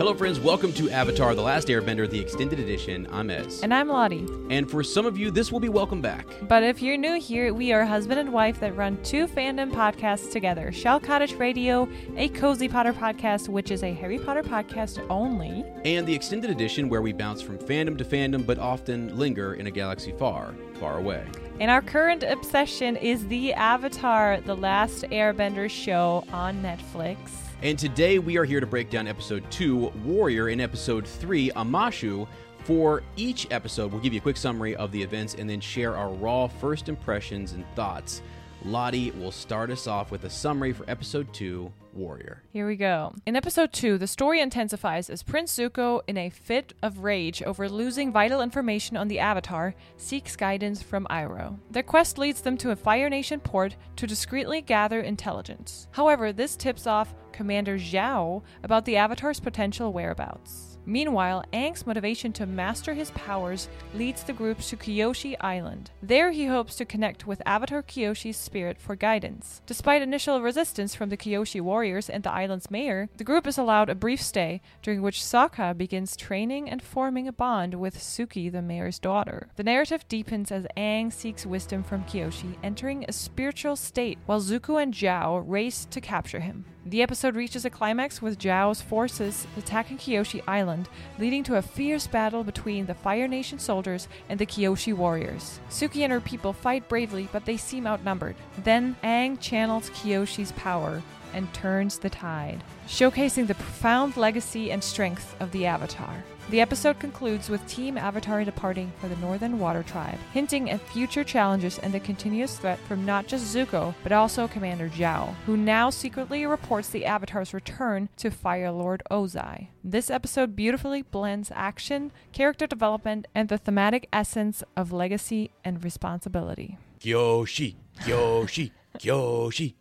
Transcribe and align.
Hello, 0.00 0.14
friends. 0.14 0.40
Welcome 0.40 0.72
to 0.72 0.88
Avatar 0.88 1.34
The 1.34 1.42
Last 1.42 1.68
Airbender, 1.68 2.08
the 2.08 2.18
extended 2.18 2.58
edition. 2.58 3.06
I'm 3.12 3.28
Ez. 3.28 3.60
And 3.62 3.74
I'm 3.74 3.86
Lottie. 3.86 4.26
And 4.48 4.68
for 4.70 4.82
some 4.82 5.04
of 5.04 5.18
you, 5.18 5.30
this 5.30 5.52
will 5.52 5.60
be 5.60 5.68
welcome 5.68 6.00
back. 6.00 6.26
But 6.48 6.62
if 6.62 6.80
you're 6.80 6.96
new 6.96 7.20
here, 7.20 7.52
we 7.52 7.70
are 7.74 7.84
husband 7.84 8.18
and 8.18 8.32
wife 8.32 8.58
that 8.60 8.74
run 8.74 8.96
two 9.02 9.26
fandom 9.26 9.70
podcasts 9.70 10.32
together 10.32 10.72
Shell 10.72 11.00
Cottage 11.00 11.34
Radio, 11.34 11.86
a 12.16 12.30
Cozy 12.30 12.66
Potter 12.66 12.94
podcast, 12.94 13.50
which 13.50 13.70
is 13.70 13.82
a 13.82 13.92
Harry 13.92 14.18
Potter 14.18 14.42
podcast 14.42 15.06
only, 15.10 15.66
And 15.84 16.06
the 16.06 16.14
extended 16.14 16.48
edition, 16.48 16.88
where 16.88 17.02
we 17.02 17.12
bounce 17.12 17.42
from 17.42 17.58
fandom 17.58 17.98
to 17.98 18.04
fandom, 18.06 18.46
but 18.46 18.58
often 18.58 19.14
linger 19.18 19.52
in 19.52 19.66
a 19.66 19.70
galaxy 19.70 20.12
far, 20.12 20.54
far 20.76 20.96
away. 20.96 21.26
And 21.60 21.70
our 21.70 21.82
current 21.82 22.22
obsession 22.22 22.96
is 22.96 23.26
the 23.26 23.52
Avatar 23.52 24.40
The 24.40 24.56
Last 24.56 25.02
Airbender 25.10 25.68
show 25.68 26.24
on 26.32 26.62
Netflix. 26.62 27.18
And 27.62 27.78
today 27.78 28.18
we 28.18 28.38
are 28.38 28.44
here 28.46 28.60
to 28.60 28.66
break 28.66 28.88
down 28.88 29.06
episode 29.06 29.44
2, 29.50 29.92
Warrior, 30.02 30.48
and 30.48 30.62
episode 30.62 31.06
3, 31.06 31.50
Omashu. 31.50 32.26
For 32.60 33.02
each 33.16 33.46
episode, 33.50 33.92
we'll 33.92 34.00
give 34.00 34.14
you 34.14 34.18
a 34.18 34.22
quick 34.22 34.38
summary 34.38 34.74
of 34.76 34.90
the 34.92 35.02
events 35.02 35.34
and 35.34 35.48
then 35.48 35.60
share 35.60 35.94
our 35.94 36.08
raw 36.08 36.46
first 36.46 36.88
impressions 36.88 37.52
and 37.52 37.66
thoughts. 37.76 38.22
Lottie 38.64 39.10
will 39.12 39.32
start 39.32 39.70
us 39.70 39.86
off 39.86 40.10
with 40.10 40.24
a 40.24 40.30
summary 40.30 40.72
for 40.72 40.88
episode 40.88 41.32
2, 41.32 41.72
Warrior. 41.94 42.42
Here 42.52 42.66
we 42.66 42.76
go. 42.76 43.14
In 43.24 43.34
episode 43.34 43.72
2, 43.72 43.96
the 43.96 44.06
story 44.06 44.40
intensifies 44.40 45.08
as 45.08 45.22
Prince 45.22 45.56
Zuko, 45.56 46.02
in 46.06 46.18
a 46.18 46.28
fit 46.28 46.74
of 46.82 46.98
rage 46.98 47.42
over 47.42 47.68
losing 47.68 48.12
vital 48.12 48.42
information 48.42 48.98
on 48.98 49.08
the 49.08 49.18
Avatar, 49.18 49.74
seeks 49.96 50.36
guidance 50.36 50.82
from 50.82 51.06
Iroh. 51.10 51.58
Their 51.70 51.82
quest 51.82 52.18
leads 52.18 52.42
them 52.42 52.58
to 52.58 52.70
a 52.70 52.76
Fire 52.76 53.08
Nation 53.08 53.40
port 53.40 53.76
to 53.96 54.06
discreetly 54.06 54.60
gather 54.60 55.00
intelligence. 55.00 55.88
However, 55.92 56.32
this 56.32 56.54
tips 56.54 56.86
off 56.86 57.14
Commander 57.32 57.78
Zhao 57.78 58.42
about 58.62 58.84
the 58.84 58.96
Avatar's 58.96 59.40
potential 59.40 59.92
whereabouts. 59.92 60.69
Meanwhile, 60.86 61.44
Aang's 61.52 61.86
motivation 61.86 62.32
to 62.34 62.46
master 62.46 62.94
his 62.94 63.10
powers 63.12 63.68
leads 63.94 64.22
the 64.22 64.32
group 64.32 64.58
to 64.60 64.76
Kyoshi 64.76 65.36
Island. 65.40 65.90
There, 66.02 66.30
he 66.30 66.46
hopes 66.46 66.76
to 66.76 66.84
connect 66.84 67.26
with 67.26 67.42
Avatar 67.46 67.82
Kyoshi's 67.82 68.36
spirit 68.36 68.80
for 68.80 68.96
guidance. 68.96 69.62
Despite 69.66 70.02
initial 70.02 70.40
resistance 70.40 70.94
from 70.94 71.08
the 71.08 71.16
Kyoshi 71.16 71.60
warriors 71.60 72.08
and 72.10 72.22
the 72.22 72.32
island's 72.32 72.70
mayor, 72.70 73.08
the 73.16 73.24
group 73.24 73.46
is 73.46 73.58
allowed 73.58 73.88
a 73.88 73.94
brief 73.94 74.22
stay, 74.22 74.60
during 74.82 75.02
which 75.02 75.20
Sokka 75.20 75.76
begins 75.76 76.16
training 76.16 76.68
and 76.68 76.82
forming 76.82 77.28
a 77.28 77.32
bond 77.32 77.74
with 77.74 77.98
Suki, 77.98 78.50
the 78.50 78.62
mayor's 78.62 78.98
daughter. 78.98 79.48
The 79.56 79.64
narrative 79.64 80.06
deepens 80.08 80.50
as 80.50 80.66
Aang 80.76 81.12
seeks 81.12 81.46
wisdom 81.46 81.82
from 81.82 82.04
Kyoshi, 82.04 82.56
entering 82.62 83.04
a 83.06 83.12
spiritual 83.12 83.76
state, 83.76 84.18
while 84.26 84.40
Zuko 84.40 84.82
and 84.82 84.94
Zhao 84.94 85.44
race 85.46 85.86
to 85.90 86.00
capture 86.00 86.40
him. 86.40 86.64
The 86.86 87.02
episode 87.02 87.36
reaches 87.36 87.66
a 87.66 87.70
climax 87.70 88.22
with 88.22 88.38
Zhao's 88.38 88.80
forces 88.80 89.46
attacking 89.58 89.98
Kyoshi 89.98 90.42
Island, 90.48 90.88
leading 91.18 91.44
to 91.44 91.56
a 91.56 91.62
fierce 91.62 92.06
battle 92.06 92.42
between 92.42 92.86
the 92.86 92.94
Fire 92.94 93.28
Nation 93.28 93.58
soldiers 93.58 94.08
and 94.30 94.38
the 94.38 94.46
Kyoshi 94.46 94.94
warriors. 94.94 95.60
Suki 95.68 96.02
and 96.04 96.12
her 96.12 96.22
people 96.22 96.54
fight 96.54 96.88
bravely, 96.88 97.28
but 97.32 97.44
they 97.44 97.58
seem 97.58 97.86
outnumbered. 97.86 98.34
Then 98.64 98.96
Aang 99.04 99.38
channels 99.38 99.90
Kyoshi's 99.90 100.52
power 100.52 101.02
and 101.34 101.52
turns 101.52 101.98
the 101.98 102.08
tide, 102.08 102.64
showcasing 102.88 103.46
the 103.46 103.54
profound 103.54 104.16
legacy 104.16 104.72
and 104.72 104.82
strength 104.82 105.36
of 105.38 105.52
the 105.52 105.66
Avatar. 105.66 106.24
The 106.50 106.60
episode 106.60 106.98
concludes 106.98 107.48
with 107.48 107.64
Team 107.68 107.96
Avatar 107.96 108.44
departing 108.44 108.92
for 109.00 109.06
the 109.06 109.14
Northern 109.18 109.60
Water 109.60 109.84
Tribe, 109.84 110.18
hinting 110.32 110.68
at 110.68 110.80
future 110.80 111.22
challenges 111.22 111.78
and 111.78 111.94
the 111.94 112.00
continuous 112.00 112.58
threat 112.58 112.80
from 112.88 113.06
not 113.06 113.28
just 113.28 113.54
Zuko, 113.54 113.94
but 114.02 114.10
also 114.10 114.48
Commander 114.48 114.88
Zhao, 114.88 115.32
who 115.46 115.56
now 115.56 115.90
secretly 115.90 116.44
reports 116.44 116.88
the 116.88 117.04
Avatar's 117.04 117.54
return 117.54 118.08
to 118.16 118.32
Fire 118.32 118.72
Lord 118.72 119.00
Ozai. 119.12 119.68
This 119.84 120.10
episode 120.10 120.56
beautifully 120.56 121.02
blends 121.02 121.52
action, 121.54 122.10
character 122.32 122.66
development, 122.66 123.28
and 123.32 123.48
the 123.48 123.56
thematic 123.56 124.08
essence 124.12 124.64
of 124.76 124.90
legacy 124.90 125.52
and 125.64 125.84
responsibility. 125.84 126.78
Kyoshi, 126.98 127.76
Kyoshi, 128.00 128.72
Kyoshi. 128.98 129.74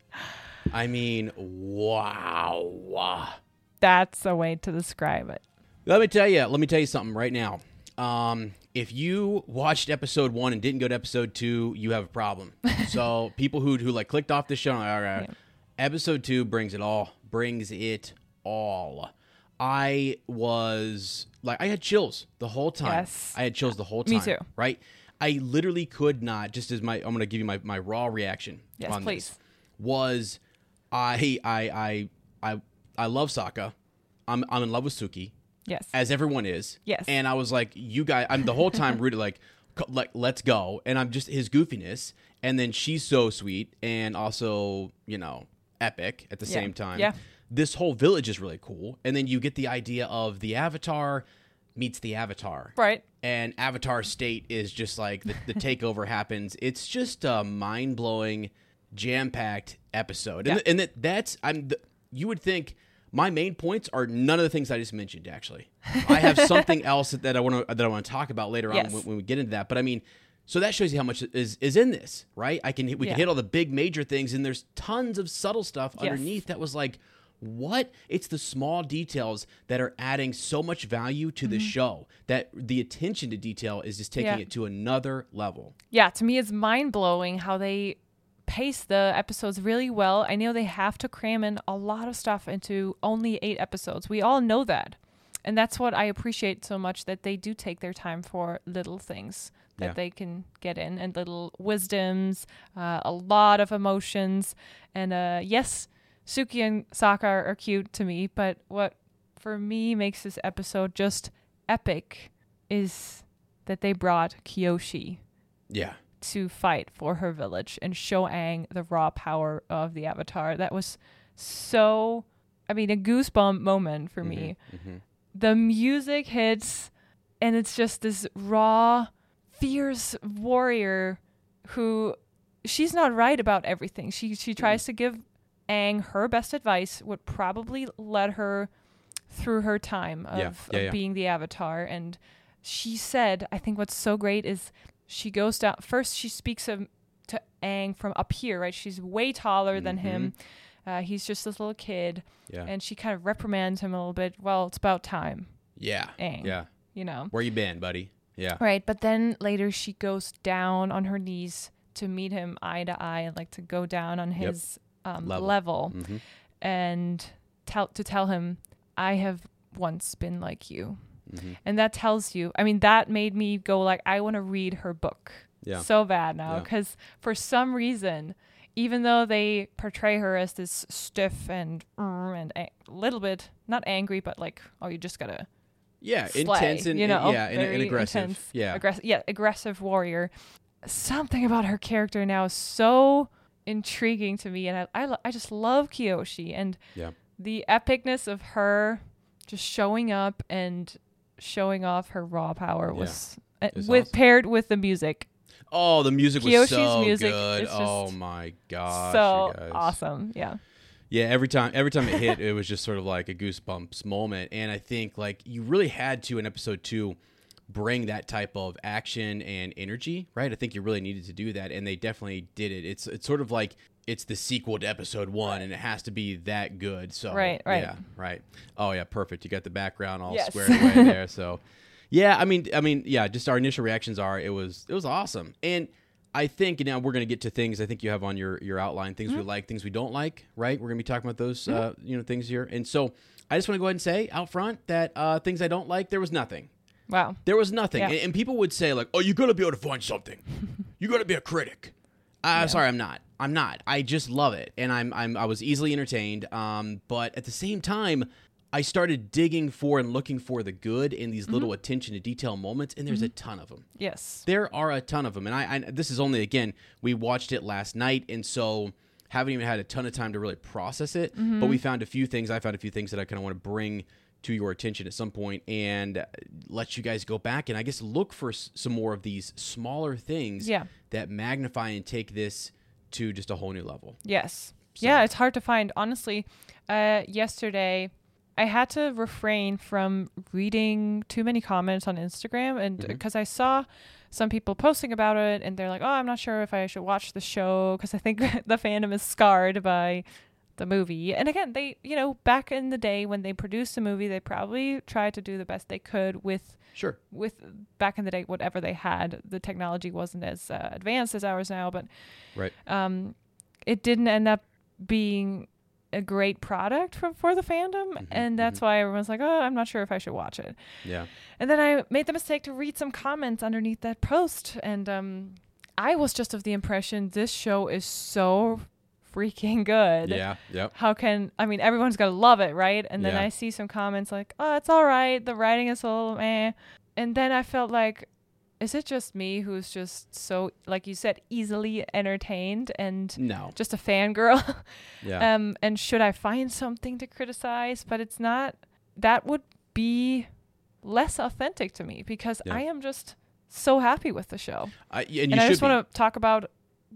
I 0.72 0.85
mean, 0.85 1.31
wow. 1.35 3.29
That's 3.79 4.24
a 4.28 4.35
way 4.35 4.58
to 4.58 4.72
describe 4.72 5.31
it. 5.31 5.41
Let 5.85 6.00
me 6.01 6.07
tell 6.07 6.28
you. 6.28 6.45
Let 6.45 6.59
me 6.59 6.67
tell 6.67 6.79
you 6.79 6.85
something 6.85 7.13
right 7.13 7.34
now. 7.34 7.62
Um, 7.97 8.53
if 8.73 8.94
you 8.94 9.44
watched 9.47 9.90
episode 9.90 10.31
one 10.31 10.53
and 10.53 10.62
didn't 10.62 10.79
go 10.79 10.88
to 10.88 10.95
episode 10.95 11.34
two, 11.34 11.73
you 11.78 11.91
have 11.91 12.06
a 12.06 12.07
problem. 12.07 12.53
so 12.88 13.34
people 13.35 13.59
who 13.59 13.78
who 13.78 13.91
like 13.91 14.07
clicked 14.07 14.31
off 14.31 14.47
the 14.47 14.56
show, 14.56 14.73
like, 14.73 14.88
all 14.88 15.01
right, 15.01 15.22
Yeah. 15.28 15.34
episode 15.78 16.23
two 16.23 16.45
brings 16.45 16.73
it 16.73 16.81
all. 16.81 17.12
Brings 17.29 17.72
it 17.72 18.13
all. 18.44 19.09
I 19.59 20.17
was 20.28 21.25
like, 21.44 21.62
I 21.62 21.67
had 21.67 21.81
chills 21.81 22.28
the 22.40 22.47
whole 22.47 22.72
time. 22.72 22.94
Yes. 22.94 23.34
I 23.35 23.44
had 23.44 23.56
chills 23.56 23.75
the 23.75 23.84
whole 23.84 24.03
time. 24.03 24.16
Me 24.16 24.22
too. 24.22 24.38
Right. 24.56 24.79
I 25.19 25.40
literally 25.41 25.85
could 25.85 26.23
not. 26.23 26.51
Just 26.51 26.72
as 26.72 26.81
my, 26.81 26.96
I'm 26.96 27.01
going 27.11 27.19
to 27.19 27.25
give 27.25 27.40
you 27.40 27.46
my 27.46 27.59
my 27.63 27.78
raw 27.79 28.06
reaction. 28.06 28.61
Yes, 28.78 28.94
on 28.94 29.03
please. 29.03 29.29
This, 29.29 29.40
was 29.79 30.40
I 30.91 31.40
I 31.44 32.09
I 32.41 32.51
I 32.53 32.61
I 32.97 33.06
love 33.07 33.29
Sokka. 33.29 33.73
I'm 34.28 34.46
I'm 34.50 34.63
in 34.63 34.72
love 34.72 34.84
with 34.85 34.94
Suki 34.94 35.31
Yes. 35.69 35.88
as 35.94 36.12
everyone 36.12 36.46
is. 36.46 36.80
Yes. 36.85 37.06
And 37.07 37.28
I 37.28 37.34
was 37.35 37.52
like, 37.52 37.72
you 37.75 38.03
guys, 38.03 38.28
I'm 38.30 38.44
the 38.44 38.53
whole 38.53 38.72
time 38.72 38.97
rooted 39.02 39.19
like, 39.19 39.40
like, 39.88 40.09
let's 40.13 40.41
go. 40.41 40.81
And 40.85 40.97
I'm 41.00 41.09
just 41.12 41.28
his 41.28 41.47
goofiness, 41.50 42.13
and 42.44 42.59
then 42.59 42.72
she's 42.72 43.03
so 43.03 43.30
sweet 43.30 43.74
and 43.81 44.16
also, 44.18 44.91
you 45.06 45.18
know, 45.18 45.46
epic 45.79 46.28
at 46.31 46.40
the 46.40 46.46
Yeah. 46.46 46.52
same 46.53 46.74
time. 46.74 47.00
Yeah. 47.00 47.13
This 47.52 47.75
whole 47.75 47.94
village 47.94 48.28
is 48.29 48.40
really 48.40 48.59
cool, 48.62 49.00
and 49.03 49.16
then 49.16 49.25
you 49.28 49.40
get 49.40 49.56
the 49.56 49.68
idea 49.68 50.06
of 50.08 50.40
the 50.40 50.56
Avatar 50.56 51.25
meets 51.75 52.00
the 52.00 52.16
Avatar. 52.16 52.74
right. 52.78 53.03
And 53.24 53.53
Avatar 53.58 54.02
State 54.03 54.46
is 54.50 54.72
just 54.72 54.97
like 54.97 55.24
the, 55.25 55.35
the 55.46 55.53
takeover 55.56 56.08
happens. 56.08 56.56
It's 56.62 56.88
just 56.88 57.25
a 57.25 57.44
mind 57.44 57.96
blowing, 57.97 58.50
jam 58.94 59.29
packed 59.31 59.78
episode, 59.94 60.47
and, 60.47 60.58
Yeah. 60.58 60.63
and 60.72 60.79
that 60.79 61.02
that's 61.02 61.38
I'm. 61.44 61.68
The, 61.69 61.79
you 62.12 62.28
would 62.28 62.41
think 62.41 62.75
my 63.12 63.30
main 63.30 63.56
points 63.56 63.90
are 63.94 64.06
none 64.08 64.40
of 64.40 64.44
the 64.44 64.50
things 64.50 64.70
I 64.72 64.78
just 64.78 64.94
mentioned. 64.94 65.28
Actually, 65.28 65.70
I 66.08 66.16
have 66.16 66.38
something 66.47 66.84
else 66.84 67.12
that 67.12 67.36
I 67.36 67.40
want 67.40 67.68
to 67.68 67.75
that 67.75 67.84
I 67.84 67.88
want 67.88 68.06
to 68.06 68.12
talk 68.12 68.30
about 68.30 68.52
later 68.52 68.72
Yes. 68.74 68.88
on 68.88 68.94
when, 68.94 69.03
when 69.03 69.18
we 69.18 69.24
get 69.24 69.38
into 69.40 69.52
that. 69.52 69.70
But 69.70 69.78
I 69.78 69.82
mean, 69.82 70.02
so 70.46 70.59
that 70.59 70.73
shows 70.76 70.91
you 70.94 71.00
how 71.00 71.03
much 71.06 71.22
is 71.34 71.58
is 71.61 71.76
in 71.76 71.91
this, 71.91 72.26
right? 72.35 72.59
I 72.64 72.72
can 72.72 72.88
hit- 72.88 73.00
we 73.00 73.08
Yeah. 73.08 73.14
can 73.14 73.20
hit 73.20 73.28
all 73.29 73.35
the 73.35 73.44
big 73.44 73.72
major 73.72 74.03
things, 74.03 74.34
and 74.34 74.46
there's 74.46 74.66
tons 74.76 75.17
of 75.17 75.29
subtle 75.29 75.64
stuff 75.64 75.96
Yes. 76.02 76.11
underneath 76.11 76.46
that 76.47 76.59
was 76.59 76.76
like. 76.76 77.00
What? 77.41 77.94
It's 78.09 78.28
the 78.28 78.38
small 78.38 78.84
details 78.84 79.47
that 79.67 79.79
are 79.79 79.96
adding 79.97 80.34
so 80.34 80.62
much 80.62 80.84
value 80.88 81.32
to 81.32 81.47
the 81.47 81.58
show 81.58 82.05
that 82.28 82.50
the 82.53 82.82
attention 82.82 83.29
to 83.29 83.38
detail 83.38 83.79
is 83.79 83.97
just 83.97 84.12
taking 84.12 84.29
Mm-hmm. 84.32 84.40
Yeah. 84.40 84.44
it 84.44 84.52
to 84.52 84.66
another 84.66 85.26
level. 85.32 85.73
Yeah, 85.90 86.09
to 86.09 86.26
me, 86.26 86.38
it's 86.38 86.52
mind 86.52 86.91
blowing 86.91 87.38
how 87.40 87.58
they 87.58 87.96
pace 88.57 88.84
the 88.84 89.11
episodes 89.16 89.61
really 89.61 89.90
well. 89.90 90.25
I 90.28 90.35
know 90.35 90.51
they 90.53 90.63
have 90.66 90.97
to 90.99 91.07
cram 91.09 91.43
in 91.43 91.59
a 91.67 91.75
lot 91.75 92.07
of 92.07 92.16
stuff 92.16 92.47
into 92.47 92.96
only 93.03 93.37
eight 93.41 93.59
episodes. 93.59 94.09
We 94.09 94.22
all 94.22 94.41
know 94.41 94.63
that. 94.66 94.96
And 95.46 95.57
that's 95.57 95.79
what 95.79 95.93
I 95.93 96.05
appreciate 96.05 96.66
so 96.66 96.78
much 96.78 97.05
that 97.05 97.23
they 97.23 97.37
do 97.37 97.53
take 97.53 97.79
their 97.79 97.93
time 97.93 98.22
for 98.23 98.59
little 98.66 98.97
things 98.99 99.51
that 99.78 99.85
Yeah. 99.90 99.93
they 99.93 100.09
can 100.09 100.43
get 100.59 100.78
in 100.78 100.99
and 100.99 101.16
little 101.16 101.53
wisdoms, 101.57 102.46
uh, 102.75 102.99
a 103.05 103.11
lot 103.11 103.59
of 103.61 103.72
emotions. 103.72 104.55
And 104.93 105.13
uh, 105.13 105.40
yes, 105.43 105.87
Suki 106.25 106.61
and 106.67 106.90
Sokka 106.90 107.23
are, 107.23 107.45
are 107.45 107.55
cute 107.55 107.93
to 107.93 108.03
me, 108.03 108.28
but 108.28 108.57
what 108.67 108.95
for 109.40 109.57
me 109.57 109.95
makes 109.95 110.23
this 110.23 110.37
episode 110.43 110.93
just 110.95 111.31
epic 111.69 112.31
is 112.69 113.23
that 113.66 113.81
they 113.81 113.93
brought 113.93 114.35
Kyoshi 114.43 115.19
Yeah. 115.69 115.93
To 116.21 116.49
fight 116.49 116.89
for 116.93 117.16
her 117.16 117.31
village 117.31 117.79
and 117.81 117.95
show 117.95 118.23
Aang 118.23 118.66
the 118.73 118.83
raw 118.83 119.09
power 119.09 119.63
of 119.69 119.93
the 119.93 120.05
Avatar. 120.05 120.57
That 120.57 120.71
was 120.71 120.97
so, 121.35 122.25
I 122.69 122.73
mean, 122.73 122.89
a 122.89 122.97
goosebump 122.97 123.61
moment 123.61 124.11
for 124.11 124.23
me. 124.23 124.57
Mm-hmm. 124.75 124.97
The 125.33 125.55
music 125.55 126.27
hits, 126.27 126.91
and 127.41 127.55
it's 127.55 127.75
just 127.75 128.01
this 128.01 128.27
raw, 128.35 129.07
fierce 129.51 130.16
warrior 130.23 131.19
who 131.69 132.16
she's 132.66 132.93
not 132.93 133.13
right 133.13 133.39
about 133.39 133.63
everything. 133.66 134.09
She 134.11 134.35
she 134.35 134.53
tries 134.53 134.83
to 134.85 134.93
give 134.93 135.17
Aang 135.69 136.03
her 136.07 136.27
best 136.27 136.53
advice, 136.53 137.01
would 137.03 137.25
probably 137.25 137.87
let 137.97 138.31
her 138.31 138.69
through 139.29 139.61
her 139.61 139.77
time 139.77 140.25
of, 140.25 140.39
Yeah, 140.39 140.47
of 140.47 140.69
yeah, 140.73 140.79
yeah. 140.81 140.89
being 140.89 141.13
the 141.13 141.27
Avatar. 141.27 141.83
And 141.83 142.17
she 142.61 142.97
said, 142.97 143.47
I 143.51 143.59
think 143.59 143.77
what's 143.77 143.95
so 143.95 144.17
great 144.17 144.45
is 144.45 144.71
she 145.11 145.32
goes 145.32 145.58
down 145.58 145.76
first. 145.82 146.16
She 146.16 146.29
speaks 146.29 146.67
of, 146.67 146.88
to 147.28 147.41
Aang 147.64 147.97
from 147.97 148.14
up 148.16 148.32
here, 148.32 148.59
right? 148.59 148.73
She's 148.73 149.02
way 149.02 149.34
taller 149.34 149.82
than 149.82 149.97
him. 149.97 150.34
Uh, 150.85 151.02
he's 151.02 151.26
just 151.26 151.44
this 151.46 151.59
little 151.59 151.73
kid, 151.73 152.23
Mm-hmm. 152.52 152.56
Yeah. 152.56 152.66
and 152.73 152.82
she 152.82 152.96
kind 152.96 153.14
of 153.14 153.26
reprimands 153.26 153.82
him 153.82 153.94
a 153.94 153.97
little 154.00 154.14
bit. 154.14 154.35
Well, 154.41 154.67
it's 154.67 154.78
about 154.78 155.03
time, 155.03 155.47
yeah. 155.78 156.08
Aang. 156.20 156.44
Yeah. 156.46 156.66
you 156.94 157.06
know. 157.06 157.28
Where 157.32 157.44
you 157.44 157.52
been, 157.52 157.79
buddy? 157.79 158.11
Yeah. 158.35 158.58
Right, 158.59 158.84
but 158.85 159.02
then 159.02 159.35
later 159.40 159.70
she 159.72 159.94
goes 159.94 160.32
down 160.44 160.91
on 160.91 161.06
her 161.06 161.20
knees 161.20 161.70
to 161.96 162.08
meet 162.08 162.32
him 162.32 162.58
eye 162.62 162.84
to 162.85 163.00
eye 163.03 163.22
and 163.22 163.35
like 163.35 163.52
to 163.52 163.62
go 163.62 163.85
down 163.85 164.20
on 164.20 164.32
Yep. 164.32 164.40
his 164.53 164.79
um, 165.05 165.28
Level. 165.28 165.47
level, 165.47 165.91
Mm-hmm. 165.96 166.17
and 166.62 167.26
tell 167.66 167.88
to 167.88 168.03
tell 168.03 168.28
him, 168.28 168.58
I 168.97 169.16
have 169.16 169.41
once 169.78 170.16
been 170.16 170.40
like 170.40 170.72
you, 170.72 170.97
Mm-hmm. 171.34 171.53
and 171.66 171.78
that 171.79 171.93
tells 171.93 172.34
you. 172.35 172.52
I 172.58 172.64
mean, 172.64 172.79
that 172.79 173.09
made 173.09 173.35
me 173.35 173.58
go 173.58 173.81
like, 173.81 174.02
I 174.05 174.22
want 174.22 174.35
to 174.35 174.41
read 174.41 174.76
her 174.76 174.93
book 174.93 175.31
Yeah. 175.64 175.79
so 175.81 176.03
bad 176.05 176.35
now 176.35 176.53
Yeah. 176.55 176.59
because 176.59 176.97
for 177.20 177.34
some 177.35 177.73
reason. 177.73 178.35
Even 178.76 179.02
though 179.03 179.26
they 179.26 179.67
portray 179.76 180.20
her 180.20 180.37
as 180.37 180.53
this 180.53 180.85
stiff 180.90 181.49
and 181.49 181.84
uh, 181.97 182.31
and 182.31 182.53
a 182.55 182.70
little 182.87 183.20
bit 183.20 183.49
not 183.67 183.84
angry, 183.85 184.22
but 184.22 184.40
like 184.40 184.61
oh 184.81 184.87
you 184.87 184.97
just 184.97 185.20
gotta 185.20 185.47
Yeah. 185.99 186.28
slay, 186.28 186.41
intense 186.41 186.85
and 186.85 186.97
you 186.97 187.08
know, 187.08 187.31
yeah, 187.31 187.47
and, 187.47 187.59
and 187.61 187.81
aggressive. 187.81 188.22
intense, 188.22 188.49
yeah. 188.53 188.76
aggressive, 188.76 189.03
yeah, 189.03 189.22
aggressive 189.28 189.81
warrior. 189.81 190.31
Something 190.85 191.43
about 191.43 191.66
her 191.66 191.78
character 191.78 192.26
now 192.26 192.46
is 192.46 192.53
so 192.53 193.28
intriguing 193.66 194.37
to 194.37 194.49
me, 194.49 194.70
and 194.70 194.78
I, 194.78 195.02
I, 195.02 195.05
lo- 195.08 195.17
I 195.26 195.31
just 195.31 195.52
love 195.52 195.90
Kyoshi 195.90 196.53
and 196.55 196.78
yeah. 196.96 197.11
the 197.37 197.66
epicness 197.67 198.28
of 198.29 198.41
her 198.53 199.02
just 199.46 199.64
showing 199.66 200.09
up 200.09 200.41
and 200.49 200.96
showing 201.40 201.86
off 201.86 202.09
her 202.09 202.26
raw 202.26 202.53
power 202.53 202.94
was 202.94 203.38
uh, 203.62 203.70
It's 203.76 203.88
with 203.88 204.03
awesome. 204.03 204.12
paired 204.12 204.46
with 204.46 204.68
the 204.68 204.78
music 204.78 205.28
Oh, 205.72 206.02
the 206.03 206.12
music 206.12 206.44
was 206.44 206.70
so 206.70 207.02
music 207.02 207.32
good. 207.32 207.68
Oh 207.70 208.09
my 208.12 208.53
gosh. 208.70 209.14
so 209.14 209.70
awesome. 209.72 210.32
Yeah, 210.36 210.58
Yeah, 211.09 211.26
every 211.26 211.47
time 211.47 211.72
every 211.76 211.91
time 211.91 212.08
it 212.09 212.20
hit, 212.20 212.40
it 212.40 212.53
was 212.53 212.68
just 212.68 212.84
sort 212.84 212.97
of 212.97 213.06
like 213.06 213.30
a 213.30 213.36
goosebumps 213.36 214.03
moment. 214.03 214.50
And 214.52 214.72
I 214.72 214.80
think 214.80 215.18
like 215.18 215.41
you 215.46 215.62
really 215.62 215.90
had 215.90 216.24
to 216.24 216.40
in 216.40 216.46
episode 216.47 216.84
two 216.84 217.18
bring 217.68 218.08
that 218.08 218.28
type 218.28 218.52
of 218.56 218.78
action 218.84 219.44
and 219.44 219.72
energy, 219.78 220.28
right? 220.34 220.52
I 220.52 220.56
think 220.56 220.74
you 220.74 220.82
really 220.82 221.02
needed 221.02 221.26
to 221.26 221.34
do 221.34 221.53
that, 221.53 221.72
and 221.72 221.86
they 221.86 221.96
definitely 221.96 222.47
did 222.56 222.72
it. 222.72 222.84
It's 222.84 223.06
it's 223.06 223.28
sort 223.28 223.41
of 223.41 223.52
like 223.52 223.76
it's 224.09 224.23
the 224.26 224.35
sequel 224.35 224.79
to 224.79 224.88
episode 224.88 225.29
one, 225.29 225.61
and 225.61 225.72
it 225.72 225.78
has 225.79 226.03
to 226.03 226.11
be 226.11 226.35
that 226.38 226.79
good. 226.79 227.14
So 227.14 227.34
Right, 227.34 227.61
right. 227.66 227.84
yeah, 227.84 227.96
right. 228.16 228.41
Oh 228.78 228.91
yeah, 228.91 229.03
perfect. 229.03 229.44
You 229.46 229.50
got 229.52 229.64
the 229.64 229.70
background 229.70 230.22
all 230.23 230.34
Yes. 230.34 230.47
squared 230.47 230.70
away 230.72 230.94
there. 231.03 231.28
So 231.28 231.59
yeah, 232.09 232.38
I 232.38 232.46
mean, 232.46 232.67
I 232.73 232.82
mean, 232.82 233.03
yeah. 233.06 233.28
Just 233.28 233.47
our 233.47 233.58
initial 233.58 233.84
reactions 233.84 234.17
are 234.20 234.40
it 234.40 234.50
was 234.50 234.85
it 234.90 234.94
was 234.94 235.06
awesome, 235.06 235.53
and 235.61 235.88
I 236.34 236.47
think 236.47 236.79
now 236.85 237.00
we're 237.00 237.11
gonna 237.11 237.26
get 237.26 237.41
to 237.41 237.50
things. 237.50 237.79
I 237.82 237.85
think 237.85 238.03
you 238.03 238.09
have 238.09 238.23
on 238.23 238.35
your 238.38 238.58
your 238.64 238.79
outline 238.79 239.14
things 239.16 239.29
Mm-hmm. 239.32 239.40
we 239.40 239.46
like, 239.46 239.67
things 239.67 239.84
we 239.84 239.90
don't 239.91 240.12
like. 240.12 240.46
Right? 240.55 240.79
We're 240.79 240.90
gonna 240.90 240.97
be 240.97 241.03
talking 241.03 241.29
about 241.29 241.38
those 241.38 241.67
uh, 241.67 241.94
you 242.03 242.17
know 242.17 242.23
things 242.23 242.47
here, 242.47 242.67
and 242.72 242.88
so 242.88 243.14
I 243.52 243.58
just 243.58 243.67
want 243.67 243.76
to 243.76 243.79
go 243.79 243.85
ahead 243.85 243.94
and 243.96 244.02
say 244.02 244.28
out 244.32 244.50
front 244.52 244.79
that 244.88 245.12
uh, 245.16 245.40
things 245.40 245.62
I 245.62 245.67
don't 245.67 245.88
like. 245.88 246.09
There 246.09 246.20
was 246.20 246.32
nothing. 246.32 246.70
wow. 247.09 247.35
There 247.46 247.58
was 247.58 247.72
nothing, 247.72 248.02
Yeah. 248.02 248.09
and, 248.09 248.16
and 248.26 248.34
people 248.34 248.58
would 248.58 248.73
say 248.73 248.94
like, 248.94 249.08
"Oh, 249.14 249.20
you 249.20 249.34
gotta 249.34 249.53
be 249.53 249.64
able 249.64 249.72
to 249.72 249.78
find 249.78 250.02
something. 250.03 250.40
you 251.00 251.08
gotta 251.09 251.26
be 251.26 251.34
a 251.35 251.41
critic." 251.41 251.94
Uh, 252.44 252.66
Sorry, 252.67 252.88
I'm 252.88 252.97
not. 252.97 253.22
I'm 253.40 253.53
not. 253.53 253.82
I 253.88 254.02
just 254.02 254.30
love 254.30 254.53
it, 254.53 254.74
and 254.78 254.91
I'm 254.91 255.14
I'm 255.14 255.38
I 255.38 255.46
was 255.46 255.64
easily 255.64 255.94
entertained. 255.94 256.51
Um, 256.53 257.01
but 257.08 257.36
at 257.38 257.46
the 257.46 257.51
same 257.51 257.80
time, 257.82 258.25
I 258.74 258.82
started 258.82 259.32
digging 259.32 259.70
for 259.72 259.98
and 260.00 260.12
looking 260.12 260.39
for 260.39 260.62
the 260.62 260.72
good 260.72 261.13
in 261.13 261.32
these 261.32 261.46
Mm-hmm. 261.46 261.53
little 261.53 261.74
attention 261.74 262.13
to 262.15 262.20
detail 262.20 262.58
moments, 262.58 262.94
and 262.98 263.08
there's 263.08 263.22
a 263.22 263.30
ton 263.30 263.60
of 263.60 263.70
them. 263.70 263.86
Yes. 263.98 264.44
There 264.46 264.74
are 264.75 264.91
a 264.91 265.01
ton 265.01 265.25
of 265.25 265.34
them, 265.34 265.48
and 265.48 265.56
I, 265.56 265.75
I 265.75 265.80
this 265.91 266.12
is 266.12 266.20
only 266.20 266.41
again 266.41 266.74
we 267.01 267.13
watched 267.13 267.51
it 267.51 267.63
last 267.63 267.96
night, 267.96 268.25
and 268.30 268.46
so 268.46 268.91
haven't 269.30 269.53
even 269.53 269.65
had 269.65 269.80
a 269.80 269.84
ton 269.84 270.06
of 270.06 270.12
time 270.12 270.34
to 270.34 270.39
really 270.39 270.56
process 270.56 271.15
it. 271.15 271.34
But 271.36 271.68
we 271.68 271.77
found 271.77 272.01
a 272.01 272.06
few 272.08 272.25
things. 272.27 272.50
I 272.50 272.60
found 272.60 272.75
a 272.75 272.80
few 272.80 272.89
things 272.91 273.12
that 273.12 273.20
I 273.20 273.25
kind 273.25 273.38
of 273.38 273.44
want 273.44 273.56
to 273.56 273.70
bring 273.70 274.03
to 274.41 274.53
your 274.53 274.72
attention 274.72 275.06
at 275.06 275.13
some 275.13 275.30
point 275.32 275.62
and 275.68 276.18
uh, 276.20 276.25
let 276.70 276.96
you 276.96 277.03
guys 277.03 277.25
go 277.25 277.38
back 277.38 277.68
and 277.68 277.77
I 277.77 277.84
guess 277.84 278.01
look 278.01 278.32
for 278.32 278.50
s- 278.51 278.70
some 278.74 278.94
more 278.94 279.13
of 279.13 279.22
these 279.22 279.51
smaller 279.58 280.15
things 280.15 280.68
Yeah. 280.70 280.86
that 281.10 281.30
magnify 281.30 281.89
and 281.89 282.06
take 282.06 282.34
this 282.34 282.72
to 283.12 283.34
just 283.34 283.50
a 283.51 283.56
whole 283.56 283.74
new 283.74 283.84
level. 283.84 284.17
Yes. 284.24 284.74
Yeah, 284.96 285.24
it's 285.24 285.36
hard 285.36 285.53
to 285.53 285.62
find. 285.62 285.91
Honestly, 285.96 286.46
uh, 286.89 287.24
yesterday 287.27 288.10
I 288.58 288.65
had 288.65 288.89
to 288.91 289.13
refrain 289.15 289.77
from 289.77 290.29
reading 290.51 291.24
too 291.29 291.44
many 291.46 291.62
comments 291.62 292.08
on 292.08 292.17
Instagram, 292.17 292.82
and 292.82 292.98
because 293.08 293.36
I 293.36 293.46
saw 293.46 293.86
some 294.32 294.50
people 294.50 294.75
posting 294.75 295.13
about 295.13 295.38
it, 295.38 295.62
and 295.63 295.77
they're 295.77 295.89
like, 295.89 296.01
"Oh, 296.01 296.08
I'm 296.08 296.25
not 296.25 296.39
sure 296.39 296.62
if 296.62 296.74
I 296.74 296.86
should 296.88 297.03
watch 297.03 297.32
the 297.32 297.39
show 297.39 297.96
because 297.98 298.13
I 298.13 298.17
think 298.17 298.39
the 298.65 298.77
fandom 298.77 299.13
is 299.13 299.22
scarred 299.22 299.82
by." 299.82 300.24
The 300.79 300.86
movie 300.88 301.34
and 301.36 301.48
again 301.48 301.74
they 301.74 301.96
you 302.03 302.15
know 302.15 302.34
back 302.43 302.72
in 302.72 302.89
the 302.89 302.98
day 302.98 303.25
when 303.25 303.43
they 303.43 303.53
produced 303.53 303.96
a 303.98 304.01
movie 304.01 304.27
they 304.27 304.39
probably 304.39 305.00
tried 305.05 305.34
to 305.36 305.41
do 305.41 305.58
the 305.58 305.65
best 305.65 305.88
they 305.89 306.00
could 306.00 306.43
with 306.43 306.75
Sure. 306.93 307.17
with 307.31 307.53
back 308.00 308.17
in 308.17 308.25
the 308.25 308.31
day 308.31 308.43
whatever 308.43 308.81
they 308.81 308.93
had 308.93 309.41
the 309.48 309.60
technology 309.60 310.10
wasn't 310.12 310.43
as 310.43 310.72
uh, 310.72 310.89
advanced 310.91 311.36
as 311.36 311.43
ours 311.43 311.70
now 311.70 311.91
but 311.91 312.05
Right. 312.55 312.74
um, 312.88 313.36
it 313.86 314.01
didn't 314.03 314.27
end 314.27 314.48
up 314.48 314.63
being 315.05 315.67
a 316.12 316.22
great 316.22 316.60
product 316.60 317.15
for, 317.15 317.34
for 317.36 317.53
the 317.53 317.62
fandom 317.62 318.25
and 318.31 318.58
that's 318.58 318.81
why 318.81 319.00
everyone's 319.00 319.29
like 319.29 319.39
oh 319.41 319.60
i'm 319.62 319.75
not 319.75 319.88
sure 319.88 320.01
if 320.01 320.12
i 320.12 320.17
should 320.17 320.34
watch 320.34 320.60
it 320.60 320.75
Yeah. 321.05 321.27
and 321.60 321.70
then 321.70 321.79
i 321.79 322.03
made 322.10 322.25
the 322.25 322.34
mistake 322.34 322.63
to 322.63 322.74
read 322.74 322.98
some 322.98 323.12
comments 323.12 323.62
underneath 323.62 324.01
that 324.01 324.20
post 324.20 324.77
and 324.81 325.08
um, 325.08 325.55
i 325.98 326.15
was 326.15 326.33
just 326.33 326.53
of 326.55 326.63
the 326.63 326.74
impression 326.74 327.29
this 327.29 327.51
show 327.51 327.88
is 327.88 328.03
so 328.05 328.81
freaking 329.33 329.83
good 329.86 330.29
Yeah. 330.29 330.55
Yep. 330.71 330.91
how 330.95 331.13
can 331.13 331.51
I 331.59 331.65
mean 331.65 331.79
everyone's 331.81 332.17
gonna 332.17 332.31
love 332.31 332.59
it, 332.59 332.74
right? 332.74 333.05
And 333.09 333.24
then 333.24 333.33
Yeah. 333.33 333.41
I 333.43 333.50
see 333.50 333.71
some 333.71 333.88
comments 333.88 334.31
like, 334.31 334.53
"Oh, 334.59 334.75
it's 334.75 334.89
all 334.89 335.05
right. 335.05 335.43
The 335.45 335.55
writing 335.55 335.88
is 335.88 336.03
a 336.03 336.07
little 336.07 336.38
eh," 336.39 336.71
and 337.17 337.36
then 337.36 337.51
I 337.51 337.63
felt 337.63 337.91
like, 337.91 338.27
is 338.79 338.95
it 338.95 339.05
just 339.05 339.36
me 339.36 339.62
who's 339.62 339.91
just 339.91 340.33
so 340.33 340.71
like 340.88 341.05
you 341.05 341.13
said 341.13 341.41
easily 341.50 342.05
entertained 342.13 342.91
and 342.98 343.38
No. 343.38 343.71
just 343.75 343.93
a 343.93 343.98
fangirl? 343.98 344.63
Yeah. 345.21 345.53
um, 345.55 345.75
and 345.81 346.00
should 346.00 346.21
I 346.21 346.31
find 346.31 346.71
something 346.71 347.17
to 347.17 347.27
criticize? 347.27 348.05
But 348.07 348.19
it's 348.21 348.39
not. 348.39 348.75
That 349.17 349.45
would 349.45 349.63
be 349.93 350.48
less 351.03 351.39
authentic 351.39 351.91
to 351.93 352.03
me 352.05 352.24
because 352.25 352.62
Yeah. 352.65 352.75
I 352.75 352.81
am 352.81 353.01
just 353.01 353.36
so 353.67 354.00
happy 354.00 354.31
with 354.31 354.48
the 354.48 354.57
show, 354.57 354.89
I, 355.12 355.21
and 355.24 355.29
you 355.29 355.41
and 355.43 355.59
I 355.62 355.67
just 355.67 355.81
want 355.81 356.07
to 356.07 356.13
talk 356.13 356.36
about 356.38 356.71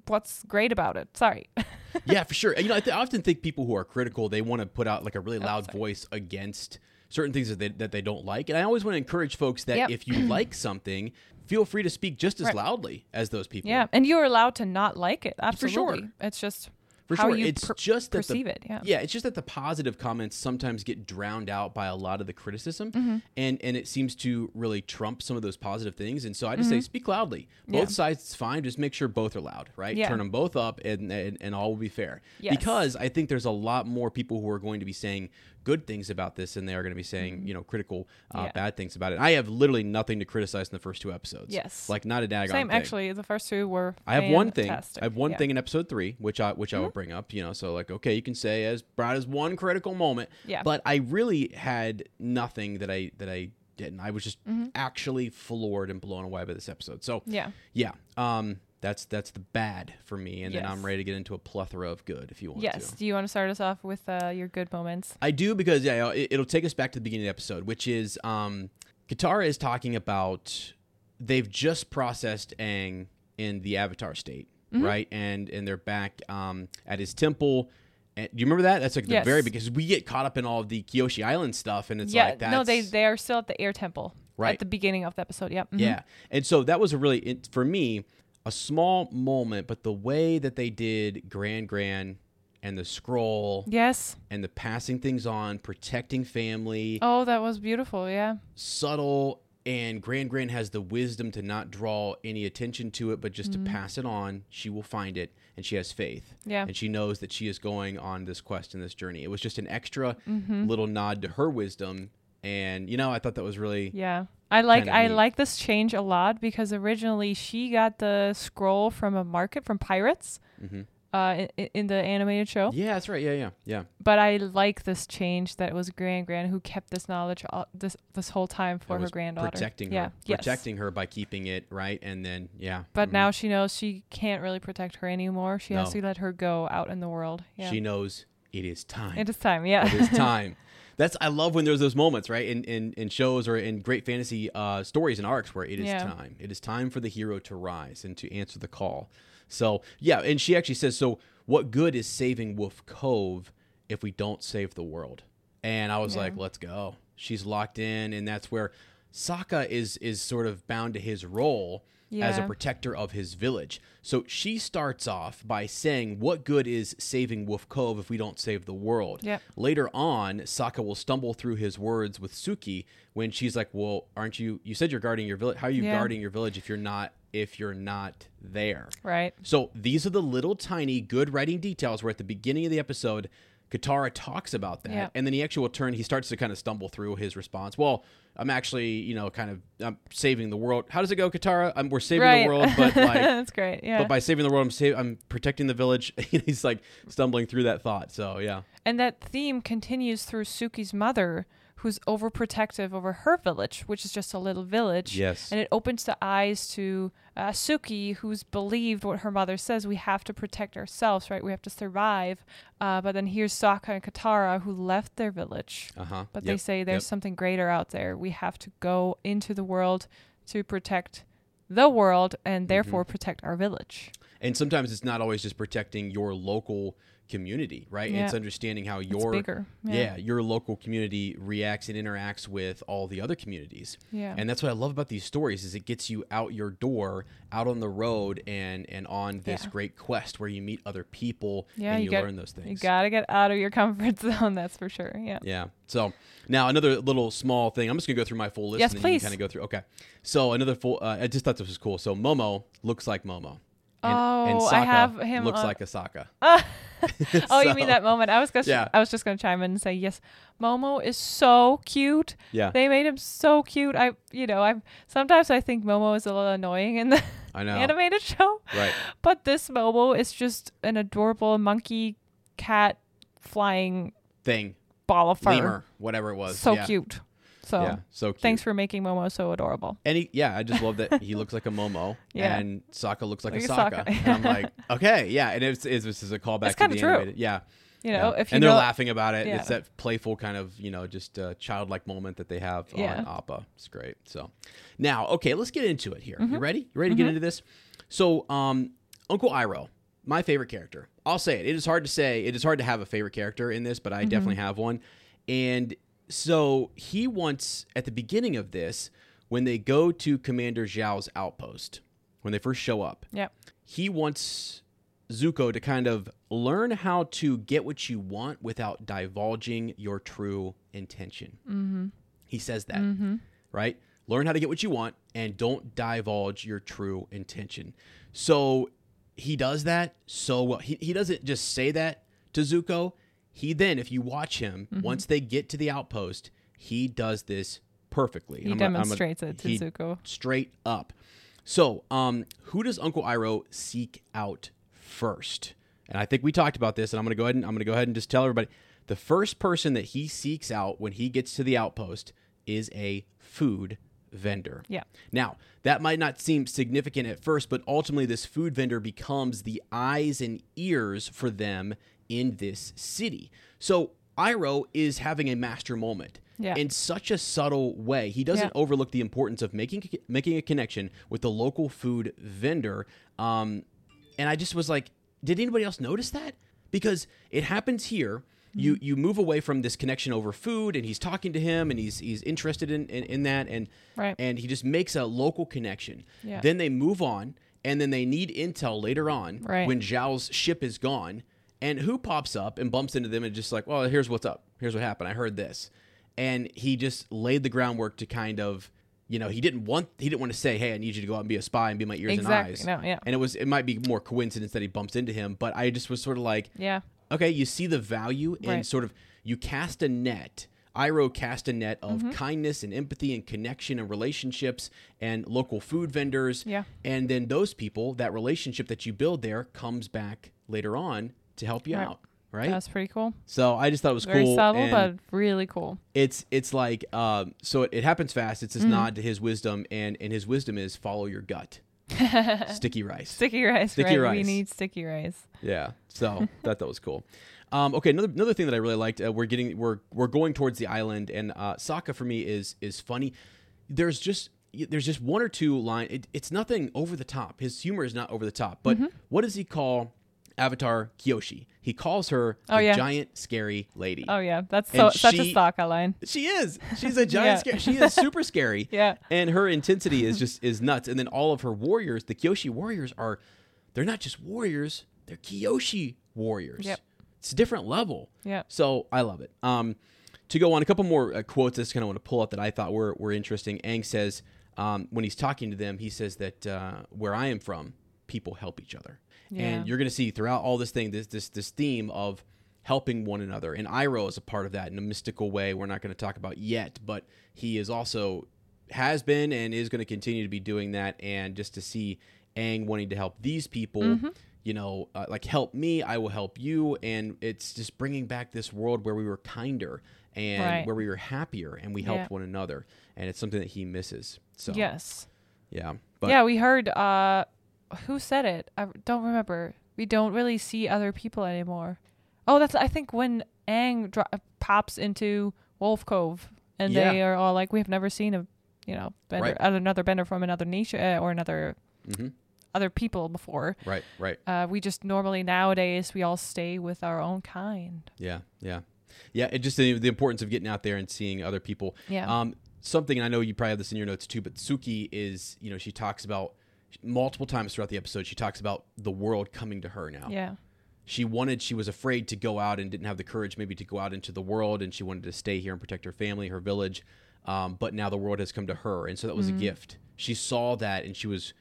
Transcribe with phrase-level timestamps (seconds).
[0.08, 1.16] what's great about it.
[1.16, 1.50] Sorry.
[2.06, 2.54] yeah, for sure.
[2.58, 4.88] You know, I, th- I often think people who are critical they want to put
[4.88, 5.78] out like a really Oh, loud sorry.
[5.80, 8.98] voice against certain things that they, that they don't like, and I always want to
[8.98, 9.90] encourage folks that Yep.
[9.92, 11.12] if you like something,
[11.46, 12.56] feel free to speak just as Right.
[12.56, 13.70] loudly as those people.
[13.70, 15.36] Yeah, and you're allowed to not like it.
[15.58, 15.92] for sure.
[15.94, 16.10] Absolutely.
[16.22, 16.70] It's just
[17.08, 18.64] For how sure, you it's per- just that perceive the, it.
[18.68, 18.80] Yeah.
[18.84, 22.28] yeah, it's just that the positive comments sometimes get drowned out by a lot of
[22.28, 23.18] the criticism, Mm-hmm.
[23.38, 26.24] and and it seems to really trump some of those positive things.
[26.26, 27.48] And so I just say, speak loudly.
[27.68, 27.76] Both Mm-hmm.
[27.76, 27.86] Yeah.
[27.86, 28.64] sides, it's fine.
[28.64, 29.96] Just make sure both are loud, right?
[29.96, 30.08] Yeah.
[30.08, 32.22] Turn them both up, and, and and all will be fair.
[32.40, 32.56] Yes.
[32.58, 35.30] Because I think there's a lot more people who are going to be saying
[35.66, 38.38] good things about this, and they are going to be saying you know critical, uh,
[38.38, 38.46] Mm-hmm.
[38.46, 38.52] Yeah.
[38.54, 39.20] bad things about it.
[39.20, 41.54] I have literally nothing to criticize in the first two episodes.
[41.54, 41.88] Yes.
[41.90, 42.68] like not a daggone Same.
[42.68, 42.78] thing.
[42.78, 43.96] Actually, the first two were.
[44.08, 44.70] I have one thing.
[44.72, 45.36] I have one Yeah.
[45.36, 45.40] Mm-hmm.
[45.40, 47.34] thing in episode three, which I which I will bring up.
[47.34, 50.30] You know, so like okay, you can say as broad as one critical moment.
[50.46, 50.64] Yeah.
[50.64, 54.00] But I really had nothing that I that I didn't.
[54.00, 54.38] I was just
[54.76, 57.04] actually floored and blown away by this episode.
[57.04, 57.50] So Yeah.
[57.74, 61.34] yeah, um, that's that's the bad for me, and then I'm ready to get into
[61.34, 62.92] a plethora of good if you want Yes.
[62.92, 62.98] to.
[62.98, 65.16] Do you want to start us off with uh, your good moments?
[65.22, 67.64] I do because yeah, it, it'll take us back to the beginning of the episode,
[67.66, 68.70] which is um,
[69.10, 70.74] Katara is talking about
[71.20, 73.08] they've just processed Aang
[73.38, 74.84] in the Avatar state, Mm-hmm.
[74.84, 75.08] right?
[75.12, 77.70] And and they're back um, at his temple.
[78.16, 78.80] And, do you remember that?
[78.80, 79.26] That's like the Yes.
[79.26, 82.14] very because we get caught up in all of the Kyoshi Island stuff, and it's
[82.14, 82.26] yeah.
[82.30, 84.16] like that's no, they they are still at the air temple.
[84.36, 84.54] Right.
[84.54, 85.52] At the beginning of the episode.
[85.52, 85.72] Yep.
[85.72, 85.80] mhm.
[85.80, 86.02] Yeah.
[86.32, 88.04] And so that was a really, it, for me,
[88.48, 92.18] a small moment, but the way that they did Grand Grand
[92.64, 94.16] and the scroll Yes.
[94.32, 98.10] and the passing things on, protecting family, Oh, that was beautiful.
[98.10, 98.38] Yeah.
[98.56, 99.43] subtle.
[99.66, 103.54] And Grand Grand has the wisdom to not draw any attention to it, but just
[103.54, 104.44] to pass it on.
[104.50, 106.34] She will find it, and she has faith.
[106.46, 106.64] Yeah.
[106.68, 109.24] And she knows that she is going on this quest and this journey.
[109.24, 110.68] It was just an extra Mm-hmm.
[110.68, 112.10] little nod to her wisdom.
[112.44, 113.90] And, you know, I thought that was really.
[113.94, 114.26] Yeah.
[114.52, 115.14] I like I neat.
[115.16, 119.80] like this change a lot because originally she got the scroll from a market from
[119.80, 120.40] pirates,
[121.14, 122.70] uh, in, in the animated show.
[122.70, 122.80] Mm-hmm.
[122.80, 123.22] Yeah, that's right.
[123.22, 123.84] Yeah, yeah, yeah.
[124.04, 127.68] But I like this change that it was Grand Grand who kept this knowledge all,
[127.74, 129.52] this this whole time for her granddaughter.
[129.52, 130.06] protecting yeah.
[130.06, 130.38] her, Yes.
[130.40, 132.84] protecting her by keeping it right, and then yeah.
[132.94, 133.14] But mhm.
[133.14, 135.60] now she knows she can't really protect her anymore.
[135.60, 137.44] She has to let her go out in the world.
[137.56, 137.70] Yeah.
[137.70, 139.18] she knows it is time.
[139.18, 139.66] it is time.
[139.66, 139.86] Yeah.
[139.86, 140.56] it is time.
[140.98, 142.48] That's I love when there's those moments, right?
[142.48, 145.86] In in, in shows or in great fantasy uh, stories and arcs where it is
[145.86, 146.04] Yeah.
[146.04, 146.36] time.
[146.40, 149.10] It is time for the hero to rise and to answer the call.
[149.48, 153.52] So yeah, and she actually says, "So what good is saving Wolf Cove
[153.90, 155.24] if we don't save the world?"
[155.64, 156.22] And I was Yeah.
[156.24, 158.72] like, "Let's go." She's locked in, and that's where
[159.12, 161.84] Sokka is is sort of bound to his role
[162.22, 163.82] as a protector of his village.
[164.04, 168.38] So she starts off by saying, "What good is saving Wolf Cove if we don't
[168.40, 169.42] save the world?" Yep.
[169.56, 174.38] Later on, Sokka will stumble through his words with Suki when she's like, "Well, aren't
[174.38, 174.60] you?
[174.64, 175.58] You said you're guarding your village.
[175.58, 175.94] How are you Yeah.
[175.98, 179.34] guarding your village if you're not if you're not there?" right.
[179.44, 182.80] So these are the little tiny good writing details where at the beginning of the
[182.80, 183.30] episode,
[183.72, 185.10] Katara talks about that, Yeah.
[185.16, 185.94] and then he actually will turn.
[185.94, 187.76] He starts to kind of stumble through his response.
[187.78, 190.86] Well, I'm actually, you know, kind of I'm saving the world.
[190.90, 191.74] How does it go, Katara?
[191.76, 192.44] I'm, we're saving right.
[192.44, 193.82] the world, but like that's great.
[193.84, 194.00] Yeah.
[194.00, 196.14] but by saving the world, I'm save, I'm protecting the village.
[196.18, 198.12] He's like stumbling through that thought.
[198.12, 201.46] So yeah, And that theme continues through Suki's mother,
[201.84, 205.18] who's overprotective over her village, which is just a little village.
[205.18, 205.52] Yes.
[205.52, 209.86] And it opens the eyes to uh, Suki, who's believed what her mother says.
[209.86, 211.44] We have to protect ourselves, right?
[211.44, 212.44] We have to survive.
[212.82, 215.92] Uh, but then here's Sokka and Katara, who left their village.
[215.98, 216.26] uh huh.
[216.34, 218.18] But they say there's something greater out there.
[218.18, 220.08] We have to go into the world
[220.48, 221.24] to protect
[221.70, 222.54] the world Mm-hmm.
[222.54, 224.12] and therefore protect our village.
[224.44, 226.96] And sometimes it's not always just protecting your local
[227.30, 228.12] community, right?
[228.12, 228.26] Yeah.
[228.26, 229.66] It's understanding how your bigger.
[229.84, 230.18] yeah.
[230.18, 233.98] your local community reacts and interacts with all the other communities.
[234.12, 234.36] Yeah.
[234.38, 237.26] And that's what I love about these stories is it gets you out your door,
[237.52, 239.70] out on the road and and on this Yeah.
[239.70, 242.68] great quest where you meet other people Yeah, and you you, learn those things.
[242.70, 245.16] You gotta get out of your comfort zone, that's for sure.
[245.18, 245.40] Yeah.
[245.44, 245.68] Yeah.
[245.88, 246.12] So
[246.50, 247.90] now another little small thing.
[247.90, 249.22] I'm just gonna go through my full list Yes, and then you please.
[249.22, 249.62] can kind of go through.
[249.64, 249.82] Okay.
[250.24, 251.00] So another full.
[251.02, 251.98] Uh, I just thought this was cool.
[251.98, 253.60] So Momo looks like Momo.
[254.04, 254.14] And,
[254.60, 256.28] Oh, I Sokka have him Looks on- like Asaka.
[257.50, 258.30] Oh, you mean that moment?
[258.30, 258.88] I was gonna, Yeah.
[258.94, 260.22] I was just gonna chime in and say yes.
[260.62, 262.36] Momo is so cute.
[262.54, 262.72] Yeah.
[262.72, 263.96] They made him so cute.
[263.96, 264.76] I, you know, I
[265.08, 267.22] sometimes I think Momo is a little annoying in the
[267.54, 267.76] I know.
[267.76, 268.94] animated show, Right.
[269.22, 272.16] but this Momo is just an adorable monkey
[272.56, 273.00] cat
[273.42, 274.14] flying
[274.46, 274.76] Thing.
[275.08, 275.52] ball of fur.
[275.52, 275.86] Lemur.
[275.98, 276.58] Whatever it was.
[276.58, 276.86] So yeah.
[276.86, 277.20] cute.
[277.66, 277.96] So Yeah.
[278.12, 278.42] So cute.
[278.42, 279.98] thanks for making Momo so adorable.
[280.06, 282.58] And he, yeah, I just love that he looks like a Momo, Yeah.
[282.58, 284.06] and Sokka looks like Like a Sokka.
[284.06, 284.08] Sokka.
[284.08, 286.98] and I'm like, okay, yeah, and it's, it's this is a callback It's to the
[286.98, 287.10] true.
[287.10, 287.62] animated, yeah.
[288.04, 288.42] You know, yeah.
[288.42, 289.48] if you and they're know, laughing about it.
[289.48, 289.56] Yeah.
[289.60, 293.20] It's that playful kind of you know just uh, childlike moment that they have Yeah.
[293.20, 293.66] on Appa.
[293.78, 294.18] It's great.
[294.26, 294.52] So
[294.98, 296.36] now, okay, let's get into it here.
[296.38, 296.54] Mm-hmm.
[296.56, 296.80] You ready?
[296.80, 297.62] You ready to get into this?
[298.10, 298.90] So, um,
[299.30, 299.88] Uncle Iroh,
[300.26, 301.08] my favorite character.
[301.26, 301.66] I'll say it.
[301.66, 302.44] It is hard to say.
[302.44, 305.00] It is hard to have a favorite character in this, but I definitely have one.
[305.48, 305.96] And
[306.30, 309.10] so he wants at the beginning of this
[309.50, 312.02] when they go to Commander Zhao's outpost
[312.42, 313.48] when they first show up yeah,
[313.84, 314.82] he wants
[315.32, 320.76] Zuko to kind of learn how to get what you want without divulging your true
[320.94, 321.58] intention.
[321.68, 322.08] Mm-hmm.
[322.46, 323.00] He says that,
[323.72, 323.98] right?
[324.28, 327.94] Learn how to get what you want and don't divulge your true intention.
[328.32, 328.90] So
[329.36, 330.80] he does that so well.
[330.80, 333.14] He, he doesn't just say that to Zuko.
[333.56, 337.80] He then, if you watch him, once they get to the outpost, he does this
[338.10, 338.62] perfectly.
[338.64, 340.18] he I'm gonna- I'm demonstrates it to he- Zuko.
[340.24, 341.14] straight up.
[341.64, 345.76] So, um, who does Uncle Iroh seek out first?
[346.10, 347.86] And I think we talked about this, and I'm gonna go ahead and I'm gonna
[347.86, 348.68] go ahead and just tell everybody
[349.08, 352.34] the first person that he seeks out when he gets to the outpost
[352.66, 353.98] is a food
[354.32, 354.84] vendor.
[354.88, 355.04] Yeah.
[355.32, 359.82] Now, that might not seem significant at first, but ultimately, this food vendor becomes the
[359.92, 361.94] eyes and ears for them
[362.30, 363.52] in this city.
[363.80, 366.40] So, Iroh is having a master moment.
[366.60, 366.76] Yeah.
[366.76, 368.72] In such a subtle way, he doesn't Yeah.
[368.82, 373.06] overlook the importance of making making a connection with the local food vendor.
[373.38, 373.84] Um,
[374.38, 375.12] and I just was like,
[375.44, 376.56] did anybody else notice that?
[376.92, 378.44] Because it happens here.
[378.76, 379.04] You Mm-hmm.
[379.06, 382.20] you move away from this connection over food, and he's talking to him, and he's
[382.20, 384.36] he's interested in in, in that, and Right.
[384.40, 386.24] and he just makes a local connection.
[386.44, 386.60] Yeah.
[386.62, 389.88] Then they move on, and then they need intel later on Right.
[389.88, 391.44] when Zhao's ship is gone.
[391.84, 394.64] And who pops up and bumps into them and just like, well, here's what's up.
[394.80, 395.28] Here's what happened.
[395.28, 395.92] I heard this,
[396.38, 398.90] and he just laid the groundwork to kind of,
[399.28, 401.28] you know, he didn't want he didn't want to say, hey, I need you to
[401.28, 402.56] go out and be a spy and be my ears Exactly.
[402.56, 402.86] and eyes.
[403.04, 403.20] No, yeah.
[403.26, 405.90] And it was it might be more coincidence that he bumps into him, but I
[405.90, 407.02] just was sort of like, Yeah.
[407.32, 408.86] okay, you see the value in Right.
[408.86, 409.14] sort of
[409.44, 410.68] you cast a net.
[410.96, 412.32] Iroh cast a net of Mm-hmm.
[412.32, 416.64] kindness and empathy and connection and relationships and local food vendors.
[416.68, 416.84] Yeah.
[417.04, 421.66] And then those people, that relationship that you build there comes back later on to
[421.66, 422.08] help you Right.
[422.08, 422.20] out.
[422.52, 422.70] Right.
[422.70, 423.34] That's pretty cool.
[423.48, 424.56] so I just thought it was Very cool.
[424.56, 425.98] subtle, and but really cool.
[426.14, 428.62] it's it's like um, so it, it happens fast.
[428.62, 428.90] It's Mm-hmm.
[428.92, 431.80] nod to his wisdom, and and his wisdom is follow your gut.
[432.70, 433.32] Sticky rice.
[433.32, 434.36] Sticky rice, Sticky right?
[434.38, 435.48] We need sticky rice.
[435.62, 435.92] Yeah.
[436.10, 437.26] So that that was cool.
[437.72, 439.20] Um, okay, another another thing that I really liked.
[439.20, 442.76] Uh, we're getting we're we're going towards the island, and uh, Sokka for me is
[442.82, 443.34] is funny.
[443.90, 446.08] There's just there's just one or two line.
[446.12, 447.60] It, it's nothing over the top.
[447.62, 448.80] His humor is not over the top.
[448.84, 449.06] But Mm-hmm.
[449.30, 450.14] what does he call
[450.58, 451.66] Avatar Kyoshi?
[451.82, 452.96] He calls her the Oh, yeah.
[452.96, 454.24] giant scary lady.
[454.28, 456.16] Oh yeah, that's so such a Sokka line.
[456.24, 456.80] She is.
[456.98, 457.66] She's a giant.
[457.66, 457.78] Yeah.
[457.78, 457.80] scary.
[457.80, 458.88] She is super scary.
[458.92, 459.16] Yeah.
[459.30, 461.08] And her intensity is just is nuts.
[461.08, 463.40] And then all of her warriors, the Kyoshi warriors, are
[463.94, 465.06] they're not just warriors.
[465.26, 466.86] They're Kyoshi warriors.
[466.86, 467.00] Yep.
[467.40, 468.30] It's a different level.
[468.44, 468.64] Yeah.
[468.70, 469.52] So I love it.
[469.62, 469.96] Um,
[470.50, 472.40] to go on a couple more uh, quotes, I just kind of want to pull
[472.42, 473.80] up that I thought were were interesting.
[473.84, 474.42] Aang says
[474.78, 477.94] um, when he's talking to them, he says that uh, where I am from,
[478.28, 479.20] people help each other.
[479.54, 479.64] Yeah.
[479.64, 482.44] And you're going to see throughout all this thing this this this theme of
[482.84, 483.74] helping one another.
[483.74, 485.74] And Iroh is a part of that in a mystical way.
[485.74, 488.48] We're not going to talk about yet, but he is also
[488.92, 491.16] has been and is going to continue to be doing that.
[491.24, 492.20] And just to see
[492.58, 494.28] Aang wanting to help these people, Mm-hmm.
[494.64, 498.52] you know, uh, like help me, I will help you, and it's just bringing back
[498.52, 500.02] this world where we were kinder
[500.36, 500.86] and Right.
[500.86, 502.28] where we were happier and we helped Yeah.
[502.28, 502.86] one another.
[503.16, 504.40] And it's something that he misses.
[504.58, 505.28] So Yes.
[505.70, 506.90] yeah, but yeah, we heard.
[506.90, 507.46] Uh,
[507.96, 508.70] who said it?
[508.78, 509.76] I don't remember.
[509.98, 512.00] We don't really see other people anymore.
[512.48, 514.24] Oh, that's I think when Aang dro-
[514.60, 518.46] pops into Wolf Cove, and they are all like, "We have never seen a,
[518.86, 519.62] you know, bender, Right.
[519.62, 521.76] uh, another bender from another nation uh, or another
[522.08, 522.34] Mhm.
[522.74, 524.40] other people before." right, right.
[524.48, 528.10] Uh, we just normally nowadays we all stay with our own kind.
[528.18, 528.82] Yeah, yeah,
[529.32, 529.48] yeah.
[529.52, 531.96] It just the, the importance of getting out there and seeing other people.
[532.10, 532.28] Yeah.
[532.30, 535.08] Um, something and I know you probably have this in your notes too, but Suki
[535.12, 536.56] is you know she talks about
[537.02, 538.28] multiple times throughout the episode.
[538.28, 540.28] She talks about the world coming to her now.
[540.30, 540.56] Yeah.
[541.06, 543.84] She wanted, she was afraid to go out and didn't have the courage maybe to
[543.84, 546.48] go out into the world, and she wanted to stay here and protect her family,
[546.48, 547.04] her village.
[547.46, 549.58] Um, but now the world has come to her, and so that was Mm-hmm.
[549.58, 549.98] a gift.
[550.16, 551.54] She saw that, and she was,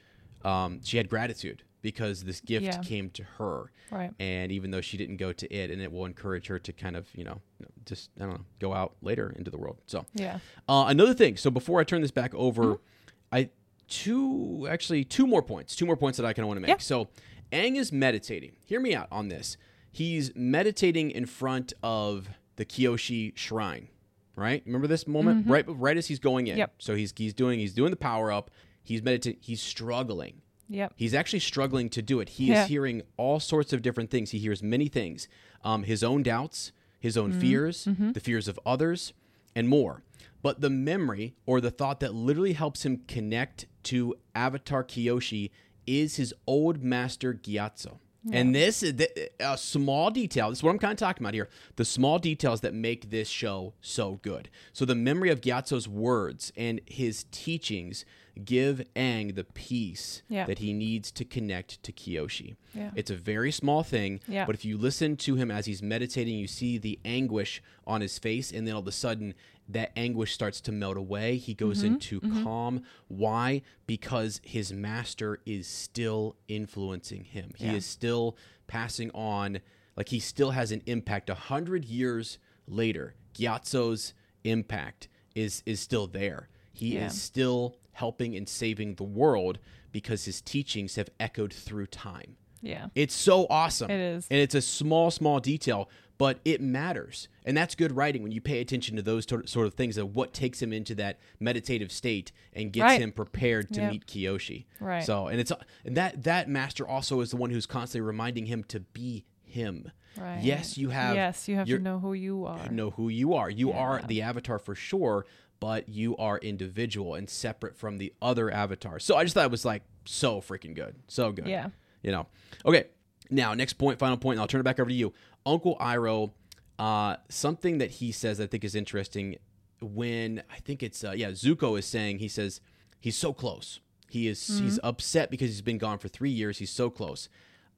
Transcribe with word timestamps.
um, 0.44 0.80
she 0.84 0.96
had 0.96 1.08
gratitude 1.08 1.64
because 1.80 2.22
this 2.22 2.40
gift 2.40 2.66
Yeah. 2.66 2.78
came 2.82 3.10
to 3.10 3.24
her. 3.38 3.72
Right. 3.90 4.12
And 4.20 4.52
even 4.52 4.70
though 4.70 4.80
she 4.80 4.96
didn't 4.96 5.16
go 5.16 5.32
to 5.32 5.52
it, 5.52 5.72
and 5.72 5.82
it 5.82 5.90
will 5.90 6.04
encourage 6.04 6.46
her 6.46 6.60
to 6.60 6.72
kind 6.72 6.94
of, 6.94 7.08
you 7.16 7.24
know, 7.24 7.40
just 7.84 8.10
I 8.20 8.26
don't 8.26 8.34
know, 8.34 8.44
go 8.60 8.72
out 8.72 8.94
later 9.02 9.32
into 9.36 9.50
the 9.50 9.58
world. 9.58 9.78
So 9.86 10.06
Yeah. 10.14 10.38
uh, 10.68 10.84
another 10.86 11.14
thing. 11.14 11.36
So 11.36 11.50
before 11.50 11.80
I 11.80 11.84
turn 11.84 12.00
this 12.00 12.12
back 12.12 12.32
over, 12.36 12.62
Mm-hmm. 12.74 12.82
I 13.34 13.50
two 13.88 14.66
actually 14.70 15.04
two 15.04 15.26
more 15.26 15.42
points. 15.42 15.74
Two 15.76 15.86
more 15.86 15.96
points 15.96 16.16
that 16.18 16.24
I 16.26 16.32
kind 16.32 16.44
of 16.44 16.48
want 16.48 16.56
to 16.58 16.60
make. 16.62 16.68
Yeah. 16.68 16.76
So 16.78 17.08
Aang 17.52 17.76
is 17.76 17.92
meditating. 17.92 18.52
Hear 18.64 18.80
me 18.80 18.94
out 18.94 19.08
on 19.12 19.28
this. 19.28 19.56
He's 19.90 20.32
meditating 20.34 21.10
in 21.10 21.26
front 21.26 21.72
of 21.82 22.28
the 22.56 22.64
Kyoshi 22.64 23.36
shrine. 23.36 23.88
Right? 24.34 24.62
Remember 24.64 24.86
this 24.86 25.06
moment? 25.06 25.46
Right 25.46 25.64
right 25.68 25.96
as 25.96 26.06
he's 26.06 26.18
going 26.18 26.46
in. 26.46 26.52
Mm-hmm. 26.54 26.58
Yep. 26.60 26.74
So 26.78 26.94
he's 26.94 27.12
he's 27.16 27.34
doing 27.34 27.58
he's 27.58 27.74
doing 27.74 27.90
the 27.90 27.96
power 27.96 28.32
up. 28.32 28.50
He's 28.82 29.02
meditating. 29.02 29.40
He's 29.42 29.60
struggling. 29.60 30.40
Yep. 30.68 30.94
He's 30.96 31.12
actually 31.12 31.40
struggling 31.40 31.90
to 31.90 32.00
do 32.00 32.18
it. 32.20 32.30
He 32.30 32.46
Yeah. 32.46 32.62
is 32.62 32.68
hearing 32.68 33.02
all 33.18 33.40
sorts 33.40 33.74
of 33.74 33.82
different 33.82 34.10
things. 34.10 34.30
He 34.30 34.38
hears 34.38 34.62
many 34.62 34.88
things 34.88 35.28
um, 35.64 35.82
his 35.82 36.02
own 36.02 36.22
doubts, 36.22 36.72
his 36.98 37.14
Mm-hmm. 37.16 37.24
own 37.24 37.32
fears, 37.40 37.84
the 37.84 38.20
fears 38.20 38.48
of 38.48 38.58
others, 38.64 39.12
and 39.54 39.68
more. 39.68 40.02
But 40.42 40.60
the 40.60 40.70
memory 40.70 41.34
or 41.46 41.60
the 41.60 41.70
thought 41.70 42.00
that 42.00 42.14
literally 42.14 42.52
helps 42.54 42.84
him 42.84 43.02
connect 43.08 43.66
to 43.84 44.14
Avatar 44.34 44.82
Kyoshi 44.84 45.50
is 45.86 46.16
his 46.16 46.34
old 46.46 46.82
master 46.82 47.32
Gyatso. 47.32 47.98
And 48.30 48.54
this 48.54 48.84
is 48.84 49.04
a 49.40 49.58
small 49.58 50.08
detail. 50.12 50.48
This 50.48 50.58
is 50.60 50.62
what 50.62 50.70
I'm 50.70 50.78
kind 50.78 50.92
of 50.92 50.98
talking 50.98 51.24
about 51.24 51.34
here. 51.34 51.48
The 51.74 51.84
small 51.84 52.20
details 52.20 52.60
that 52.60 52.72
make 52.72 53.10
this 53.10 53.28
show 53.28 53.74
so 53.80 54.20
good. 54.22 54.48
So 54.72 54.84
the 54.84 54.94
memory 54.94 55.30
of 55.30 55.40
Gyatso's 55.40 55.88
words 55.88 56.52
and 56.56 56.80
his 56.86 57.24
teachings 57.32 58.04
give 58.44 58.80
Aang 58.94 59.34
the 59.34 59.42
peace 59.42 60.22
Yeah. 60.28 60.46
that 60.46 60.60
he 60.60 60.72
needs 60.72 61.10
to 61.10 61.24
connect 61.24 61.82
to 61.82 61.92
Kyoshi. 61.92 62.54
Yeah. 62.74 62.92
It's 62.94 63.10
a 63.10 63.16
very 63.16 63.50
small 63.50 63.82
thing, 63.82 64.20
Yeah. 64.28 64.46
but 64.46 64.54
if 64.54 64.64
you 64.64 64.78
listen 64.78 65.16
to 65.16 65.34
him 65.34 65.50
as 65.50 65.66
he's 65.66 65.82
meditating, 65.82 66.38
you 66.38 66.46
see 66.46 66.78
the 66.78 67.00
anguish 67.04 67.60
on 67.88 68.00
his 68.02 68.18
face, 68.20 68.52
and 68.52 68.66
then 68.68 68.74
all 68.74 68.80
of 68.82 68.86
a 68.86 68.92
sudden, 68.92 69.34
that 69.72 69.92
anguish 69.96 70.32
starts 70.32 70.60
to 70.62 70.72
melt 70.72 70.96
away. 70.96 71.36
He 71.36 71.54
goes 71.54 71.78
Mm-hmm. 71.82 71.94
into 71.94 72.20
calm. 72.42 72.82
Why? 73.08 73.62
Because 73.86 74.40
his 74.44 74.72
master 74.72 75.40
is 75.46 75.66
still 75.66 76.36
influencing 76.48 77.24
him. 77.24 77.52
He 77.56 77.66
Yeah. 77.66 77.72
is 77.74 77.86
still 77.86 78.36
passing 78.66 79.10
on, 79.12 79.60
like 79.96 80.08
he 80.10 80.20
still 80.20 80.50
has 80.52 80.72
an 80.72 80.82
impact. 80.86 81.28
A 81.30 81.34
hundred 81.34 81.84
years 81.84 82.38
later, 82.66 83.14
Gyatso's 83.34 84.14
impact 84.44 85.08
is 85.34 85.62
is 85.66 85.80
still 85.80 86.06
there. 86.06 86.48
He 86.72 86.94
Yeah. 86.94 87.06
is 87.06 87.20
still 87.20 87.76
helping 87.92 88.34
and 88.36 88.48
saving 88.48 88.94
the 88.94 89.04
world 89.04 89.58
because 89.90 90.24
his 90.24 90.40
teachings 90.40 90.94
have 90.96 91.10
echoed 91.20 91.52
through 91.52 91.86
time. 91.86 92.36
Yeah. 92.62 92.88
It's 92.94 93.14
so 93.14 93.46
awesome. 93.50 93.90
It 93.90 94.00
is. 94.00 94.26
And 94.30 94.40
it's 94.40 94.54
a 94.54 94.62
small, 94.62 95.10
small 95.10 95.40
detail, 95.40 95.90
but 96.16 96.40
it 96.44 96.60
matters. 96.60 97.28
And 97.44 97.56
that's 97.56 97.74
good 97.74 97.92
writing 97.96 98.22
when 98.22 98.32
you 98.32 98.40
pay 98.40 98.60
attention 98.60 98.96
to 98.96 99.02
those 99.02 99.26
sort 99.26 99.66
of 99.66 99.74
things 99.74 99.96
of 99.96 100.14
what 100.14 100.32
takes 100.32 100.62
him 100.62 100.72
into 100.72 100.94
that 100.96 101.18
meditative 101.40 101.90
state 101.90 102.30
and 102.52 102.72
gets 102.72 102.84
Right. 102.84 103.00
him 103.00 103.12
prepared 103.12 103.72
to 103.74 103.80
Yep. 103.80 103.90
meet 103.92 104.06
Kyoshi. 104.06 104.66
Right. 104.80 105.02
So, 105.04 105.26
and 105.26 105.40
it's 105.40 105.52
and 105.84 105.96
that 105.96 106.22
that 106.24 106.48
master 106.48 106.86
also 106.86 107.20
is 107.20 107.30
the 107.30 107.36
one 107.36 107.50
who's 107.50 107.66
constantly 107.66 108.06
reminding 108.06 108.46
him 108.46 108.62
to 108.64 108.80
be 108.80 109.24
him. 109.42 109.90
Right. 110.16 110.42
Yes, 110.42 110.76
you 110.78 110.90
have 110.90 111.14
Yes, 111.16 111.48
you 111.48 111.56
have 111.56 111.66
to 111.66 111.78
know 111.78 111.98
who 111.98 112.12
you 112.12 112.44
are. 112.46 112.68
know 112.70 112.90
who 112.90 113.08
you 113.08 113.34
are. 113.34 113.50
You 113.50 113.72
are 113.72 114.02
the 114.06 114.22
avatar 114.22 114.58
for 114.58 114.74
sure, 114.74 115.24
but 115.58 115.88
you 115.88 116.16
are 116.18 116.38
individual 116.38 117.14
and 117.14 117.28
separate 117.30 117.76
from 117.76 117.98
the 117.98 118.12
other 118.22 118.50
avatars. 118.50 119.04
So 119.04 119.16
I 119.16 119.24
just 119.24 119.34
thought 119.34 119.44
it 119.46 119.50
was 119.50 119.64
like 119.64 119.82
so 120.04 120.40
freaking 120.40 120.74
good. 120.74 120.96
So 121.08 121.32
good. 121.32 121.46
Yeah. 121.46 121.70
You 122.02 122.12
know. 122.12 122.26
Okay. 122.66 122.84
Now, 123.30 123.54
next 123.54 123.74
point, 123.74 123.98
final 123.98 124.16
point, 124.18 124.34
and 124.36 124.40
I'll 124.42 124.48
turn 124.48 124.60
it 124.60 124.64
back 124.64 124.78
over 124.78 124.90
to 124.90 124.94
you. 124.94 125.14
Uncle 125.46 125.76
Iroh, 125.80 126.32
uh, 126.78 127.16
something 127.28 127.78
that 127.78 127.90
he 127.92 128.12
says 128.12 128.40
I 128.40 128.46
think 128.46 128.64
is 128.64 128.74
interesting 128.74 129.36
when 129.80 130.42
I 130.50 130.56
think 130.58 130.82
it's 130.82 131.04
uh, 131.04 131.12
yeah, 131.12 131.30
Zuko 131.30 131.78
is 131.78 131.86
saying 131.86 132.18
he 132.18 132.28
says 132.28 132.60
he's 133.00 133.16
so 133.16 133.32
close. 133.32 133.80
He 134.08 134.28
is 134.28 134.46
he's 134.46 134.78
Mm-hmm. 134.78 134.86
upset 134.86 135.30
because 135.30 135.48
he's 135.48 135.62
been 135.62 135.78
gone 135.78 135.98
for 135.98 136.08
three 136.08 136.30
years. 136.30 136.58
He's 136.58 136.70
so 136.70 136.90
close. 136.90 137.28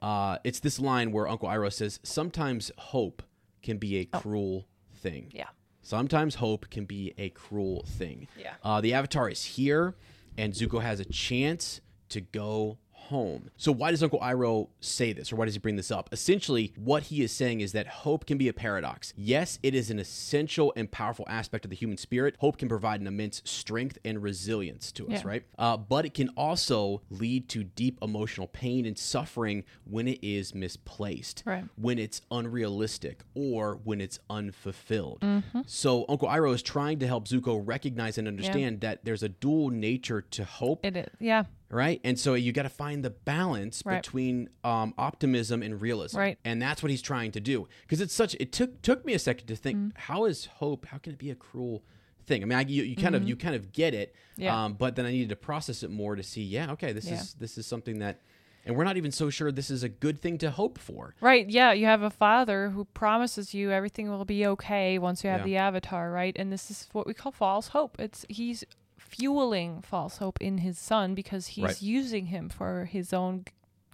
Uh, 0.01 0.37
it's 0.43 0.59
this 0.59 0.79
line 0.79 1.11
where 1.11 1.27
Uncle 1.27 1.47
Iroh 1.49 1.71
says, 1.71 1.99
"Sometimes 2.03 2.71
hope 2.77 3.23
can 3.63 3.77
be 3.77 3.97
a 3.97 4.05
cruel 4.05 4.67
thing." 4.93 5.27
Oh. 5.29 5.37
Yeah. 5.37 5.47
Sometimes 5.81 6.35
hope 6.35 6.69
can 6.69 6.85
be 6.85 7.13
a 7.17 7.29
cruel 7.29 7.85
thing. 7.87 8.27
Yeah. 8.39 8.53
Uh, 8.63 8.81
the 8.81 8.93
Avatar 8.93 9.29
is 9.29 9.43
here, 9.43 9.95
and 10.37 10.51
Zuko 10.53 10.81
has 10.81 10.99
a 10.99 11.05
chance 11.05 11.79
to 12.09 12.21
go 12.21 12.77
home. 13.09 13.49
So 13.57 13.71
why 13.71 13.91
does 13.91 14.01
Uncle 14.03 14.19
Iroh 14.19 14.69
say 14.79 15.13
this, 15.13 15.31
or 15.31 15.35
why 15.35 15.45
does 15.45 15.53
he 15.53 15.59
bring 15.59 15.75
this 15.75 15.91
up? 15.91 16.09
Essentially, 16.11 16.73
what 16.75 17.03
he 17.03 17.21
is 17.23 17.31
saying 17.31 17.61
is 17.61 17.71
that 17.73 17.87
hope 17.87 18.25
can 18.25 18.37
be 18.37 18.47
a 18.47 18.53
paradox. 18.53 19.13
Yes, 19.15 19.59
it 19.63 19.75
is 19.75 19.89
an 19.91 19.99
essential 19.99 20.73
and 20.75 20.89
powerful 20.91 21.25
aspect 21.29 21.65
of 21.65 21.69
the 21.69 21.75
human 21.75 21.97
spirit. 21.97 22.35
Hope 22.39 22.57
can 22.57 22.67
provide 22.69 23.01
an 23.01 23.07
immense 23.07 23.41
strength 23.45 23.97
and 24.03 24.21
resilience 24.23 24.91
to 24.93 25.05
us, 25.07 25.21
Yeah. 25.23 25.27
right? 25.27 25.43
Uh, 25.57 25.77
but 25.77 26.05
it 26.05 26.13
can 26.13 26.29
also 26.29 27.01
lead 27.09 27.47
to 27.49 27.63
deep 27.63 27.99
emotional 28.01 28.47
pain 28.47 28.85
and 28.85 28.97
suffering 28.97 29.63
when 29.85 30.07
it 30.07 30.19
is 30.23 30.55
misplaced 30.55 31.43
Right. 31.45 31.65
when 31.75 31.99
it's 31.99 32.21
unrealistic 32.31 33.21
or 33.35 33.79
when 33.83 34.01
it's 34.01 34.19
unfulfilled. 34.29 35.21
Mm-hmm. 35.21 35.61
So 35.65 36.05
Uncle 36.09 36.27
Iroh 36.27 36.53
is 36.55 36.61
trying 36.61 36.99
to 36.99 37.07
help 37.07 37.27
Zuko 37.27 37.61
recognize 37.63 38.17
and 38.17 38.27
understand 38.27 38.81
that 38.81 39.03
there's 39.05 39.23
a 39.23 39.29
dual 39.29 39.69
nature 39.69 40.21
to 40.21 40.43
hope, 40.45 40.85
It 40.85 40.95
is. 40.97 41.09
Yeah. 41.19 41.43
Right? 41.69 41.99
And 42.03 42.19
so 42.19 42.33
you 42.35 42.51
got 42.51 42.63
to 42.63 42.69
find 42.69 43.03
the 43.03 43.09
balance 43.09 43.81
Right. 43.85 44.01
between 44.01 44.49
um, 44.63 44.93
optimism 44.97 45.61
and 45.63 45.81
realism, 45.81 46.17
Right. 46.17 46.37
And 46.45 46.61
that's 46.61 46.81
what 46.83 46.89
he's 46.91 47.01
trying 47.01 47.31
to 47.33 47.39
do 47.39 47.67
because 47.81 48.01
it's 48.01 48.13
such. 48.13 48.35
It 48.39 48.51
took 48.51 48.81
took 48.81 49.05
me 49.05 49.13
a 49.13 49.19
second 49.19 49.47
to 49.47 49.55
think, 49.55 49.77
Mm-hmm. 49.77 49.89
how 49.95 50.25
is 50.25 50.45
hope? 50.45 50.85
How 50.87 50.97
can 50.97 51.13
it 51.13 51.19
be 51.19 51.29
a 51.31 51.35
cruel? 51.35 51.83
Thing. 52.27 52.41
I 52.41 52.45
mean, 52.47 52.57
I, 52.57 52.61
you, 52.61 52.81
you 52.81 52.95
kind 52.95 53.13
of 53.13 53.27
you 53.27 53.35
kind 53.35 53.53
of 53.55 53.71
get 53.71 53.93
it, 53.93 54.15
Mm-hmm. 54.33 54.41
Yeah. 54.41 54.63
um, 54.65 54.73
but 54.73 54.95
then 54.95 55.05
I 55.05 55.11
needed 55.11 55.29
to 55.29 55.35
process 55.35 55.83
it 55.83 55.91
more 55.91 56.15
to 56.15 56.23
see. 56.23 56.41
Yeah, 56.41 56.71
okay, 56.71 56.91
this 56.91 57.05
Yeah. 57.05 57.21
is 57.21 57.35
this 57.35 57.55
is 57.55 57.67
something 57.67 57.99
that, 57.99 58.19
and 58.65 58.75
we're 58.75 58.83
not 58.83 58.97
even 58.97 59.11
so 59.11 59.29
sure 59.29 59.51
this 59.51 59.69
is 59.69 59.83
a 59.83 59.89
good 59.89 60.19
thing 60.19 60.39
to 60.39 60.49
hope 60.49 60.79
for. 60.79 61.13
Right. 61.21 61.47
Yeah. 61.47 61.71
You 61.73 61.85
have 61.85 62.01
a 62.01 62.09
father 62.09 62.69
who 62.71 62.85
promises 62.85 63.53
you 63.53 63.69
everything 63.71 64.09
will 64.09 64.25
be 64.25 64.43
okay 64.47 64.97
once 64.97 65.23
you 65.23 65.29
have 65.29 65.41
Yeah. 65.41 65.45
the 65.45 65.57
avatar, 65.57 66.09
right? 66.09 66.35
And 66.35 66.51
this 66.51 66.71
is 66.71 66.87
what 66.93 67.05
we 67.05 67.13
call 67.13 67.31
false 67.31 67.67
hope. 67.67 67.95
It's 67.99 68.25
he's 68.27 68.63
fueling 69.09 69.81
false 69.81 70.17
hope 70.17 70.41
in 70.41 70.59
his 70.59 70.77
son 70.77 71.15
because 71.15 71.47
he's 71.47 71.63
Right. 71.63 71.81
using 71.81 72.27
him 72.27 72.49
for 72.49 72.85
his 72.85 73.13
own 73.13 73.45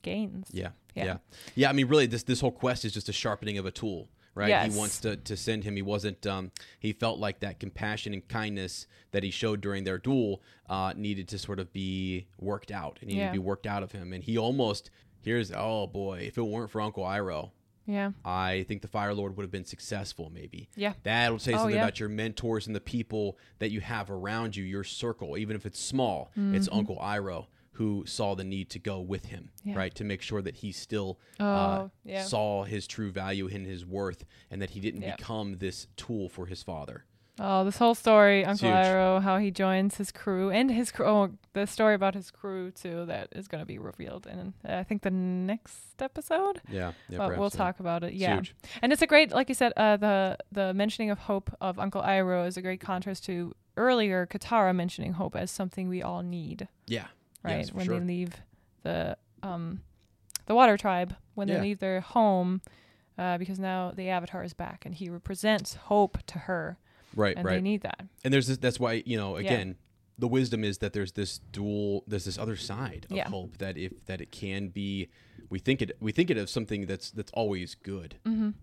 gains. 0.01 0.47
Yeah, 0.51 0.69
Yeah. 0.95 1.05
yeah, 1.05 1.17
yeah, 1.55 1.69
I 1.69 1.73
mean, 1.73 1.87
really, 1.87 2.07
this 2.07 2.23
this 2.23 2.41
whole 2.41 2.51
quest 2.51 2.85
is 2.85 2.93
just 2.93 3.09
a 3.09 3.13
sharpening 3.13 3.57
of 3.57 3.65
a 3.65 3.71
tool, 3.71 4.09
right? 4.33 4.49
Yes. 4.49 4.71
He 4.73 4.77
wants 4.79 4.99
to 5.01 5.15
to 5.17 5.37
send 5.37 5.63
him. 5.63 5.75
He 5.75 5.81
wasn't. 5.81 6.25
Um, 6.25 6.51
he 6.79 6.93
felt 6.93 7.19
like 7.19 7.39
that 7.41 7.59
compassion 7.59 8.13
and 8.13 8.27
kindness 8.27 8.87
that 9.11 9.23
he 9.23 9.29
showed 9.31 9.61
during 9.61 9.83
their 9.83 9.97
duel 9.97 10.41
uh, 10.69 10.93
needed 10.95 11.27
to 11.29 11.37
sort 11.37 11.59
of 11.59 11.71
be 11.73 12.27
worked 12.39 12.71
out. 12.71 12.97
It 13.01 13.07
needed 13.07 13.19
Yeah. 13.19 13.27
to 13.27 13.33
be 13.33 13.39
worked 13.39 13.67
out 13.67 13.83
of 13.83 13.91
him, 13.91 14.13
and 14.13 14.23
he 14.23 14.37
almost. 14.37 14.89
Here's 15.23 15.51
oh 15.51 15.85
boy, 15.85 16.21
if 16.25 16.37
it 16.39 16.41
weren't 16.41 16.71
for 16.71 16.81
Uncle 16.81 17.03
Iroh, 17.03 17.51
Yeah. 17.91 18.11
I 18.23 18.63
think 18.67 18.81
the 18.81 18.87
Fire 18.87 19.13
Lord 19.13 19.35
would 19.35 19.43
have 19.43 19.51
been 19.51 19.65
successful, 19.65 20.31
maybe. 20.33 20.69
Yeah. 20.75 20.93
That'll 21.03 21.39
say 21.39 21.53
Oh, 21.53 21.57
something 21.57 21.75
yeah. 21.75 21.83
about 21.83 21.99
your 21.99 22.09
mentors 22.09 22.67
and 22.67 22.75
the 22.75 22.79
people 22.81 23.37
that 23.59 23.71
you 23.71 23.81
have 23.81 24.09
around 24.09 24.55
you, 24.55 24.63
your 24.63 24.83
circle, 24.83 25.37
even 25.37 25.55
if 25.55 25.65
it's 25.65 25.79
small. 25.79 26.31
It's 26.35 26.67
Mm-hmm. 26.67 26.77
Uncle 26.77 26.97
Iroh 27.01 27.47
who 27.75 28.03
saw 28.05 28.35
the 28.35 28.43
need 28.43 28.69
to 28.69 28.79
go 28.79 28.99
with 28.99 29.25
him, 29.25 29.49
Yeah. 29.63 29.75
right? 29.77 29.95
To 29.95 30.03
make 30.03 30.21
sure 30.21 30.41
that 30.41 30.57
he 30.57 30.71
still 30.73 31.19
uh, 31.39 31.43
Oh, 31.83 31.91
yeah. 32.03 32.23
saw 32.23 32.63
his 32.63 32.85
true 32.85 33.11
value 33.11 33.47
and 33.47 33.65
his 33.65 33.85
worth 33.85 34.25
and 34.51 34.61
that 34.61 34.71
he 34.71 34.79
didn't 34.81 35.01
become 35.01 35.57
this 35.57 35.87
tool 35.95 36.27
for 36.29 36.45
his 36.47 36.61
father. 36.63 37.05
Oh, 37.39 37.63
this 37.63 37.77
whole 37.77 37.95
story, 37.95 38.45
Uncle 38.45 38.67
huge. 38.69 38.77
Iroh, 38.77 39.21
how 39.21 39.37
he 39.37 39.51
joins 39.51 39.95
his 39.97 40.11
crew 40.11 40.49
and 40.51 40.69
his 40.69 40.91
crew. 40.91 41.05
Oh, 41.05 41.31
the 41.53 41.65
story 41.65 41.95
about 41.95 42.13
his 42.13 42.29
crew 42.29 42.71
too 42.71 43.05
that 43.05 43.29
is 43.31 43.47
going 43.47 43.61
to 43.61 43.65
be 43.65 43.79
revealed 43.79 44.27
in 44.27 44.53
uh, 44.67 44.77
I 44.77 44.83
think 44.83 45.01
the 45.01 45.11
next 45.11 46.01
episode. 46.01 46.61
Yeah. 46.69 46.91
yeah 47.09 47.17
but 47.17 47.37
we'll 47.37 47.49
yeah. 47.51 47.57
talk 47.57 47.79
about 47.79 48.03
it. 48.03 48.07
It's 48.13 48.17
Yeah, 48.21 48.35
huge. 48.35 48.55
and 48.81 48.91
it's 48.93 49.01
a 49.01 49.07
great, 49.07 49.31
like 49.31 49.49
you 49.49 49.55
said, 49.55 49.73
uh, 49.77 49.97
the 49.97 50.37
the 50.51 50.73
mentioning 50.73 51.09
of 51.09 51.19
hope 51.19 51.55
of 51.61 51.79
Uncle 51.79 52.01
Iroh 52.01 52.45
is 52.47 52.57
a 52.57 52.61
great 52.61 52.81
contrast 52.81 53.23
to 53.25 53.55
earlier 53.77 54.27
Katara 54.27 54.75
mentioning 54.75 55.13
hope 55.13 55.35
as 55.35 55.49
something 55.49 55.87
we 55.87 56.03
all 56.03 56.21
need, 56.21 56.67
Yeah. 56.87 57.07
right? 57.43 57.59
Yes, 57.59 57.73
when 57.73 57.85
sure. 57.85 57.99
they 57.99 58.05
leave 58.05 58.35
the 58.83 59.17
um 59.41 59.81
the 60.47 60.53
Water 60.55 60.77
Tribe, 60.77 61.15
when 61.33 61.47
Yeah. 61.47 61.55
they 61.55 61.61
leave 61.61 61.79
their 61.79 62.01
home, 62.01 62.61
uh, 63.17 63.37
because 63.37 63.57
now 63.57 63.91
the 63.95 64.09
Avatar 64.09 64.43
is 64.43 64.53
back 64.53 64.85
and 64.85 64.93
he 64.95 65.09
represents 65.09 65.75
hope 65.75 66.17
to 66.27 66.39
her, 66.39 66.77
Right, 67.15 67.35
and 67.37 67.45
right. 67.45 67.55
they 67.55 67.61
need 67.61 67.81
that. 67.81 68.05
and 68.23 68.33
there's 68.33 68.47
this, 68.47 68.57
that's 68.57 68.79
why 68.79 69.03
you 69.05 69.17
know 69.17 69.37
Yeah. 69.37 69.45
again 69.45 69.75
the 70.17 70.27
wisdom 70.27 70.63
is 70.63 70.77
that 70.79 70.93
there's 70.93 71.13
this 71.13 71.39
dual 71.51 72.03
there's 72.07 72.25
this 72.25 72.37
other 72.37 72.55
side 72.55 73.07
of 73.09 73.17
Yeah. 73.17 73.29
hope 73.29 73.57
that 73.57 73.77
if 73.77 74.05
that 74.05 74.21
it 74.21 74.31
can 74.31 74.67
be 74.69 75.09
we 75.49 75.57
think 75.59 75.81
it 75.81 75.91
we 75.99 76.11
think 76.11 76.29
it 76.29 76.37
of 76.37 76.49
something 76.49 76.85
that's 76.85 77.09
that's 77.11 77.31
always 77.33 77.75
good 77.75 78.15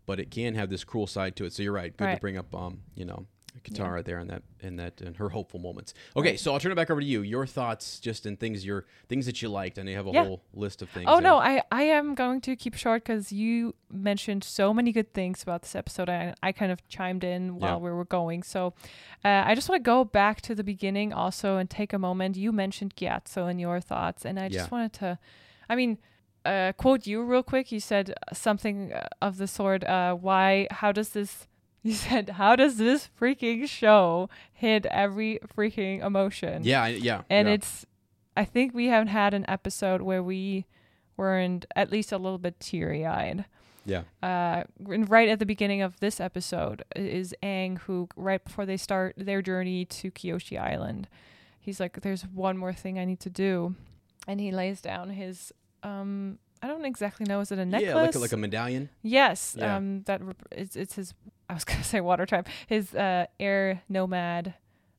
but 0.06 0.20
it 0.20 0.30
can 0.30 0.54
have 0.54 0.70
this 0.70 0.84
cruel 0.84 1.06
side 1.06 1.34
to 1.36 1.44
it 1.44 1.52
so 1.52 1.62
you're 1.62 1.72
right 1.72 1.96
good 1.96 2.04
to 2.04 2.10
Mm-hmm. 2.12 2.20
Bring 2.20 2.36
up 2.38 2.54
um 2.54 2.80
you 2.94 3.04
know 3.04 3.26
Katara 3.64 4.04
there 4.04 4.18
in 4.20 4.28
that 4.28 4.42
in 4.60 4.76
that 4.76 5.00
in 5.00 5.14
her 5.14 5.30
hopeful 5.30 5.58
moments 5.58 5.92
okay 6.16 6.36
so 6.36 6.52
I'll 6.52 6.60
turn 6.60 6.70
it 6.72 6.76
back 6.76 6.90
over 6.90 7.00
to 7.00 7.06
you 7.06 7.22
your 7.22 7.44
thoughts 7.46 7.98
just 7.98 8.24
in 8.24 8.36
things 8.36 8.64
your 8.64 8.86
things 9.08 9.26
that 9.26 9.42
you 9.42 9.48
liked 9.48 9.78
and 9.78 9.88
you 9.88 9.96
have 9.96 10.06
a 10.06 10.10
Yeah. 10.10 10.24
whole 10.24 10.42
list 10.54 10.80
of 10.82 10.88
things 10.90 11.06
Oh 11.08 11.18
no, 11.18 11.38
I 11.38 11.62
I 11.72 11.82
am 11.82 12.14
going 12.14 12.40
to 12.42 12.54
keep 12.56 12.74
short 12.74 13.02
because 13.04 13.32
you 13.32 13.74
mentioned 13.90 14.44
so 14.44 14.72
many 14.72 14.92
good 14.92 15.12
things 15.12 15.42
about 15.42 15.62
this 15.62 15.74
episode. 15.74 16.08
I 16.08 16.34
I 16.42 16.52
kind 16.52 16.70
of 16.70 16.86
chimed 16.88 17.24
in 17.24 17.56
while 17.58 17.78
Yeah. 17.78 17.84
we 17.84 17.90
were 17.90 18.04
going, 18.04 18.42
so 18.44 18.74
uh, 19.24 19.42
I 19.50 19.54
just 19.56 19.68
want 19.68 19.80
to 19.82 19.90
go 19.90 20.04
back 20.04 20.40
to 20.42 20.54
the 20.54 20.64
beginning 20.64 21.12
also 21.12 21.56
and 21.56 21.68
take 21.68 21.92
a 21.92 21.98
moment. 21.98 22.36
You 22.36 22.52
mentioned 22.52 22.94
Gyatso 22.94 23.50
in 23.50 23.58
your 23.58 23.80
thoughts, 23.80 24.24
and 24.24 24.38
I 24.38 24.48
just 24.48 24.68
Yeah. 24.70 24.74
wanted 24.76 24.92
to, 25.00 25.18
I 25.68 25.74
mean. 25.74 25.98
Uh, 26.44 26.72
quote 26.72 27.04
you 27.06 27.20
real 27.24 27.42
quick. 27.42 27.72
You 27.72 27.80
said 27.80 28.14
something 28.32 28.92
uh, 28.92 29.06
of 29.20 29.36
the 29.36 29.46
sort. 29.48 29.82
Uh, 29.84 30.14
why? 30.14 30.68
How 30.70 30.92
does 30.92 31.10
this? 31.10 31.47
You 31.82 31.94
said, 31.94 32.30
"How 32.30 32.56
does 32.56 32.76
this 32.76 33.08
freaking 33.20 33.68
show 33.68 34.28
hit 34.52 34.84
every 34.86 35.38
freaking 35.56 36.04
emotion?" 36.04 36.62
yeah 36.64 36.86
yeah 36.86 37.22
and 37.30 37.48
yeah. 37.48 37.54
it's 37.54 37.86
i 38.36 38.44
think 38.44 38.74
we 38.74 38.86
haven't 38.86 39.08
had 39.08 39.32
an 39.34 39.44
episode 39.48 40.02
where 40.02 40.22
we 40.22 40.66
weren't 41.16 41.64
at 41.74 41.90
least 41.90 42.12
a 42.12 42.18
little 42.18 42.38
bit 42.38 42.58
teary-eyed 42.60 43.44
yeah 43.84 44.02
uh 44.22 44.62
and 44.88 45.08
right 45.10 45.28
at 45.28 45.38
the 45.38 45.46
beginning 45.46 45.82
of 45.82 45.98
this 46.00 46.20
episode 46.20 46.82
is 46.94 47.34
Aang 47.42 47.78
who 47.78 48.08
right 48.16 48.42
before 48.44 48.66
they 48.66 48.76
start 48.76 49.14
their 49.16 49.42
journey 49.42 49.84
to 49.86 50.10
Kyoshi 50.10 50.58
Island 50.60 51.08
he's 51.58 51.80
like 51.80 52.00
there's 52.02 52.22
one 52.22 52.56
more 52.58 52.72
thing 52.72 52.98
I 52.98 53.04
need 53.04 53.20
to 53.20 53.30
do 53.30 53.74
and 54.26 54.40
he 54.40 54.50
lays 54.52 54.80
down 54.80 55.10
his 55.10 55.52
um 55.82 56.38
I 56.62 56.66
don't 56.68 56.84
exactly 56.84 57.24
know 57.26 57.40
is 57.40 57.50
it 57.50 57.58
a 57.58 57.64
necklace 57.64 57.88
yeah 57.88 57.94
like 57.96 58.14
a, 58.14 58.18
like 58.18 58.32
a 58.32 58.36
medallion 58.36 58.90
yes 59.02 59.56
Yeah. 59.58 59.76
um 59.76 60.02
that 60.02 60.22
rep- 60.22 60.46
it's, 60.52 60.76
it's 60.76 60.94
his 60.94 61.14
I 61.48 61.54
was 61.54 61.64
going 61.68 61.80
to 61.80 61.84
say 61.84 62.00
water 62.00 62.26
tribe 62.26 62.46
his 62.66 62.94
uh 62.94 63.26
air 63.38 63.82
nomad 63.88 64.54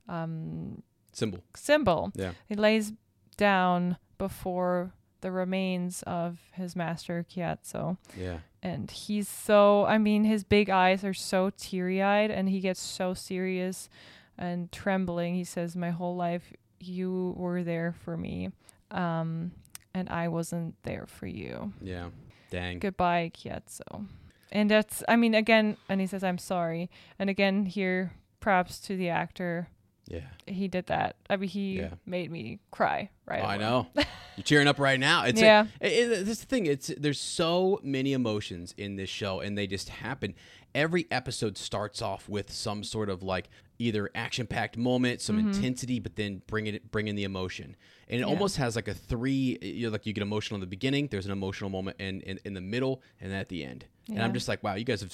um 0.07 0.81
symbol 1.13 1.43
symbol 1.55 2.12
yeah 2.15 2.31
he 2.47 2.55
lays 2.55 2.93
down 3.38 3.97
before 4.17 4.93
the 5.21 5.31
remains 5.31 6.03
of 6.03 6.39
his 6.53 6.75
master 6.75 7.25
Gyatso. 7.29 7.97
yeah 8.17 8.39
And 8.62 8.89
he's 8.89 9.27
so, 9.27 9.85
I 9.85 9.97
mean, 9.97 10.23
his 10.23 10.43
big 10.43 10.69
eyes 10.69 11.03
are 11.03 11.13
so 11.13 11.51
teary 11.57 12.01
eyed 12.01 12.31
and 12.31 12.47
he 12.49 12.59
gets 12.59 12.79
so 12.81 13.13
serious 13.13 13.89
and 14.38 14.71
trembling. 14.71 15.35
He 15.35 15.43
says, 15.43 15.75
My 15.75 15.89
whole 15.91 16.15
life, 16.15 16.53
you 16.79 17.33
were 17.38 17.63
there 17.63 17.93
for 18.03 18.15
me. 18.17 18.51
Um, 18.91 19.51
and 19.93 20.09
I 20.09 20.27
wasn't 20.29 20.75
there 20.83 21.05
for 21.07 21.27
you. 21.27 21.73
yeah 21.81 22.09
dang 22.51 22.79
Goodbye, 22.79 23.31
Gyatso. 23.35 24.05
And 24.51 24.69
that's, 24.71 25.03
I 25.07 25.15
mean, 25.15 25.35
again, 25.35 25.77
and 25.88 26.01
he 26.01 26.07
says, 26.07 26.23
I'm 26.23 26.38
sorry. 26.38 26.89
And 27.19 27.29
again, 27.29 27.65
here, 27.65 28.13
props 28.39 28.79
to 28.81 28.95
the 28.97 29.09
actor. 29.09 29.67
yeah 30.07 30.21
He 30.47 30.67
did 30.67 30.88
that. 30.88 31.15
I 31.29 31.35
mean, 31.38 31.49
he 31.49 31.79
Yeah. 31.79 31.93
made 32.05 32.31
me 32.31 32.59
cry, 32.71 33.09
right? 33.25 33.41
Oh, 33.43 33.47
I 33.47 33.57
know. 33.57 33.88
You're 33.95 34.43
cheering 34.43 34.67
up 34.67 34.79
right 34.79 34.99
now. 34.99 35.25
It's 35.25 35.39
Yeah. 35.41 35.65
A, 35.81 35.85
it, 35.85 36.12
it, 36.12 36.25
this 36.25 36.39
the 36.39 36.45
thing. 36.47 36.65
It's 36.65 36.88
there's 36.97 37.19
so 37.19 37.79
many 37.83 38.13
emotions 38.13 38.73
in 38.77 38.95
this 38.95 39.09
show, 39.09 39.39
and 39.41 39.57
they 39.57 39.67
just 39.67 39.89
happen. 39.89 40.33
Every 40.73 41.05
episode 41.12 41.57
starts 41.57 42.01
off 42.01 42.27
with 42.29 42.51
some 42.51 42.83
sort 42.83 43.09
of 43.09 43.21
like 43.21 43.49
either 43.79 44.09
action-packed 44.13 44.77
moment, 44.77 45.21
some 45.21 45.37
Mm-hmm. 45.37 45.47
intensity, 45.47 45.99
but 45.99 46.15
then 46.15 46.41
bring 46.47 46.67
it 46.67 46.91
bring 46.91 47.07
in 47.07 47.15
the 47.15 47.23
emotion, 47.23 47.75
and 48.07 48.21
it 48.21 48.23
almost 48.23 48.57
has 48.57 48.75
like 48.75 48.87
a 48.87 48.93
three. 48.93 49.57
You 49.61 49.87
know, 49.87 49.91
like 49.91 50.05
you 50.05 50.13
get 50.13 50.21
emotional 50.21 50.55
in 50.57 50.61
the 50.61 50.67
beginning. 50.67 51.07
There's 51.09 51.25
an 51.25 51.31
emotional 51.31 51.69
moment 51.69 51.97
in 51.99 52.21
in, 52.21 52.39
in 52.45 52.53
the 52.53 52.61
middle, 52.61 53.01
and 53.19 53.31
then 53.31 53.39
at 53.39 53.49
the 53.49 53.63
end. 53.63 53.85
And 54.07 54.21
I'm 54.21 54.33
just 54.33 54.47
like, 54.47 54.63
wow, 54.63 54.73
you 54.75 54.85
guys 54.85 55.01
have 55.01 55.13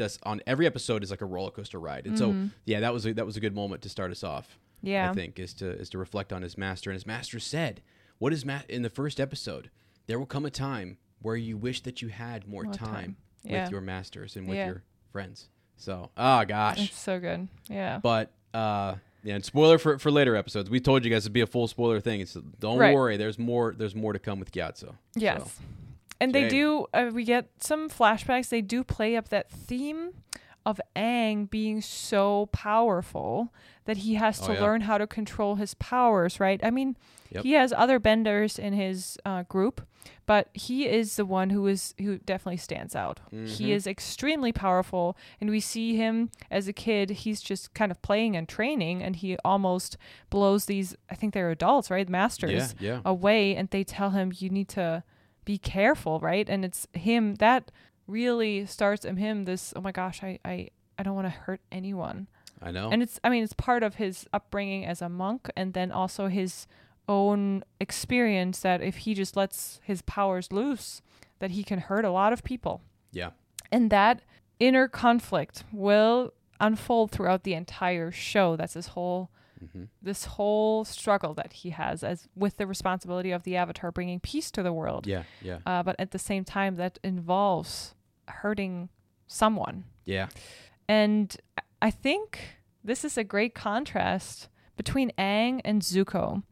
Us 0.00 0.18
on 0.24 0.40
every 0.46 0.66
episode 0.66 1.02
is 1.02 1.10
like 1.10 1.20
a 1.20 1.26
roller 1.26 1.50
coaster 1.50 1.78
ride, 1.80 2.06
and 2.06 2.18
so 2.18 2.34
yeah, 2.64 2.80
that 2.80 2.92
was 2.92 3.06
a, 3.06 3.14
that 3.14 3.26
was 3.26 3.36
a 3.36 3.40
good 3.40 3.54
moment 3.54 3.82
to 3.82 3.88
start 3.88 4.10
us 4.10 4.22
off. 4.24 4.48
Mm-hmm. 4.78 4.86
Yeah. 4.88 5.10
I 5.10 5.14
think 5.14 5.38
is 5.38 5.54
to 5.54 5.68
is 5.70 5.88
to 5.90 5.98
reflect 5.98 6.32
on 6.32 6.42
his 6.42 6.58
master, 6.58 6.90
and 6.90 6.94
his 6.96 7.06
master 7.06 7.40
said, 7.40 7.80
"What 8.18 8.32
is 8.32 8.44
Matt 8.44 8.68
in 8.70 8.82
the 8.82 8.90
first 8.90 9.18
episode? 9.20 9.70
There 10.06 10.18
will 10.18 10.26
come 10.26 10.44
a 10.44 10.50
time 10.50 10.98
where 11.22 11.36
you 11.36 11.56
wish 11.56 11.80
that 11.82 12.02
you 12.02 12.08
had 12.08 12.46
more, 12.46 12.64
time, 12.64 12.74
time. 12.76 13.16
Yeah. 13.42 13.62
with 13.64 13.72
your 13.72 13.80
masters 13.80 14.36
and 14.36 14.46
with 14.46 14.56
Yeah. 14.58 14.66
your 14.66 14.82
friends." 15.12 15.48
So, 15.76 16.10
oh 16.16 16.44
gosh, 16.44 16.88
It's 16.88 16.98
so 16.98 17.18
good. 17.20 17.48
Yeah. 17.68 17.98
but 18.02 18.32
uh, 18.54 18.94
yeah, 19.24 19.34
and 19.34 19.44
spoiler 19.44 19.78
for 19.78 19.98
for 19.98 20.10
later 20.10 20.36
episodes. 20.36 20.70
We 20.70 20.78
told 20.80 21.04
you 21.04 21.10
guys 21.10 21.24
it'd 21.24 21.32
be 21.32 21.40
a 21.40 21.46
full 21.46 21.66
spoiler 21.68 22.00
thing. 22.00 22.20
It's 22.20 22.34
don't 22.60 22.78
Right. 22.78 22.94
worry. 22.94 23.16
There's 23.16 23.38
more. 23.38 23.74
There's 23.76 23.94
more 23.94 24.12
to 24.12 24.18
come 24.18 24.38
with 24.38 24.52
Gyatso. 24.52 24.94
Yes. 25.14 25.42
So, 25.42 25.64
And 26.20 26.34
they 26.34 26.48
do, 26.48 26.86
uh, 26.94 27.10
we 27.12 27.24
get 27.24 27.48
some 27.58 27.88
flashbacks. 27.90 28.48
They 28.48 28.62
do 28.62 28.82
play 28.84 29.16
up 29.16 29.28
that 29.28 29.50
theme 29.50 30.12
of 30.64 30.80
Aang 30.96 31.48
being 31.48 31.80
so 31.80 32.46
powerful 32.52 33.52
that 33.84 33.98
he 33.98 34.14
has 34.14 34.42
Oh, 34.42 34.46
to 34.48 34.54
yeah. 34.54 34.60
learn 34.60 34.80
how 34.82 34.98
to 34.98 35.06
control 35.06 35.54
his 35.56 35.74
powers, 35.74 36.40
right? 36.40 36.58
I 36.64 36.70
mean, 36.70 36.96
Yep. 37.30 37.44
he 37.44 37.52
has 37.52 37.72
other 37.72 37.98
benders 37.98 38.58
in 38.58 38.72
his 38.72 39.16
uh, 39.24 39.42
group, 39.44 39.86
but 40.26 40.48
he 40.54 40.86
is 40.88 41.16
the 41.16 41.24
one 41.24 41.50
who 41.50 41.66
is 41.68 41.94
who 41.98 42.18
definitely 42.18 42.56
stands 42.56 42.96
out. 42.96 43.20
Mm-hmm. 43.32 43.46
He 43.46 43.72
is 43.72 43.86
extremely 43.86 44.52
powerful, 44.52 45.16
and 45.40 45.50
we 45.50 45.60
see 45.60 45.96
him 45.96 46.30
as 46.50 46.66
a 46.66 46.72
kid. 46.72 47.10
He's 47.10 47.40
just 47.40 47.74
kind 47.74 47.92
of 47.92 48.00
playing 48.02 48.36
and 48.36 48.48
training, 48.48 49.02
and 49.02 49.16
he 49.16 49.36
almost 49.44 49.96
blows 50.30 50.64
these. 50.66 50.96
I 51.10 51.14
think 51.14 51.32
they're 51.34 51.50
adults, 51.50 51.90
right? 51.90 52.08
Masters 52.08 52.74
yeah. 52.80 53.00
away 53.04 53.54
and 53.54 53.68
they 53.70 53.84
tell 53.84 54.10
him 54.10 54.32
you 54.36 54.48
need 54.50 54.68
to 54.70 55.02
be 55.46 55.56
careful 55.56 56.20
right 56.20 56.50
and 56.50 56.62
it's 56.64 56.86
him 56.92 57.36
that 57.36 57.70
really 58.06 58.66
starts 58.66 59.04
in 59.06 59.16
him 59.16 59.46
this 59.46 59.72
oh 59.74 59.80
my 59.80 59.92
gosh 59.92 60.22
i 60.22 60.38
i, 60.44 60.68
I 60.98 61.02
don't 61.02 61.14
want 61.14 61.26
to 61.26 61.30
hurt 61.30 61.60
anyone 61.72 62.26
I 62.60 62.72
know. 62.72 62.90
and 62.90 63.02
it's 63.02 63.18
i 63.24 63.30
mean 63.30 63.42
it's 63.42 63.54
part 63.54 63.82
of 63.82 63.94
his 63.94 64.26
upbringing 64.34 64.84
as 64.84 65.00
a 65.00 65.08
monk 65.08 65.48
and 65.56 65.72
then 65.72 65.90
also 65.90 66.26
his 66.28 66.66
own 67.08 67.62
experience 67.80 68.60
that 68.60 68.82
if 68.82 68.96
he 68.98 69.14
just 69.14 69.36
lets 69.36 69.80
his 69.84 70.02
powers 70.02 70.52
loose 70.52 71.00
that 71.38 71.52
he 71.52 71.62
can 71.62 71.78
hurt 71.78 72.04
a 72.04 72.10
lot 72.10 72.32
of 72.32 72.42
people 72.42 72.82
yeah. 73.12 73.30
and 73.70 73.90
that 73.90 74.22
inner 74.58 74.88
conflict 74.88 75.62
will 75.72 76.32
unfold 76.58 77.12
throughout 77.12 77.44
the 77.44 77.54
entire 77.54 78.10
show 78.10 78.56
that's 78.56 78.74
his 78.74 78.88
whole 78.88 79.30
Mm-hmm. 79.64 79.84
this 80.02 80.24
whole 80.26 80.84
struggle 80.84 81.32
that 81.34 81.52
he 81.54 81.70
has 81.70 82.04
as 82.04 82.28
with 82.36 82.58
the 82.58 82.66
responsibility 82.66 83.30
of 83.30 83.44
the 83.44 83.56
avatar 83.56 83.90
bringing 83.90 84.20
peace 84.20 84.50
to 84.50 84.62
the 84.62 84.72
world 84.72 85.06
Yeah. 85.06 85.22
Yeah. 85.40 85.58
uh, 85.64 85.82
but 85.82 85.96
at 85.98 86.10
the 86.10 86.18
same 86.18 86.44
time 86.44 86.76
that 86.76 86.98
involves 87.02 87.94
hurting 88.28 88.90
someone 89.26 89.84
Yeah. 90.04 90.28
and 90.88 91.34
I- 91.58 91.62
i 91.88 91.90
think 91.90 92.58
this 92.84 93.04
is 93.04 93.16
a 93.16 93.24
great 93.24 93.54
contrast 93.54 94.48
between 94.76 95.10
Aang 95.18 95.60
and 95.64 95.80
Zuko 95.82 96.42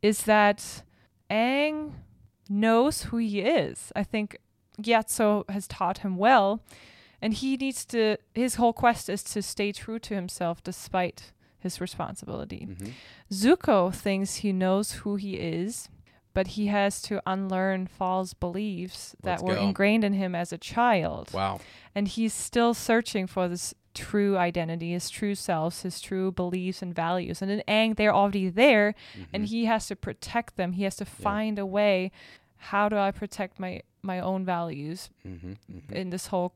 is 0.00 0.22
that 0.24 0.82
Aang 1.30 1.92
knows 2.48 3.02
who 3.04 3.18
he 3.18 3.40
is. 3.40 3.92
I 3.94 4.02
think 4.04 4.38
Gyatso 4.80 5.48
has 5.50 5.66
taught 5.68 5.98
him 5.98 6.16
well, 6.16 6.60
and 7.22 7.32
he 7.32 7.56
needs 7.56 7.84
to. 7.86 8.16
His 8.34 8.56
whole 8.56 8.72
quest 8.72 9.08
is 9.08 9.22
to 9.24 9.40
stay 9.42 9.72
true 9.72 9.98
to 10.00 10.14
himself 10.14 10.62
despite 10.62 11.32
his 11.64 11.80
responsibility. 11.80 12.68
Mm-hmm. 12.70 12.90
Zuko 13.32 13.92
thinks 13.92 14.36
he 14.36 14.52
knows 14.52 14.92
who 15.02 15.16
he 15.16 15.34
is, 15.34 15.88
but 16.32 16.48
he 16.48 16.66
has 16.68 17.02
to 17.02 17.20
unlearn 17.26 17.86
false 17.88 18.34
beliefs 18.34 19.16
that 19.22 19.30
Let's 19.40 19.42
were 19.42 19.54
go. 19.56 19.60
ingrained 19.62 20.04
in 20.04 20.12
him 20.14 20.34
as 20.34 20.52
a 20.52 20.58
child 20.58 21.32
Wow. 21.32 21.60
and 21.94 22.06
he's 22.08 22.32
still 22.34 22.74
searching 22.74 23.26
for 23.26 23.48
this 23.48 23.74
true 23.94 24.36
identity, 24.36 24.90
his 24.92 25.08
true 25.10 25.34
selves, 25.36 25.82
his 25.82 26.00
true 26.00 26.32
beliefs 26.32 26.82
and 26.82 26.92
values. 26.94 27.40
And 27.40 27.50
in 27.50 27.62
Aang, 27.68 27.94
they're 27.96 28.14
already 28.14 28.48
there, 28.48 28.94
and 29.32 29.46
he 29.46 29.66
has 29.66 29.86
to 29.86 29.94
protect 29.96 30.56
them. 30.56 30.72
He 30.72 30.82
has 30.84 30.96
to 30.96 31.04
find 31.04 31.58
a 31.58 31.66
way. 31.66 32.10
How 32.56 32.88
do 32.88 32.96
I 32.96 33.10
protect 33.12 33.58
my 33.60 33.82
my 34.02 34.18
own 34.20 34.44
values 34.44 35.10
Mm-hmm. 35.26 35.52
mm-hmm. 35.70 35.92
in 35.94 36.10
this 36.10 36.26
whole 36.28 36.52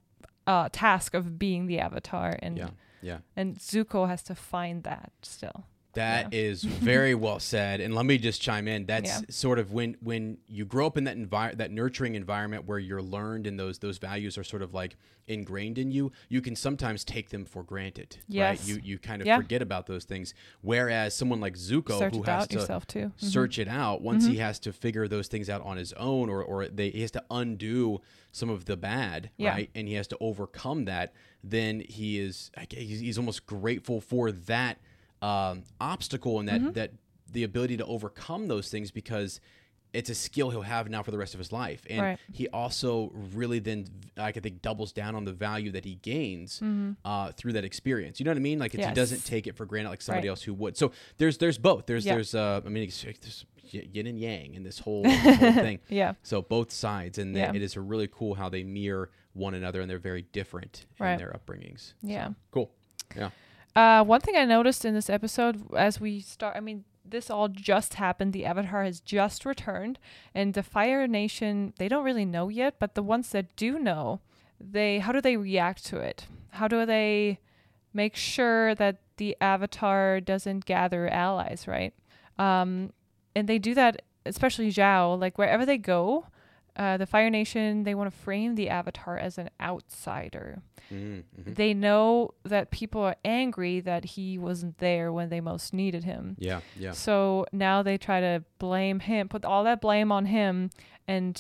uh, 0.49 0.69
task 0.73 1.15
of 1.15 1.39
being 1.39 1.67
the 1.69 1.79
avatar? 1.79 2.37
And 2.43 2.59
Yeah. 2.59 2.71
Yeah. 3.03 3.19
and 3.37 3.57
Zuko 3.59 4.09
has 4.09 4.23
to 4.25 4.35
find 4.35 4.83
that 4.85 5.13
still. 5.23 5.65
That 5.99 6.33
is 6.35 6.63
very 6.91 7.15
well 7.15 7.39
said. 7.41 7.81
And 7.81 7.95
let 7.95 8.07
me 8.07 8.19
just 8.19 8.41
chime 8.41 8.69
in. 8.69 8.87
That's 8.87 9.11
Yeah. 9.11 9.21
sort 9.29 9.59
of 9.59 9.73
when 9.73 9.97
when 10.01 10.39
you 10.49 10.65
grow 10.65 10.87
up 10.87 10.97
in 10.97 11.05
that 11.05 11.17
envir- 11.17 11.57
that 11.59 11.71
nurturing 11.71 12.15
environment 12.15 12.67
where 12.67 12.79
you're 12.79 13.03
learned 13.03 13.47
and 13.47 13.59
those 13.59 13.79
those 13.79 13.99
values 13.99 14.39
are 14.39 14.45
sort 14.45 14.63
of 14.63 14.73
like 14.75 14.97
ingrained 15.27 15.77
in 15.77 15.91
you, 15.91 16.11
you 16.31 16.41
can 16.41 16.57
sometimes 16.57 17.05
take 17.05 17.29
them 17.31 17.45
for 17.45 17.63
granted. 17.63 18.17
Yes. 18.29 18.61
Right? 18.61 18.69
You 18.69 18.81
you 18.83 18.99
kind 18.99 19.21
of 19.21 19.27
Yeah. 19.27 19.37
forget 19.37 19.61
about 19.61 19.87
those 19.87 20.05
things. 20.05 20.35
Whereas 20.63 21.15
someone 21.15 21.41
like 21.41 21.55
Zuko 21.55 21.97
Start 21.97 22.15
who 22.15 22.23
has 22.23 22.49
to. 22.49 22.57
Mhm. 22.59 23.13
search 23.17 23.59
it 23.59 23.69
out, 23.69 24.01
once 24.03 24.27
he 24.27 24.37
has 24.37 24.59
to 24.61 24.73
figure 24.73 25.07
those 25.09 25.29
things 25.29 25.51
out 25.51 25.63
on 25.63 25.77
his 25.77 25.93
own 25.95 26.29
or 26.29 26.43
or 26.43 26.67
they 26.69 26.91
he 26.91 27.03
has 27.03 27.11
to 27.13 27.25
undo 27.31 28.01
some 28.33 28.51
of 28.51 28.67
the 28.67 28.77
bad, 28.77 29.31
Yeah. 29.37 29.51
right? 29.51 29.71
And 29.75 29.89
he 29.89 29.95
has 29.95 30.07
to 30.09 30.17
overcome 30.21 30.85
that, 30.85 31.13
then 31.43 31.81
he 31.89 32.19
is 32.19 32.51
I 32.57 32.65
gue- 32.67 32.79
he's, 32.85 33.01
he's 33.01 33.19
almost 33.19 33.47
grateful 33.47 34.01
for 34.01 34.31
that 34.33 34.79
um, 35.23 35.65
obstacle 35.81 36.39
and 36.41 36.49
that 36.49 36.61
Mm-hmm. 36.61 36.73
that 36.73 36.93
the 37.33 37.45
ability 37.45 37.77
to 37.77 37.85
overcome 37.85 38.49
those 38.49 38.71
things 38.71 38.91
because 38.91 39.41
it's 39.93 40.11
a 40.11 40.15
skill 40.15 40.51
he'll 40.51 40.63
have 40.63 40.89
now 40.91 41.03
for 41.03 41.11
the 41.11 41.19
rest 41.19 41.33
of 41.35 41.39
his 41.39 41.51
life. 41.53 41.83
And 41.91 42.01
Right. 42.01 42.19
he 42.33 42.47
also 42.49 43.11
really 43.35 43.59
then 43.59 43.87
I 44.19 44.33
think 44.33 44.61
doubles 44.63 44.93
down 44.93 45.15
on 45.15 45.25
the 45.25 45.33
value 45.33 45.71
that 45.73 45.85
he 45.85 45.95
gains 45.97 46.63
uh, 47.05 47.33
through 47.33 47.53
that 47.55 47.65
experience. 47.65 48.19
You 48.21 48.25
know 48.25 48.31
what 48.31 48.37
I 48.39 48.41
mean? 48.41 48.59
Like 48.59 48.75
it's, 48.75 48.87
he 48.87 48.93
doesn't 48.95 49.19
Mm-hmm. 49.19 49.29
Take 49.29 49.47
it 49.47 49.57
for 49.57 49.65
granted 49.67 49.91
like 49.91 50.03
somebody 50.03 50.29
Right. 50.29 50.33
else 50.33 50.43
who 50.43 50.55
would. 50.55 50.77
So 50.77 50.93
there's 51.19 51.39
there's 51.39 51.59
both. 51.59 51.87
There's 51.87 52.05
Yeah. 52.07 52.15
there's 52.15 52.35
uh 52.35 52.61
I 52.65 52.69
mean 52.69 52.89
there's 52.91 53.45
yin 53.71 54.07
and 54.07 54.19
yang 54.19 54.55
in 54.55 54.63
this 54.63 54.79
whole, 54.79 55.05
whole 55.09 55.35
thing. 55.53 55.81
Yeah. 55.89 56.15
So 56.23 56.41
both 56.41 56.71
sides, 56.73 57.19
and 57.19 57.35
Yeah. 57.37 57.53
it 57.55 57.61
is 57.63 57.77
really 57.77 58.09
cool 58.09 58.35
how 58.35 58.49
they 58.49 58.63
mirror 58.63 59.11
one 59.35 59.53
another, 59.55 59.81
and 59.83 59.91
they're 59.91 59.99
very 59.99 60.23
different 60.33 60.87
Right. 60.99 61.13
in 61.13 61.19
their 61.19 61.33
upbringings. 61.39 61.89
So, 61.89 61.95
Yeah. 62.03 62.31
cool. 62.51 62.71
Yeah. 63.17 63.31
Uh, 63.79 64.03
one 64.03 64.21
thing 64.21 64.35
I 64.35 64.45
noticed 64.45 64.85
in 64.85 64.93
this 64.93 65.09
episode 65.09 65.73
as 65.73 66.01
we 66.01 66.19
start, 66.19 66.57
I 66.57 66.61
mean, 66.61 66.83
this 67.05 67.31
all 67.31 67.47
just 67.47 67.95
happened. 67.95 68.33
The 68.33 68.45
Avatar 68.45 68.83
has 68.83 68.99
just 68.99 69.47
returned, 69.47 70.01
and 70.35 70.53
the 70.53 70.65
Fire 70.65 71.07
Nation, 71.07 71.75
they 71.79 71.87
don't 71.87 72.05
really 72.05 72.25
know 72.25 72.49
yet, 72.49 72.81
but 72.81 72.97
the 72.97 73.05
ones 73.05 73.31
that 73.31 73.55
do 73.55 73.79
know, 73.79 74.19
they 74.61 74.99
how 74.99 75.13
do 75.13 75.21
they 75.21 75.37
react 75.37 75.87
to 75.87 75.99
it? 75.99 76.27
How 76.51 76.67
do 76.67 76.85
they 76.85 77.39
make 77.95 78.17
sure 78.17 78.75
that 78.75 78.97
the 79.17 79.37
Avatar 79.41 80.21
doesn't 80.21 80.65
gather 80.65 81.07
allies, 81.09 81.69
right? 81.69 81.95
Um, 82.37 82.93
and 83.37 83.49
they 83.49 83.61
do 83.61 83.75
that 83.75 84.03
especially 84.27 84.73
Zhao, 84.73 85.17
like 85.17 85.39
wherever 85.39 85.65
they 85.65 85.79
go, 85.79 86.27
uh, 86.79 86.97
the 86.97 87.07
Fire 87.07 87.29
Nation 87.31 87.83
they 87.85 87.95
want 87.95 88.11
to 88.11 88.17
frame 88.17 88.55
the 88.55 88.69
Avatar 88.69 89.19
as 89.19 89.37
an 89.39 89.51
outsider. 89.61 90.63
Mm-hmm. 90.93 91.53
They 91.55 91.75
know 91.75 92.33
that 92.45 92.71
people 92.71 93.03
are 93.03 93.17
angry 93.25 93.81
that 93.81 94.05
he 94.17 94.39
wasn't 94.39 94.79
there 94.79 95.13
when 95.13 95.29
they 95.29 95.41
most 95.41 95.75
needed 95.75 96.05
him. 96.05 96.37
Yeah, 96.39 96.61
yeah. 96.79 96.93
So 96.93 97.45
now 97.53 97.83
they 97.83 97.99
try 97.99 98.21
to 98.21 98.45
blame 98.59 99.01
him, 99.01 99.29
put 99.29 99.45
all 99.45 99.65
that 99.65 99.81
blame 99.81 100.11
on 100.13 100.27
him, 100.27 100.71
and 101.07 101.39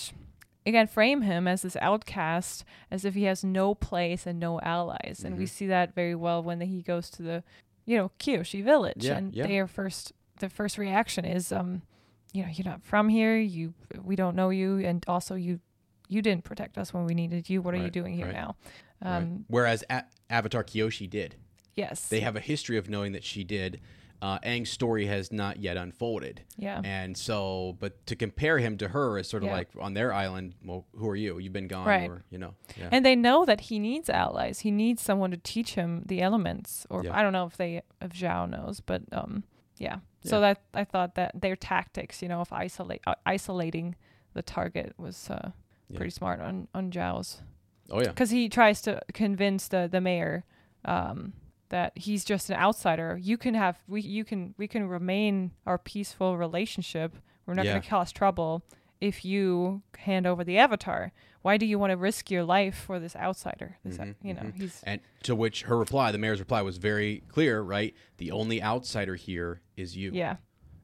again 0.66 0.86
frame 0.86 1.22
him 1.22 1.48
as 1.48 1.62
this 1.62 1.76
outcast, 1.80 2.64
as 2.90 3.04
if 3.06 3.14
he 3.14 3.24
has 3.24 3.42
no 3.42 3.74
place 3.74 4.26
and 4.26 4.38
no 4.38 4.60
allies. 4.60 5.22
And 5.24 5.38
we 5.38 5.44
Mhm. 5.44 5.48
see 5.48 5.66
that 5.68 5.94
very 5.94 6.14
well 6.14 6.42
when 6.42 6.60
he 6.60 6.82
goes 6.82 7.08
to 7.10 7.22
the, 7.22 7.42
you 7.86 7.96
know, 7.96 8.10
Kyoshi 8.18 8.62
village, 8.62 9.04
Yeah, 9.06 9.16
and 9.16 9.34
yeah. 9.34 9.46
their 9.46 9.66
first, 9.66 10.12
the 10.40 10.50
first 10.50 10.76
reaction 10.76 11.24
is, 11.24 11.52
um, 11.52 11.82
you 12.32 12.42
know, 12.44 12.48
you're 12.52 12.64
not 12.64 12.82
from 12.82 13.08
here. 13.08 13.36
You, 13.36 13.74
we 14.02 14.16
don't 14.16 14.36
know 14.36 14.50
you, 14.50 14.78
and 14.78 15.04
also 15.08 15.34
you, 15.34 15.60
you 16.08 16.22
didn't 16.22 16.44
protect 16.44 16.78
us 16.78 16.92
when 16.94 17.04
we 17.04 17.14
needed 17.14 17.48
you. 17.50 17.62
What 17.62 17.74
are 17.74 17.78
you 17.82 17.90
doing 17.90 18.14
here 18.14 18.26
right, 18.26 18.34
now? 18.34 18.56
Right. 19.02 19.16
Um, 19.16 19.44
Whereas 19.48 19.84
a- 19.90 20.04
Avatar 20.30 20.64
Kyoshi 20.64 21.08
did. 21.08 21.36
yes, 21.76 22.08
They 22.08 22.20
have 22.20 22.36
a 22.36 22.40
history 22.40 22.76
of 22.76 22.88
knowing 22.88 23.12
that 23.12 23.24
she 23.24 23.44
did. 23.44 23.80
Uh, 24.20 24.36
Aang's 24.40 24.68
story 24.70 25.06
has 25.06 25.30
not 25.30 25.60
yet 25.60 25.76
unfolded. 25.76 26.42
yeah, 26.56 26.80
And 26.84 27.16
so, 27.16 27.76
but 27.78 28.04
to 28.06 28.16
compare 28.16 28.58
him 28.58 28.76
to 28.78 28.88
her 28.88 29.16
is 29.16 29.28
sort 29.28 29.44
of 29.44 29.46
Yeah. 29.48 29.52
like 29.54 29.68
on 29.78 29.94
their 29.94 30.12
island, 30.12 30.54
well, 30.64 30.86
who 30.96 31.08
are 31.08 31.14
you? 31.14 31.38
You've 31.38 31.52
been 31.52 31.68
gone, 31.68 31.86
Right. 31.86 32.10
or, 32.10 32.24
you 32.28 32.38
know. 32.38 32.54
Yeah. 32.76 32.88
and 32.90 33.06
they 33.06 33.14
know 33.14 33.44
that 33.44 33.60
he 33.60 33.78
needs 33.78 34.10
allies. 34.10 34.60
He 34.60 34.72
needs 34.72 35.02
someone 35.02 35.30
to 35.30 35.36
teach 35.36 35.74
him 35.76 36.02
the 36.06 36.20
elements, 36.20 36.84
or 36.90 37.04
Yeah. 37.04 37.16
I 37.16 37.22
don't 37.22 37.32
know 37.32 37.46
if 37.46 37.56
they 37.56 37.80
if 38.02 38.10
Zhao 38.12 38.50
knows, 38.50 38.80
but 38.80 39.02
um, 39.12 39.44
yeah. 39.76 39.98
So 40.24 40.36
Yeah. 40.36 40.40
that 40.54 40.62
I 40.74 40.84
thought 40.84 41.14
that 41.14 41.40
their 41.40 41.56
tactics, 41.56 42.22
you 42.22 42.28
know, 42.28 42.40
of 42.40 42.52
isolate 42.52 43.02
uh, 43.06 43.14
isolating 43.26 43.94
the 44.34 44.42
target 44.42 44.94
was 44.98 45.30
uh, 45.30 45.50
Yeah. 45.88 45.96
pretty 45.96 46.10
smart 46.10 46.40
on 46.40 46.68
on 46.74 46.90
Zhao's 46.90 47.42
oh, 47.90 48.00
yeah. 48.00 48.08
because 48.08 48.30
he 48.30 48.48
tries 48.48 48.82
to 48.82 49.00
convince 49.14 49.68
the 49.68 49.88
the 49.90 50.00
mayor 50.00 50.44
um, 50.84 51.32
that 51.70 51.92
he's 51.96 52.24
just 52.24 52.50
an 52.50 52.56
outsider. 52.56 53.18
You 53.20 53.36
can 53.36 53.54
have 53.54 53.78
we 53.86 54.00
you 54.00 54.24
can 54.24 54.54
we 54.58 54.66
can 54.68 54.88
remain 54.88 55.52
our 55.66 55.78
peaceful 55.78 56.36
relationship. 56.36 57.14
We're 57.46 57.54
not 57.54 57.64
Yeah. 57.64 57.72
going 57.72 57.82
to 57.82 57.88
cause 57.88 58.12
trouble 58.12 58.62
if 59.00 59.24
you 59.24 59.82
hand 59.98 60.26
over 60.26 60.42
the 60.44 60.58
avatar. 60.58 61.12
Why 61.48 61.56
do 61.56 61.64
you 61.64 61.78
want 61.78 61.92
to 61.92 61.96
risk 61.96 62.30
your 62.30 62.44
life 62.44 62.74
for 62.76 63.00
this 63.00 63.16
outsider? 63.16 63.78
This, 63.82 63.96
Mhm, 63.96 64.16
you 64.22 64.34
know, 64.34 64.42
mhm. 64.42 64.54
he's 64.54 64.82
And 64.82 65.00
to 65.22 65.34
which 65.34 65.62
her 65.62 65.78
reply, 65.78 66.12
the 66.12 66.18
mayor's 66.18 66.40
reply, 66.40 66.60
was 66.60 66.76
very 66.76 67.22
clear, 67.28 67.62
right? 67.62 67.94
The 68.18 68.30
only 68.32 68.62
outsider 68.62 69.14
here 69.16 69.62
is 69.74 69.96
you. 69.96 70.10
yeah, 70.12 70.36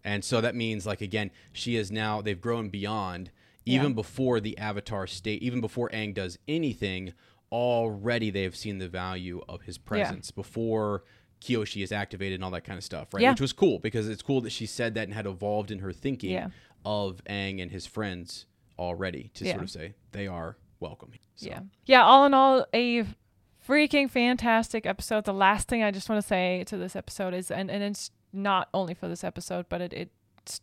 And 0.03 0.25
so 0.25 0.41
that 0.41 0.55
means, 0.55 0.87
like, 0.87 1.03
again, 1.03 1.31
she 1.53 1.77
is 1.77 1.93
now, 1.93 2.23
they've 2.23 2.41
grown 2.41 2.71
beyond, 2.71 3.31
even 3.67 3.89
Yeah. 3.91 3.95
before 3.97 4.41
the 4.41 4.57
Avatar 4.57 5.07
state, 5.07 5.43
even 5.43 5.61
before 5.61 5.91
Aang 5.91 6.15
does 6.15 6.39
anything, 6.49 7.13
already 7.53 8.31
they 8.31 8.45
have 8.45 8.57
seen 8.57 8.79
the 8.79 8.89
value 8.89 9.43
of 9.47 9.63
his 9.65 9.77
presence 9.77 10.31
before 10.31 11.05
Kyoshi 11.43 11.83
is 11.83 11.93
activated 11.93 12.37
and 12.37 12.45
all 12.45 12.51
that 12.53 12.65
kind 12.65 12.79
of 12.79 12.85
stuff, 12.85 13.13
right? 13.13 13.23
Yeah. 13.23 13.33
Which 13.33 13.41
was 13.43 13.53
cool 13.53 13.81
because 13.81 14.09
it's 14.09 14.23
cool 14.23 14.41
that 14.41 14.51
she 14.51 14.65
said 14.65 14.95
that 14.95 15.05
and 15.09 15.13
had 15.13 15.27
evolved 15.27 15.71
in 15.71 15.81
her 15.81 15.93
thinking 15.93 16.31
Yeah. 16.31 16.49
of 16.87 17.21
Aang 17.29 17.61
and 17.61 17.71
his 17.71 17.85
friends 17.85 18.47
already 18.79 19.31
to 19.35 19.45
sort 19.45 19.63
of 19.63 19.71
say 19.71 19.95
they 20.13 20.27
are 20.27 20.57
welcome. 20.81 21.13
So, 21.37 21.49
yeah, 21.49 21.61
yeah. 21.87 22.03
All 22.03 22.27
in 22.27 22.35
all, 22.35 22.67
a 22.75 23.05
freaking 23.67 24.11
fantastic 24.11 24.87
episode. 24.87 25.25
The 25.25 25.35
last 25.35 25.69
thing 25.69 25.83
I 25.83 25.91
just 25.91 26.09
want 26.09 26.21
to 26.21 26.27
say 26.27 26.65
to 26.69 26.77
this 26.77 26.95
episode 26.97 27.35
is, 27.35 27.51
and 27.51 27.71
and 27.71 27.83
it's 27.83 28.11
not 28.33 28.69
only 28.75 28.95
for 28.95 29.09
this 29.09 29.25
episode, 29.25 29.67
but 29.69 29.81
it 29.81 29.93
it 29.93 30.11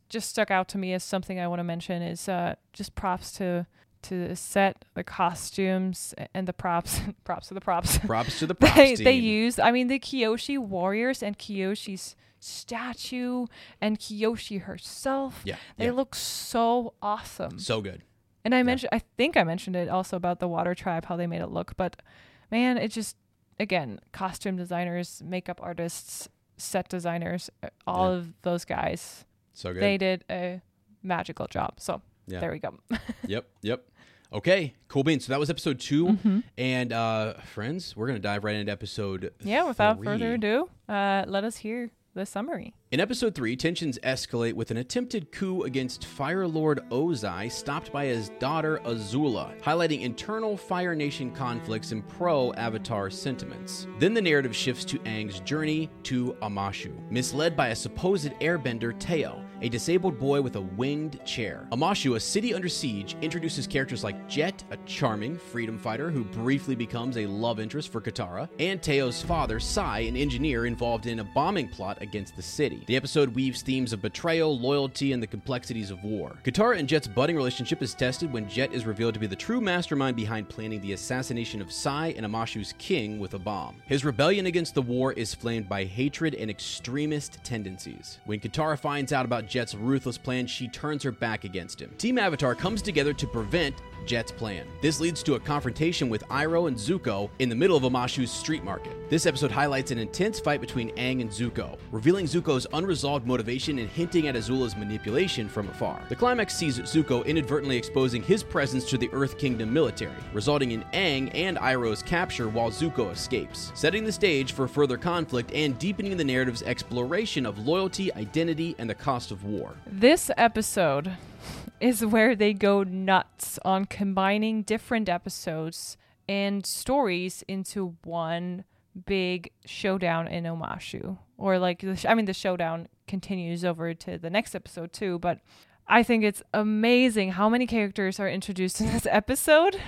just 0.09 0.29
stuck 0.29 0.51
out 0.51 0.67
to 0.69 0.77
me 0.77 0.93
as 0.93 1.03
something 1.03 1.39
I 1.39 1.47
want 1.47 1.59
to 1.59 1.63
mention 1.63 2.03
is 2.03 2.29
uh 2.29 2.53
just 2.71 2.93
props 2.93 3.31
to 3.33 3.65
to 4.03 4.27
the 4.27 4.35
set, 4.35 4.85
the 4.95 5.03
costumes, 5.03 6.13
and 6.33 6.47
the 6.47 6.53
props. 6.53 6.99
props 7.23 7.49
to 7.49 7.53
the 7.53 7.61
props. 7.61 7.97
Props 7.99 8.39
to 8.39 8.47
the 8.47 8.55
props 8.55 8.75
they 8.75 8.95
team. 8.95 9.03
they 9.03 9.13
used. 9.13 9.59
I 9.59 9.71
mean, 9.71 9.87
the 9.87 9.99
Kyoshi 9.99 10.57
warriors 10.57 11.21
and 11.21 11.37
Kyoshi's 11.37 12.15
statue 12.41 13.45
and 13.79 13.97
Kyoshi 13.99 14.61
herself. 14.63 15.41
Yeah, 15.45 15.55
They 15.77 15.85
yeah. 15.85 15.91
look 15.91 16.15
so 16.15 16.93
awesome. 17.01 17.59
so 17.59 17.81
good. 17.81 18.03
And 18.43 18.55
I 18.55 18.63
mentioned, 18.63 18.89
I 18.91 18.99
think 19.17 19.37
I 19.37 19.43
mentioned 19.43 19.75
it 19.75 19.87
also 19.87 20.17
about 20.17 20.39
the 20.39 20.47
water 20.47 20.73
tribe, 20.73 21.05
how 21.05 21.15
they 21.15 21.27
made 21.27 21.41
it 21.41 21.47
look. 21.51 21.77
But 21.77 22.01
man, 22.49 22.77
it 22.77 22.89
just, 22.89 23.15
again, 23.59 23.99
costume 24.11 24.55
designers, 24.57 25.21
makeup 25.23 25.59
artists, 25.61 26.27
set 26.57 26.89
designers, 26.89 27.49
uh, 27.63 27.69
all 27.85 28.11
Yeah. 28.11 28.17
of 28.17 28.41
those 28.41 28.65
guys, 28.65 29.25
So 29.53 29.71
good. 29.73 29.81
they 29.83 29.97
did 29.97 30.23
a 30.29 30.61
magical 31.03 31.45
job. 31.47 31.79
So 31.79 32.01
Yeah. 32.27 32.39
there 32.39 32.51
we 32.51 32.57
go. 32.59 32.79
Yep, 33.27 33.47
yep. 33.61 33.85
Okay, 34.33 34.73
cool 34.87 35.03
beans. 35.03 35.25
So 35.25 35.33
that 35.33 35.39
was 35.39 35.49
episode 35.49 35.79
2 35.79 36.05
Mm-hmm. 36.07 36.39
and 36.57 36.93
uh, 36.93 37.33
friends, 37.41 37.95
we're 37.95 38.07
gonna 38.07 38.19
dive 38.19 38.43
right 38.43 38.55
into 38.55 38.71
episode. 38.71 39.33
yeah, 39.43 39.65
without 39.67 39.97
three. 39.97 40.07
further 40.07 40.33
ado, 40.33 40.69
uh, 40.89 41.25
let 41.27 41.43
us 41.43 41.57
hear 41.57 41.91
the 42.13 42.25
summary. 42.25 42.73
In 42.91 42.99
episode 42.99 43.35
three, 43.35 43.55
tensions 43.55 43.97
escalate 44.03 44.53
with 44.53 44.71
an 44.71 44.77
attempted 44.77 45.31
coup 45.31 45.63
against 45.63 46.05
Fire 46.05 46.47
Lord 46.47 46.81
Ozai, 46.89 47.51
stopped 47.51 47.91
by 47.91 48.05
his 48.05 48.29
daughter 48.39 48.79
Azula, 48.83 49.57
highlighting 49.61 50.01
internal 50.01 50.57
Fire 50.57 50.95
Nation 50.95 51.31
conflicts 51.31 51.91
and 51.91 52.07
pro-Avatar 52.07 53.09
sentiments. 53.09 53.87
Then 53.99 54.13
the 54.13 54.21
narrative 54.21 54.55
shifts 54.55 54.83
to 54.85 54.99
Aang's 54.99 55.39
journey 55.39 55.89
to 56.03 56.33
Omashu, 56.41 56.91
misled 57.09 57.55
by 57.55 57.69
a 57.69 57.75
supposed 57.75 58.31
airbender 58.41 58.97
Teo, 58.99 59.43
a 59.61 59.69
disabled 59.69 60.19
boy 60.19 60.41
with 60.41 60.55
a 60.55 60.61
winged 60.61 61.23
chair. 61.25 61.67
Omashu, 61.71 62.15
a 62.15 62.19
city 62.19 62.53
under 62.53 62.67
siege, 62.67 63.15
introduces 63.21 63.67
characters 63.67 64.03
like 64.03 64.27
Jet, 64.27 64.63
a 64.71 64.77
charming 64.85 65.37
freedom 65.37 65.77
fighter 65.77 66.09
who 66.09 66.23
briefly 66.23 66.75
becomes 66.75 67.17
a 67.17 67.27
love 67.27 67.59
interest 67.59 67.91
for 67.91 68.01
Katara, 68.01 68.49
and 68.59 68.81
Teo's 68.81 69.21
father, 69.21 69.59
Sai, 69.59 69.99
an 69.99 70.17
engineer 70.17 70.65
involved 70.65 71.05
in 71.05 71.19
a 71.19 71.23
bombing 71.23 71.69
plot 71.69 72.01
against 72.01 72.35
the 72.35 72.41
city. 72.41 72.83
The 72.87 72.95
episode 72.95 73.35
weaves 73.35 73.61
themes 73.61 73.93
of 73.93 74.01
betrayal, 74.01 74.57
loyalty, 74.59 75.13
and 75.13 75.21
the 75.21 75.27
complexities 75.27 75.91
of 75.91 76.03
war. 76.03 76.35
Katara 76.43 76.79
and 76.79 76.89
Jet's 76.89 77.07
budding 77.07 77.35
relationship 77.35 77.81
is 77.81 77.93
tested 77.93 78.33
when 78.33 78.49
Jet 78.49 78.73
is 78.73 78.85
revealed 78.85 79.13
to 79.13 79.19
be 79.19 79.27
the 79.27 79.35
true 79.35 79.61
mastermind 79.61 80.15
behind 80.15 80.49
planning 80.49 80.81
the 80.81 80.93
assassination 80.93 81.61
of 81.61 81.71
Sai 81.71 82.13
and 82.17 82.25
Omashu's 82.25 82.73
king 82.79 83.19
with 83.19 83.35
a 83.35 83.39
bomb. 83.39 83.81
His 83.85 84.03
rebellion 84.03 84.47
against 84.47 84.73
the 84.73 84.81
war 84.81 85.13
is 85.13 85.35
flamed 85.35 85.69
by 85.69 85.83
hatred 85.83 86.35
and 86.35 86.49
extremist 86.49 87.37
tendencies. 87.43 88.19
When 88.25 88.39
Katara 88.39 88.79
finds 88.79 89.13
out 89.13 89.25
about 89.25 89.47
Jet's 89.51 89.75
ruthless 89.75 90.17
plan, 90.17 90.47
she 90.47 90.69
turns 90.69 91.03
her 91.03 91.11
back 91.11 91.43
against 91.43 91.81
him. 91.81 91.93
Team 91.97 92.17
Avatar 92.17 92.55
comes 92.55 92.81
together 92.81 93.11
to 93.13 93.27
prevent 93.27 93.75
Jet's 94.05 94.31
plan. 94.31 94.65
This 94.81 94.99
leads 94.99 95.21
to 95.23 95.35
a 95.35 95.39
confrontation 95.39 96.09
with 96.09 96.27
Iroh 96.29 96.67
and 96.67 96.77
Zuko 96.77 97.29
in 97.39 97.49
the 97.49 97.55
middle 97.55 97.77
of 97.77 97.83
Omashu's 97.83 98.31
street 98.31 98.63
market. 98.63 99.09
This 99.09 99.25
episode 99.25 99.51
highlights 99.51 99.91
an 99.91 99.97
intense 99.97 100.39
fight 100.39 100.61
between 100.61 100.89
Aang 100.95 101.21
and 101.21 101.29
Zuko, 101.29 101.77
revealing 101.91 102.25
Zuko's 102.25 102.65
unresolved 102.73 103.27
motivation 103.27 103.77
and 103.77 103.89
hinting 103.89 104.27
at 104.27 104.35
Azula's 104.35 104.75
manipulation 104.75 105.49
from 105.49 105.67
afar. 105.69 106.01
The 106.09 106.15
climax 106.15 106.55
sees 106.55 106.79
Zuko 106.79 107.25
inadvertently 107.25 107.77
exposing 107.77 108.23
his 108.23 108.41
presence 108.41 108.85
to 108.89 108.97
the 108.97 109.09
Earth 109.11 109.37
Kingdom 109.37 109.71
military, 109.71 110.15
resulting 110.33 110.71
in 110.71 110.83
Aang 110.93 111.29
and 111.35 111.57
Iroh's 111.57 112.01
capture 112.01 112.47
while 112.47 112.71
Zuko 112.71 113.11
escapes, 113.11 113.71
setting 113.75 114.03
the 114.03 114.11
stage 114.11 114.53
for 114.53 114.67
further 114.67 114.97
conflict 114.97 115.51
and 115.53 115.77
deepening 115.77 116.17
the 116.17 116.23
narrative's 116.23 116.63
exploration 116.63 117.45
of 117.45 117.59
loyalty, 117.59 118.13
identity, 118.15 118.75
and 118.79 118.89
the 118.89 118.95
cost 118.95 119.31
of 119.31 119.40
war. 119.43 119.75
This 119.85 120.31
episode 120.37 121.11
is 121.79 122.05
where 122.05 122.35
they 122.35 122.53
go 122.53 122.83
nuts 122.83 123.59
on 123.65 123.85
combining 123.85 124.63
different 124.63 125.09
episodes 125.09 125.97
and 126.27 126.65
stories 126.65 127.43
into 127.47 127.95
one 128.03 128.63
big 129.05 129.51
showdown 129.65 130.27
in 130.27 130.43
Omashu. 130.43 131.17
Or 131.37 131.57
like, 131.57 131.79
the 131.79 131.95
sh- 131.95 132.05
I 132.05 132.13
mean, 132.13 132.25
the 132.25 132.33
showdown 132.33 132.87
continues 133.07 133.65
over 133.65 133.93
to 133.93 134.17
the 134.17 134.29
next 134.29 134.53
episode 134.55 134.93
too, 134.93 135.19
but 135.19 135.39
I 135.87 136.03
think 136.03 136.23
it's 136.23 136.43
amazing 136.53 137.31
how 137.31 137.49
many 137.49 137.67
characters 137.67 138.19
are 138.19 138.29
introduced 138.29 138.79
in 138.79 138.87
this 138.87 139.05
episode. 139.09 139.79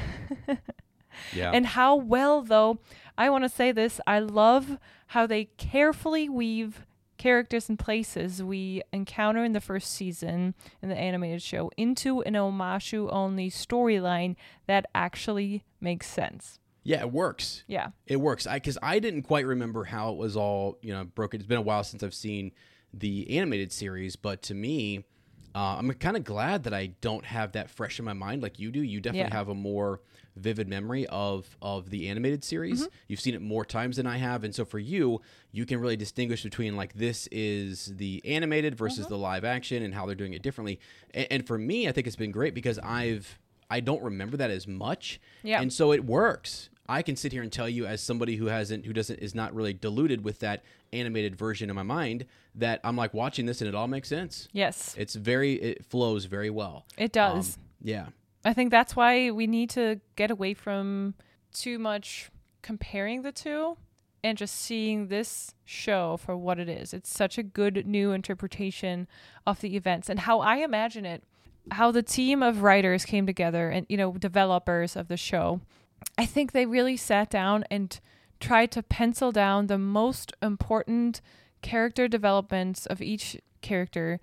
Yeah. 1.31 1.51
And 1.53 1.65
how 1.65 1.95
well, 1.95 2.41
though, 2.41 2.79
I 3.17 3.29
want 3.29 3.43
to 3.43 3.49
say 3.49 3.71
this 3.71 3.99
I 4.07 4.19
love 4.19 4.77
how 5.07 5.27
they 5.27 5.45
carefully 5.57 6.29
weave 6.29 6.85
characters 7.23 7.69
and 7.69 7.79
places 7.79 8.43
we 8.43 8.81
encounter 8.91 9.45
in 9.45 9.53
the 9.53 9.61
first 9.61 9.93
season 9.93 10.53
in 10.81 10.89
the 10.89 10.97
animated 10.97 11.41
show 11.41 11.71
into 11.77 12.19
an 12.23 12.33
Omashu 12.33 13.07
only 13.13 13.49
storyline 13.49 14.35
that 14.67 14.85
actually 14.93 15.63
makes 15.79 16.05
sense. 16.05 16.59
yeah, 16.83 16.99
it 16.99 17.13
works. 17.13 17.63
Yeah. 17.65 17.91
It 18.07 18.17
works. 18.17 18.45
I 18.45 18.55
because 18.57 18.77
I 18.83 18.99
didn't 18.99 19.21
quite 19.21 19.45
remember 19.45 19.85
how 19.85 20.11
it 20.11 20.17
was 20.17 20.35
all 20.35 20.77
you 20.81 20.91
know 20.91 21.05
broken. 21.05 21.39
It's 21.39 21.47
been 21.47 21.59
a 21.59 21.61
while 21.61 21.85
since 21.85 22.03
I've 22.03 22.13
seen 22.13 22.51
the 22.93 23.37
animated 23.37 23.71
series, 23.71 24.17
but 24.17 24.41
to 24.41 24.53
me, 24.53 25.05
Uh, 25.55 25.75
I'm 25.77 25.91
kind 25.93 26.17
of 26.17 26.23
glad 26.23 26.63
that 26.63 26.73
I 26.73 26.87
don't 27.01 27.25
have 27.25 27.51
that 27.51 27.69
fresh 27.69 27.99
in 27.99 28.05
my 28.05 28.13
mind 28.13 28.41
like 28.41 28.59
you 28.59 28.71
do. 28.71 28.81
You 28.81 28.99
definitely 28.99 29.29
Yeah. 29.31 29.37
have 29.37 29.49
a 29.49 29.53
more 29.55 30.01
vivid 30.35 30.67
memory 30.67 31.05
of 31.07 31.55
of 31.61 31.91
the 31.91 32.09
animated 32.09 32.43
series. 32.43 32.81
Mm-hmm. 32.81 32.95
You've 33.07 33.19
seen 33.19 33.35
it 33.35 33.41
more 33.41 33.63
times 33.63 33.97
than 33.97 34.07
I 34.07 34.17
have, 34.17 34.43
and 34.43 34.53
so 34.55 34.65
for 34.65 34.79
you, 34.79 35.21
you 35.51 35.65
can 35.67 35.79
really 35.79 35.95
distinguish 35.95 36.41
between 36.43 36.75
like 36.75 36.93
this 36.93 37.27
is 37.31 37.93
the 37.97 38.21
animated 38.25 38.75
versus 38.75 39.05
Mm-hmm. 39.05 39.13
the 39.13 39.17
live 39.19 39.43
action 39.45 39.83
and 39.83 39.93
how 39.93 40.05
they're 40.07 40.15
doing 40.15 40.33
it 40.33 40.41
differently. 40.41 40.79
And, 41.13 41.27
and 41.29 41.47
for 41.47 41.57
me, 41.59 41.87
I 41.87 41.91
think 41.91 42.07
it's 42.07 42.15
been 42.15 42.31
great 42.31 42.55
because 42.55 42.79
I've 42.79 43.37
I 43.69 43.79
don't 43.79 44.03
remember 44.03 44.37
that 44.37 44.49
as 44.51 44.67
much, 44.67 45.19
Yeah. 45.43 45.61
and 45.61 45.71
so 45.71 45.91
it 45.91 46.03
works. 46.03 46.69
I 46.89 47.01
can 47.01 47.15
sit 47.15 47.31
here 47.31 47.41
and 47.43 47.51
tell 47.51 47.69
you 47.69 47.85
as 47.85 48.01
somebody 48.01 48.35
who 48.37 48.47
hasn't 48.47 48.85
who 48.87 48.93
doesn't 48.93 49.19
is 49.19 49.33
not 49.35 49.53
really 49.53 49.73
diluted 49.73 50.23
with 50.23 50.39
that 50.39 50.63
animated 50.93 51.35
version 51.35 51.69
in 51.69 51.75
my 51.75 51.83
mind 51.83 52.25
that 52.55 52.79
I'm 52.83 52.95
like 52.95 53.13
watching 53.13 53.45
this 53.45 53.61
and 53.61 53.67
it 53.67 53.75
all 53.75 53.87
makes 53.87 54.07
sense. 54.09 54.47
Yes, 54.53 54.95
It's 54.97 55.15
very 55.15 55.53
it 55.53 55.85
flows 55.85 56.25
very 56.25 56.49
well. 56.49 56.85
it 56.97 57.11
does. 57.11 57.57
Um, 57.57 57.63
yeah. 57.81 58.05
I 58.45 58.53
think 58.53 58.71
that's 58.71 58.95
why 58.95 59.31
we 59.31 59.47
need 59.47 59.69
to 59.71 59.99
get 60.15 60.29
away 60.31 60.53
from 60.53 61.13
too 61.53 61.79
much 61.79 62.29
comparing 62.61 63.21
the 63.21 63.31
two 63.31 63.77
and 64.23 64.37
just 64.37 64.55
seeing 64.55 65.07
this 65.07 65.53
show 65.65 66.17
for 66.17 66.35
what 66.37 66.59
it 66.59 66.69
is. 66.69 66.93
It's 66.93 67.09
such 67.13 67.37
a 67.37 67.43
good 67.43 67.85
new 67.85 68.11
interpretation 68.11 69.07
of 69.45 69.59
the 69.61 69.75
events 69.75 70.09
and 70.09 70.19
how 70.21 70.39
I 70.39 70.57
imagine 70.57 71.05
it, 71.05 71.23
how 71.71 71.91
the 71.91 72.03
team 72.03 72.41
of 72.43 72.63
writers 72.63 73.05
came 73.05 73.25
together 73.25 73.69
and, 73.69 73.85
you 73.89 73.97
know, 73.97 74.13
developers 74.13 74.95
of 74.95 75.07
the 75.07 75.17
show. 75.17 75.61
I 76.17 76.25
think 76.25 76.51
they 76.51 76.65
really 76.65 76.97
sat 76.97 77.29
down 77.29 77.63
and 77.71 77.99
tried 78.47 78.71
to 78.71 78.81
pencil 78.83 79.31
down 79.31 79.67
the 79.67 79.77
most 79.77 80.33
important 80.41 81.21
character 81.61 82.07
developments 82.07 82.85
of 82.85 83.01
each 83.01 83.37
character, 83.61 84.19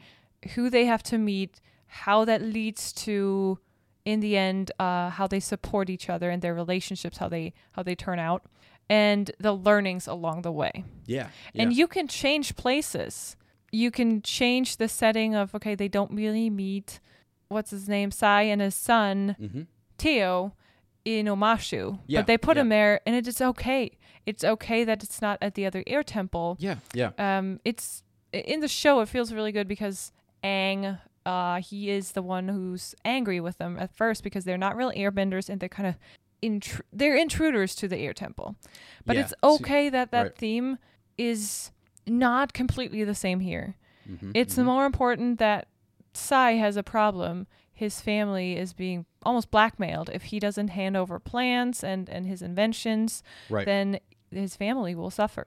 who 0.54 0.68
they 0.70 0.84
have 0.86 1.02
to 1.04 1.16
meet, 1.18 1.60
how 2.04 2.24
that 2.24 2.42
leads 2.42 2.92
to 2.92 3.58
in 4.04 4.20
the 4.20 4.36
end 4.36 4.72
uh, 4.78 5.10
how 5.10 5.26
they 5.26 5.40
support 5.40 5.90
each 5.90 6.08
other 6.14 6.30
and 6.30 6.40
their 6.42 6.54
relationships 6.54 7.18
how 7.18 7.28
they 7.28 7.52
how 7.72 7.82
they 7.82 7.94
turn 7.94 8.18
out 8.18 8.42
and 8.88 9.30
the 9.38 9.52
learnings 9.52 10.06
along 10.06 10.40
the 10.42 10.50
way 10.62 10.84
Yeah. 11.06 11.28
and 11.54 11.72
you 11.74 11.86
can 11.86 12.08
change 12.08 12.56
places 12.56 13.36
you 13.70 13.90
can 13.90 14.22
change 14.22 14.78
the 14.78 14.88
setting 14.88 15.34
of 15.34 15.54
okay 15.54 15.74
they 15.74 15.88
don't 15.88 16.12
really 16.22 16.48
meet 16.48 16.98
what's 17.48 17.70
his 17.72 17.88
name 17.88 18.10
sai 18.10 18.42
and 18.52 18.60
his 18.62 18.74
son 18.74 19.36
Mhm. 19.38 19.66
Teo 19.98 20.54
in 21.04 21.26
Omashu 21.26 21.98
Yeah, 22.06 22.20
but 22.20 22.26
they 22.26 22.36
put 22.38 22.56
yeah. 22.56 22.62
him 22.62 22.68
there 22.68 23.00
and 23.06 23.14
it 23.16 23.26
is 23.26 23.40
okay 23.40 23.92
it's 24.26 24.44
okay 24.44 24.84
that 24.84 25.02
it's 25.02 25.22
not 25.22 25.38
at 25.40 25.54
the 25.54 25.64
other 25.66 25.82
air 25.86 26.02
temple 26.02 26.56
Yeah. 26.60 26.76
Yeah. 26.92 27.10
um 27.18 27.60
it's 27.64 28.02
in 28.32 28.60
the 28.60 28.68
show 28.68 29.00
it 29.00 29.08
feels 29.08 29.32
really 29.32 29.50
good 29.52 29.66
because 29.66 30.12
Aang, 30.44 30.98
uh 31.26 31.60
he 31.60 31.90
is 31.90 32.12
the 32.12 32.22
one 32.22 32.48
who's 32.48 32.94
angry 33.04 33.40
with 33.40 33.58
them 33.58 33.78
at 33.78 33.94
first 33.96 34.22
because 34.22 34.44
they're 34.44 34.58
not 34.58 34.76
real 34.76 34.92
airbenders 34.92 35.48
and 35.48 35.58
they're 35.60 35.68
kind 35.68 35.88
of 35.88 35.96
intr- 36.42 36.82
they're 36.92 37.16
intruders 37.16 37.74
to 37.74 37.88
the 37.88 37.96
air 37.98 38.12
temple 38.14 38.56
but 39.06 39.16
Yeah, 39.16 39.22
it's 39.22 39.34
so- 39.42 39.54
okay 39.56 39.88
that 39.90 40.10
that 40.12 40.22
right. 40.22 40.36
theme 40.36 40.78
is 41.18 41.70
not 42.06 42.52
completely 42.52 43.04
the 43.04 43.14
same 43.14 43.40
here 43.40 43.76
Mhm, 44.08 44.32
it's 44.34 44.56
mhm. 44.56 44.64
more 44.64 44.86
important 44.86 45.38
that 45.38 45.68
Sai 46.14 46.52
has 46.52 46.76
a 46.76 46.82
problem 46.82 47.46
his 47.72 48.00
family 48.00 48.56
is 48.56 48.72
being 48.72 49.06
almost 49.22 49.50
blackmailed 49.50 50.10
if 50.12 50.24
he 50.24 50.38
doesn't 50.40 50.68
hand 50.68 50.96
over 50.96 51.18
plans 51.18 51.84
and 51.84 52.08
and 52.08 52.26
his 52.26 52.42
inventions 52.42 53.22
Right. 53.48 53.66
then 53.66 54.00
his 54.30 54.56
family 54.56 54.94
will 54.94 55.10
suffer 55.10 55.44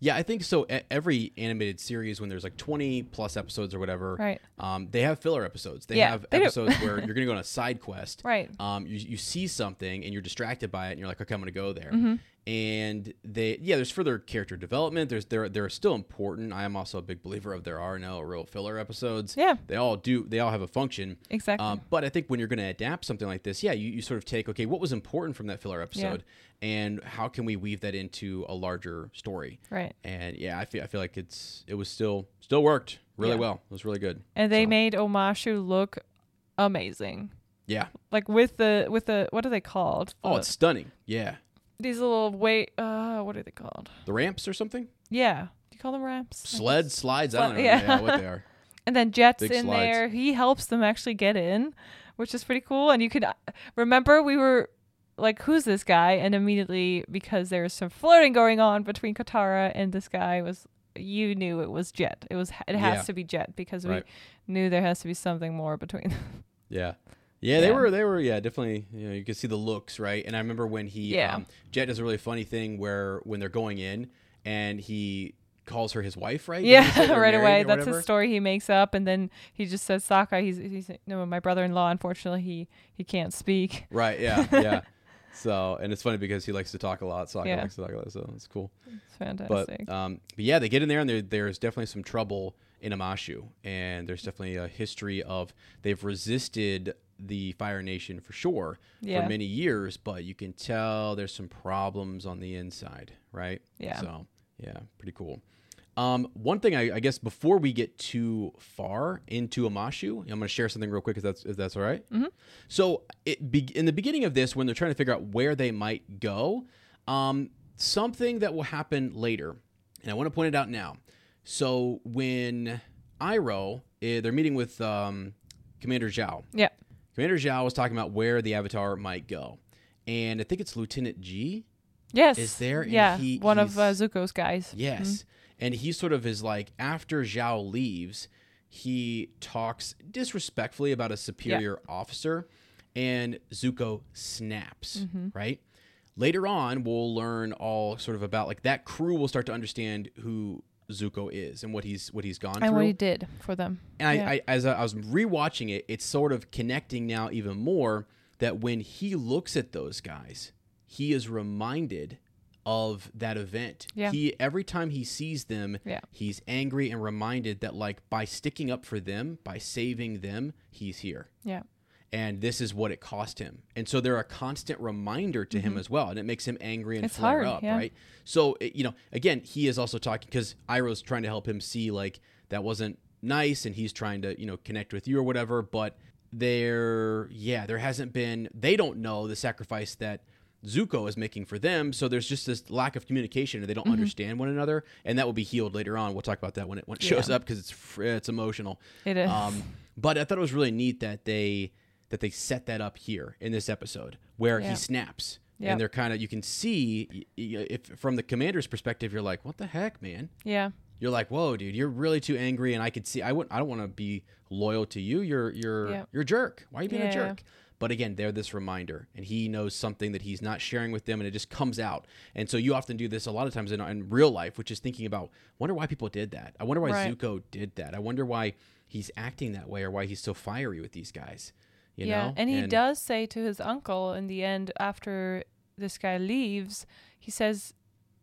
Yeah, 0.00 0.16
I 0.16 0.22
think 0.24 0.42
so. 0.42 0.66
Every 0.90 1.32
animated 1.36 1.78
series, 1.80 2.20
when 2.20 2.28
there's 2.28 2.42
like 2.42 2.56
20 2.56 3.04
plus 3.04 3.36
episodes 3.36 3.74
or 3.74 3.78
whatever, 3.78 4.16
Right. 4.16 4.40
Um, 4.58 4.88
they 4.90 5.02
have 5.02 5.20
filler 5.20 5.44
episodes. 5.44 5.86
They 5.86 5.98
Yeah, 5.98 6.10
have 6.10 6.26
they 6.30 6.38
episodes 6.42 6.74
where 6.80 6.98
you're 6.98 7.14
going 7.14 7.14
to 7.14 7.24
go 7.26 7.32
on 7.32 7.38
a 7.38 7.44
side 7.44 7.80
quest. 7.80 8.22
Right. 8.24 8.50
Um, 8.60 8.86
you, 8.86 8.96
you 8.98 9.16
see 9.16 9.46
something 9.46 10.02
and 10.04 10.12
you're 10.12 10.20
distracted 10.22 10.70
by 10.72 10.88
it, 10.88 10.90
and 10.92 10.98
you're 10.98 11.06
like, 11.08 11.20
okay, 11.20 11.32
I'm 11.34 11.40
going 11.40 11.52
to 11.52 11.60
go 11.60 11.72
there. 11.72 11.90
Mm-hmm. 11.92 12.14
And 12.48 13.12
they, 13.22 13.58
yeah, 13.60 13.76
there's 13.76 13.90
further 13.90 14.18
character 14.18 14.56
development. 14.56 15.10
There's 15.10 15.26
there 15.26 15.50
they're 15.50 15.68
still 15.68 15.94
important. 15.94 16.50
I 16.54 16.64
am 16.64 16.76
also 16.76 16.96
a 16.96 17.02
big 17.02 17.22
believer 17.22 17.52
of 17.52 17.64
there 17.64 17.78
are 17.78 17.98
no 17.98 18.20
real 18.20 18.44
filler 18.46 18.78
episodes. 18.78 19.34
Yeah. 19.36 19.56
they 19.66 19.76
all 19.76 19.96
do. 19.96 20.24
They 20.26 20.38
all 20.40 20.50
have 20.50 20.62
a 20.62 20.66
function. 20.66 21.18
Exactly. 21.28 21.66
Um, 21.66 21.82
but 21.90 22.04
I 22.04 22.08
think 22.08 22.28
when 22.28 22.38
you're 22.38 22.48
going 22.48 22.58
to 22.58 22.64
adapt 22.64 23.04
something 23.04 23.28
like 23.28 23.42
this, 23.42 23.62
yeah, 23.62 23.72
you, 23.72 23.90
you 23.90 24.00
sort 24.00 24.16
of 24.16 24.24
take 24.24 24.48
okay, 24.48 24.64
what 24.64 24.80
was 24.80 24.94
important 24.94 25.36
from 25.36 25.48
that 25.48 25.60
filler 25.60 25.82
episode, 25.82 26.24
and 26.62 27.04
how 27.04 27.28
can 27.28 27.44
we 27.44 27.54
weave 27.56 27.80
that 27.82 27.94
into 27.94 28.46
a 28.48 28.54
larger 28.54 29.10
story? 29.12 29.60
Right. 29.68 29.92
And 30.02 30.34
yeah, 30.38 30.58
I 30.58 30.64
feel 30.64 30.82
I 30.82 30.86
feel 30.86 31.02
like 31.02 31.18
it's 31.18 31.64
it 31.66 31.74
was 31.74 31.90
still 31.90 32.28
still 32.40 32.62
worked 32.62 32.98
really 33.18 33.34
Yeah. 33.34 33.40
well. 33.40 33.60
It 33.70 33.72
was 33.74 33.84
really 33.84 33.98
good. 33.98 34.22
and 34.34 34.50
they 34.50 34.64
So, 34.64 34.68
made 34.70 34.94
Omashu 34.94 35.66
look 35.68 35.98
amazing. 36.56 37.30
yeah. 37.66 37.88
Like 38.10 38.26
with 38.28 38.56
the 38.56 38.86
with 38.88 39.04
the 39.04 39.28
what 39.32 39.44
are 39.44 39.50
they 39.50 39.60
called? 39.60 40.14
Oh, 40.24 40.32
The- 40.32 40.38
it's 40.38 40.48
stunning. 40.48 40.92
Yeah, 41.04 41.36
these 41.80 41.98
little 41.98 42.30
wait. 42.32 42.72
Uh, 42.78 43.20
what 43.20 43.36
are 43.36 43.42
they 43.42 43.50
called? 43.50 43.90
the 44.06 44.12
ramps 44.12 44.48
or 44.48 44.52
something. 44.52 44.88
Yeah, 45.10 45.42
do 45.70 45.76
you 45.76 45.78
call 45.80 45.92
them 45.92 46.02
ramps? 46.02 46.48
Sled 46.48 46.90
slides. 46.92 47.34
I 47.34 47.46
don't 47.48 47.56
know 47.56 47.62
yeah. 47.62 47.80
yeah. 47.82 48.00
what 48.00 48.20
they 48.20 48.26
are. 48.26 48.44
And 48.86 48.96
then 48.96 49.12
Jet's 49.12 49.42
Big 49.42 49.52
in 49.52 49.64
slides. 49.66 49.80
there. 49.82 50.08
He 50.08 50.32
helps 50.32 50.64
them 50.64 50.82
actually 50.82 51.12
get 51.12 51.36
in, 51.36 51.74
which 52.16 52.34
is 52.34 52.42
pretty 52.42 52.62
cool. 52.62 52.90
And 52.90 53.02
you 53.02 53.10
could 53.10 53.22
remember 53.76 54.22
we 54.22 54.38
were 54.38 54.70
like, 55.18 55.42
"Who's 55.42 55.64
this 55.64 55.84
guy?" 55.84 56.12
And 56.12 56.34
immediately, 56.34 57.04
because 57.10 57.50
there 57.50 57.62
was 57.64 57.74
some 57.74 57.90
flirting 57.90 58.32
going 58.32 58.60
on 58.60 58.84
between 58.84 59.14
Katara 59.14 59.72
and 59.74 59.92
this 59.92 60.08
guy, 60.08 60.40
was 60.40 60.66
you 60.96 61.34
knew 61.34 61.60
it 61.60 61.70
was 61.70 61.92
Jet. 61.92 62.24
It 62.30 62.36
was 62.36 62.50
it 62.66 62.76
has 62.76 62.94
Yeah. 62.96 63.02
to 63.02 63.12
be 63.12 63.24
Jet 63.24 63.56
because 63.56 63.86
Right. 63.86 64.04
we 64.46 64.54
knew 64.54 64.70
there 64.70 64.80
has 64.80 65.00
to 65.00 65.06
be 65.06 65.12
something 65.12 65.54
more 65.54 65.76
between. 65.76 66.08
them. 66.08 66.44
Yeah. 66.70 66.94
Yeah, 67.40 67.60
they 67.60 67.68
Yeah. 67.68 67.72
were. 67.74 67.90
They 67.90 68.04
were. 68.04 68.20
Yeah, 68.20 68.40
definitely. 68.40 68.86
You 68.92 69.08
know, 69.08 69.14
you 69.14 69.24
could 69.24 69.36
see 69.36 69.46
the 69.46 69.56
looks, 69.56 69.98
right? 69.98 70.24
And 70.26 70.34
I 70.34 70.40
remember 70.40 70.66
when 70.66 70.86
he, 70.88 71.14
Yeah. 71.14 71.36
um, 71.36 71.46
Jet 71.70 71.86
does 71.86 71.98
a 71.98 72.02
really 72.02 72.16
funny 72.18 72.44
thing 72.44 72.78
where 72.78 73.20
when 73.24 73.38
they're 73.40 73.48
going 73.48 73.78
in, 73.78 74.10
and 74.44 74.80
he 74.80 75.34
calls 75.66 75.92
her 75.92 76.02
his 76.02 76.16
wife, 76.16 76.48
right? 76.48 76.64
Yeah, 76.64 76.82
right 77.12 77.34
away. 77.34 77.62
That's 77.62 77.80
whatever? 77.80 77.96
his 77.96 78.02
story 78.02 78.28
he 78.30 78.40
makes 78.40 78.68
up, 78.70 78.94
and 78.94 79.06
then 79.06 79.30
he 79.52 79.66
just 79.66 79.84
says 79.84 80.04
Sokka. 80.06 80.42
He's 80.42 80.56
he's 80.56 80.90
no, 81.06 81.24
my 81.26 81.38
brother-in-law. 81.40 81.90
Unfortunately, 81.90 82.42
he 82.42 82.68
he 82.94 83.04
can't 83.04 83.32
speak. 83.32 83.86
Right. 83.90 84.18
Yeah. 84.18 84.46
Yeah. 84.50 84.80
so, 85.32 85.78
and 85.80 85.92
it's 85.92 86.02
funny 86.02 86.16
because 86.16 86.44
he 86.44 86.52
likes 86.52 86.72
to 86.72 86.78
talk 86.78 87.02
a 87.02 87.06
lot. 87.06 87.28
Sokka 87.28 87.46
Yeah. 87.46 87.60
likes 87.62 87.76
to 87.76 87.82
talk 87.82 87.92
a 87.92 87.96
lot, 87.96 88.10
so 88.10 88.28
it's 88.34 88.46
cool. 88.48 88.72
It's 89.06 89.16
fantastic. 89.16 89.86
But 89.86 89.92
um, 89.94 90.20
but 90.34 90.44
yeah, 90.44 90.58
they 90.58 90.68
get 90.68 90.82
in 90.82 90.88
there 90.88 91.00
and 91.00 91.08
there, 91.08 91.22
there's 91.22 91.58
definitely 91.58 91.86
some 91.86 92.02
trouble 92.02 92.56
in 92.80 92.92
Omashu, 92.92 93.44
and 93.64 94.08
there's 94.08 94.22
definitely 94.22 94.56
a 94.56 94.66
history 94.68 95.22
of 95.22 95.52
they've 95.82 96.02
resisted 96.02 96.94
the 97.18 97.52
Fire 97.52 97.82
Nation 97.82 98.20
for 98.20 98.32
sure 98.32 98.78
Yeah. 99.00 99.22
for 99.22 99.28
many 99.28 99.44
years, 99.44 99.96
but 99.96 100.24
you 100.24 100.34
can 100.34 100.52
tell 100.52 101.16
there's 101.16 101.34
some 101.34 101.48
problems 101.48 102.26
on 102.26 102.40
the 102.40 102.54
inside, 102.54 103.12
right? 103.32 103.60
Yeah. 103.78 104.00
So 104.00 104.26
yeah, 104.58 104.78
pretty 104.98 105.12
cool. 105.12 105.40
Um, 105.96 106.28
one 106.34 106.60
thing 106.60 106.76
I, 106.76 106.94
I 106.96 107.00
guess 107.00 107.18
before 107.18 107.58
we 107.58 107.72
get 107.72 107.98
too 107.98 108.52
far 108.60 109.20
into 109.26 109.68
Omashu, 109.68 110.20
I'm 110.20 110.26
going 110.28 110.40
to 110.42 110.48
share 110.48 110.68
something 110.68 110.90
real 110.90 111.00
quick 111.00 111.16
if 111.16 111.24
that's 111.24 111.44
if 111.44 111.56
that's 111.56 111.74
all 111.76 111.82
right. 111.82 112.08
Mm-hmm. 112.12 112.26
So 112.68 113.02
it 113.26 113.50
be, 113.50 113.60
in 113.74 113.84
the 113.84 113.92
beginning 113.92 114.24
of 114.24 114.32
this, 114.34 114.54
when 114.54 114.66
they're 114.66 114.74
trying 114.76 114.92
to 114.92 114.96
figure 114.96 115.12
out 115.12 115.22
where 115.34 115.56
they 115.56 115.72
might 115.72 116.20
go, 116.20 116.66
um, 117.08 117.50
something 117.74 118.38
that 118.40 118.54
will 118.54 118.62
happen 118.62 119.12
later, 119.14 119.56
and 120.02 120.10
I 120.10 120.14
want 120.14 120.26
to 120.28 120.30
point 120.30 120.48
it 120.48 120.54
out 120.54 120.70
now. 120.70 120.98
So 121.42 122.00
when 122.04 122.80
Iroh, 123.20 123.82
eh, 124.00 124.20
they're 124.20 124.30
meeting 124.30 124.54
with 124.54 124.80
um, 124.80 125.34
Commander 125.80 126.10
Zhao. 126.10 126.44
yeah, 126.52 126.68
Commander 127.18 127.36
Zhao 127.36 127.64
was 127.64 127.74
talking 127.74 127.96
about 127.96 128.12
where 128.12 128.40
the 128.40 128.54
Avatar 128.54 128.94
might 128.94 129.26
go, 129.26 129.58
and 130.06 130.40
I 130.40 130.44
think 130.44 130.60
it's 130.60 130.76
Lieutenant 130.76 131.20
Jee. 131.20 131.64
yes, 132.12 132.38
Is 132.38 132.58
there- 132.58 132.82
and 132.82 132.92
Yeah, 132.92 133.18
he- 133.18 133.38
one 133.38 133.58
of 133.58 133.76
uh, 133.76 133.90
Zuko's 133.90 134.30
guys. 134.30 134.72
Yes. 134.76 135.24
And 135.58 135.74
he 135.74 135.90
sort 135.90 136.12
of 136.12 136.24
is 136.24 136.44
like, 136.44 136.70
after 136.78 137.22
Zhao 137.24 137.68
leaves, 137.68 138.28
he 138.68 139.30
talks 139.40 139.96
disrespectfully 140.08 140.92
about 140.92 141.10
a 141.10 141.16
superior 141.16 141.80
officer, 141.88 142.46
and 142.94 143.40
Zuko 143.50 144.02
snaps, 144.12 145.04
right? 145.34 145.60
Later 146.16 146.46
on, 146.46 146.84
we'll 146.84 147.12
learn 147.16 147.52
all 147.52 147.98
sort 147.98 148.14
of 148.14 148.22
about 148.22 148.46
like 148.46 148.62
that 148.62 148.84
crew 148.84 149.16
will 149.16 149.26
start 149.28 149.46
to 149.46 149.52
understand 149.52 150.08
who 150.20 150.62
Zuko 150.90 151.28
is 151.32 151.62
and 151.64 151.72
what 151.74 151.84
he's 151.84 152.12
what 152.12 152.24
he's 152.24 152.38
gone 152.38 152.54
through. 152.54 152.62
and 152.62 152.70
through. 152.70 152.76
what 152.76 152.86
he 152.86 152.92
did 152.92 153.28
for 153.40 153.54
them. 153.54 153.80
And 153.98 154.08
I, 154.08 154.12
Yeah. 154.14 154.28
I 154.30 154.40
as 154.48 154.66
I, 154.66 154.74
I 154.74 154.82
was 154.82 154.94
rewatching 154.94 155.70
it, 155.70 155.84
it's 155.88 156.04
sort 156.04 156.32
of 156.32 156.50
connecting 156.50 157.06
now 157.06 157.28
even 157.30 157.56
more 157.58 158.06
that 158.38 158.60
when 158.60 158.80
he 158.80 159.14
looks 159.14 159.56
at 159.56 159.72
those 159.72 160.00
guys, 160.00 160.52
he 160.86 161.12
is 161.12 161.28
reminded 161.28 162.18
of 162.64 163.10
that 163.14 163.36
event. 163.36 163.86
Yeah. 163.94 164.10
He 164.12 164.34
every 164.40 164.64
time 164.64 164.90
he 164.90 165.04
sees 165.04 165.44
them, 165.44 165.78
Yeah. 165.84 166.00
he's 166.10 166.40
angry 166.48 166.90
and 166.90 167.02
reminded 167.02 167.60
that 167.60 167.74
like 167.74 168.08
by 168.10 168.24
sticking 168.24 168.70
up 168.70 168.84
for 168.84 169.00
them, 169.00 169.38
by 169.44 169.58
saving 169.58 170.20
them, 170.20 170.52
he's 170.70 170.98
here. 170.98 171.28
yeah, 171.44 171.62
And 172.12 172.40
this 172.40 172.60
is 172.62 172.72
what 172.72 172.90
it 172.90 173.00
cost 173.00 173.38
him. 173.38 173.62
And 173.76 173.86
so 173.88 174.00
they're 174.00 174.18
a 174.18 174.24
constant 174.24 174.80
reminder 174.80 175.44
to 175.44 175.60
him 175.60 175.76
as 175.76 175.90
well. 175.90 176.08
And 176.08 176.18
it 176.18 176.22
makes 176.24 176.46
him 176.46 176.56
angry 176.60 176.96
and 176.96 177.00
Mm-hmm. 177.04 177.06
It's 177.06 177.16
flare 177.18 177.44
hard, 177.44 177.46
up, 177.46 177.62
yeah. 177.62 177.76
right? 177.76 177.92
So, 178.24 178.56
it- 178.60 178.74
you 178.76 178.84
know, 178.84 178.94
again, 179.12 179.40
he 179.44 179.68
is 179.68 179.78
also 179.78 179.98
talking 179.98 180.26
because 180.30 180.54
Iroh's 180.68 181.02
trying 181.02 181.22
to 181.22 181.28
help 181.28 181.46
him 181.46 181.60
see 181.60 181.90
like 181.90 182.20
that 182.48 182.64
wasn't 182.64 182.98
nice 183.20 183.66
and 183.66 183.74
he's 183.74 183.92
trying 183.92 184.22
to 184.22 184.38
you 184.40 184.46
know 184.46 184.56
connect 184.58 184.92
with 184.92 185.08
you 185.08 185.18
or 185.18 185.24
whatever 185.24 185.60
but 185.60 185.98
there 186.48 187.28
yeah 187.32 187.66
there 187.66 187.78
hasn't 187.78 188.12
been 188.12 188.48
they 188.54 188.76
don't 188.76 188.96
know 188.98 189.26
the 189.26 189.34
sacrifice 189.36 189.94
that 189.96 190.20
Zuko 190.64 191.08
is 191.08 191.16
making 191.16 191.44
for 191.44 191.58
them 191.58 191.92
so 191.92 192.06
there's 192.08 192.28
just 192.28 192.46
this 192.46 192.70
lack 192.70 192.94
of 192.96 193.06
communication 193.06 193.60
and 193.60 193.68
they 193.68 193.74
don't 193.74 193.84
Mm-hmm. 193.84 193.92
understand 193.94 194.38
one 194.38 194.48
another 194.48 194.84
and 195.04 195.18
that 195.18 195.26
will 195.26 195.32
be 195.32 195.42
healed 195.42 195.74
later 195.74 195.98
on 195.98 196.12
we'll 196.14 196.22
talk 196.22 196.38
about 196.38 196.54
that 196.54 196.68
when 196.68 196.78
it 196.78 196.86
when 196.88 196.96
it 196.96 197.02
shows 197.02 197.28
Yeah. 197.28 197.36
up 197.36 197.42
because 197.42 197.58
it's 197.58 197.98
it's 197.98 198.28
emotional 198.28 198.80
It 199.04 199.16
is. 199.16 199.28
um, 199.28 199.62
but 199.96 200.16
I 200.16 200.24
thought 200.24 200.38
it 200.38 200.40
was 200.40 200.52
really 200.52 200.70
neat 200.70 201.00
that 201.00 201.24
they 201.24 201.72
that 202.10 202.20
they 202.20 202.30
set 202.30 202.66
that 202.66 202.80
up 202.80 202.96
here 202.98 203.36
in 203.40 203.52
this 203.52 203.68
episode 203.68 204.18
where 204.36 204.58
Yeah. 204.60 204.70
he 204.70 204.76
snaps 204.76 205.38
Yep. 205.60 205.70
and 205.72 205.80
they're 205.80 205.88
kind 205.88 206.12
of 206.12 206.20
you 206.20 206.28
can 206.28 206.42
see 206.42 207.26
if 207.36 207.86
from 207.98 208.14
the 208.16 208.22
commander's 208.22 208.66
perspective 208.68 209.12
you're 209.12 209.22
like 209.22 209.44
what 209.44 209.56
the 209.58 209.66
heck 209.66 210.00
man 210.00 210.28
yeah. 210.44 210.70
you're 211.00 211.10
like 211.10 211.30
whoa 211.30 211.56
dude 211.56 211.74
you're 211.74 211.88
really 211.88 212.20
too 212.20 212.36
angry 212.36 212.74
and 212.74 212.82
I 212.82 212.90
could 212.90 213.06
see 213.08 213.22
I 213.22 213.32
wouldn't 213.32 213.52
I 213.52 213.58
don't 213.58 213.68
want 213.68 213.80
to 213.82 213.88
be 213.88 214.22
loyal 214.50 214.86
to 214.86 215.00
you 215.00 215.20
you're 215.20 215.50
you're 215.50 215.90
Yeah. 215.90 216.04
you're 216.12 216.22
a 216.22 216.24
jerk 216.24 216.66
why 216.70 216.80
are 216.80 216.82
you 216.84 216.88
being 216.88 217.02
a 217.02 217.12
jerk 217.12 217.42
but 217.80 217.90
again 217.90 218.14
they're 218.14 218.30
this 218.32 218.54
reminder 218.54 219.08
and 219.16 219.24
he 219.26 219.48
knows 219.48 219.74
something 219.74 220.12
that 220.12 220.22
he's 220.22 220.40
not 220.40 220.60
sharing 220.60 220.92
with 220.92 221.06
them 221.06 221.20
and 221.20 221.26
it 221.26 221.32
just 221.32 221.50
comes 221.50 221.80
out 221.80 222.06
and 222.36 222.48
so 222.48 222.56
you 222.56 222.72
often 222.72 222.96
do 222.96 223.08
this 223.08 223.26
a 223.26 223.30
lot 223.32 223.48
of 223.48 223.52
times 223.52 223.72
in, 223.72 223.80
in 223.80 224.08
real 224.08 224.30
life 224.30 224.58
which 224.58 224.70
is 224.70 224.78
thinking 224.78 225.06
about 225.06 225.28
wonder 225.58 225.74
why 225.74 225.86
people 225.86 226.08
did 226.08 226.30
that 226.30 226.54
I 226.60 226.64
wonder 226.64 226.80
why 226.80 226.90
Right. 226.90 227.18
Zuko 227.18 227.42
did 227.50 227.74
that 227.74 227.96
I 227.96 227.98
wonder 227.98 228.24
why 228.24 228.54
he's 228.86 229.10
acting 229.16 229.52
that 229.54 229.68
way 229.68 229.82
or 229.82 229.90
why 229.90 230.06
he's 230.06 230.20
so 230.20 230.34
fiery 230.34 230.80
with 230.80 230.92
these 230.92 231.10
guys 231.10 231.52
you 231.98 232.06
yeah. 232.06 232.28
know 232.28 232.34
And 232.36 232.48
he 232.48 232.66
does 232.66 232.98
say 232.98 233.26
to 233.26 233.40
his 233.44 233.60
uncle 233.60 234.12
in 234.14 234.26
the 234.26 234.44
end, 234.44 234.72
after 234.78 235.44
this 235.76 235.98
guy 235.98 236.16
leaves, 236.18 236.86
he 237.18 237.30
says, 237.30 237.74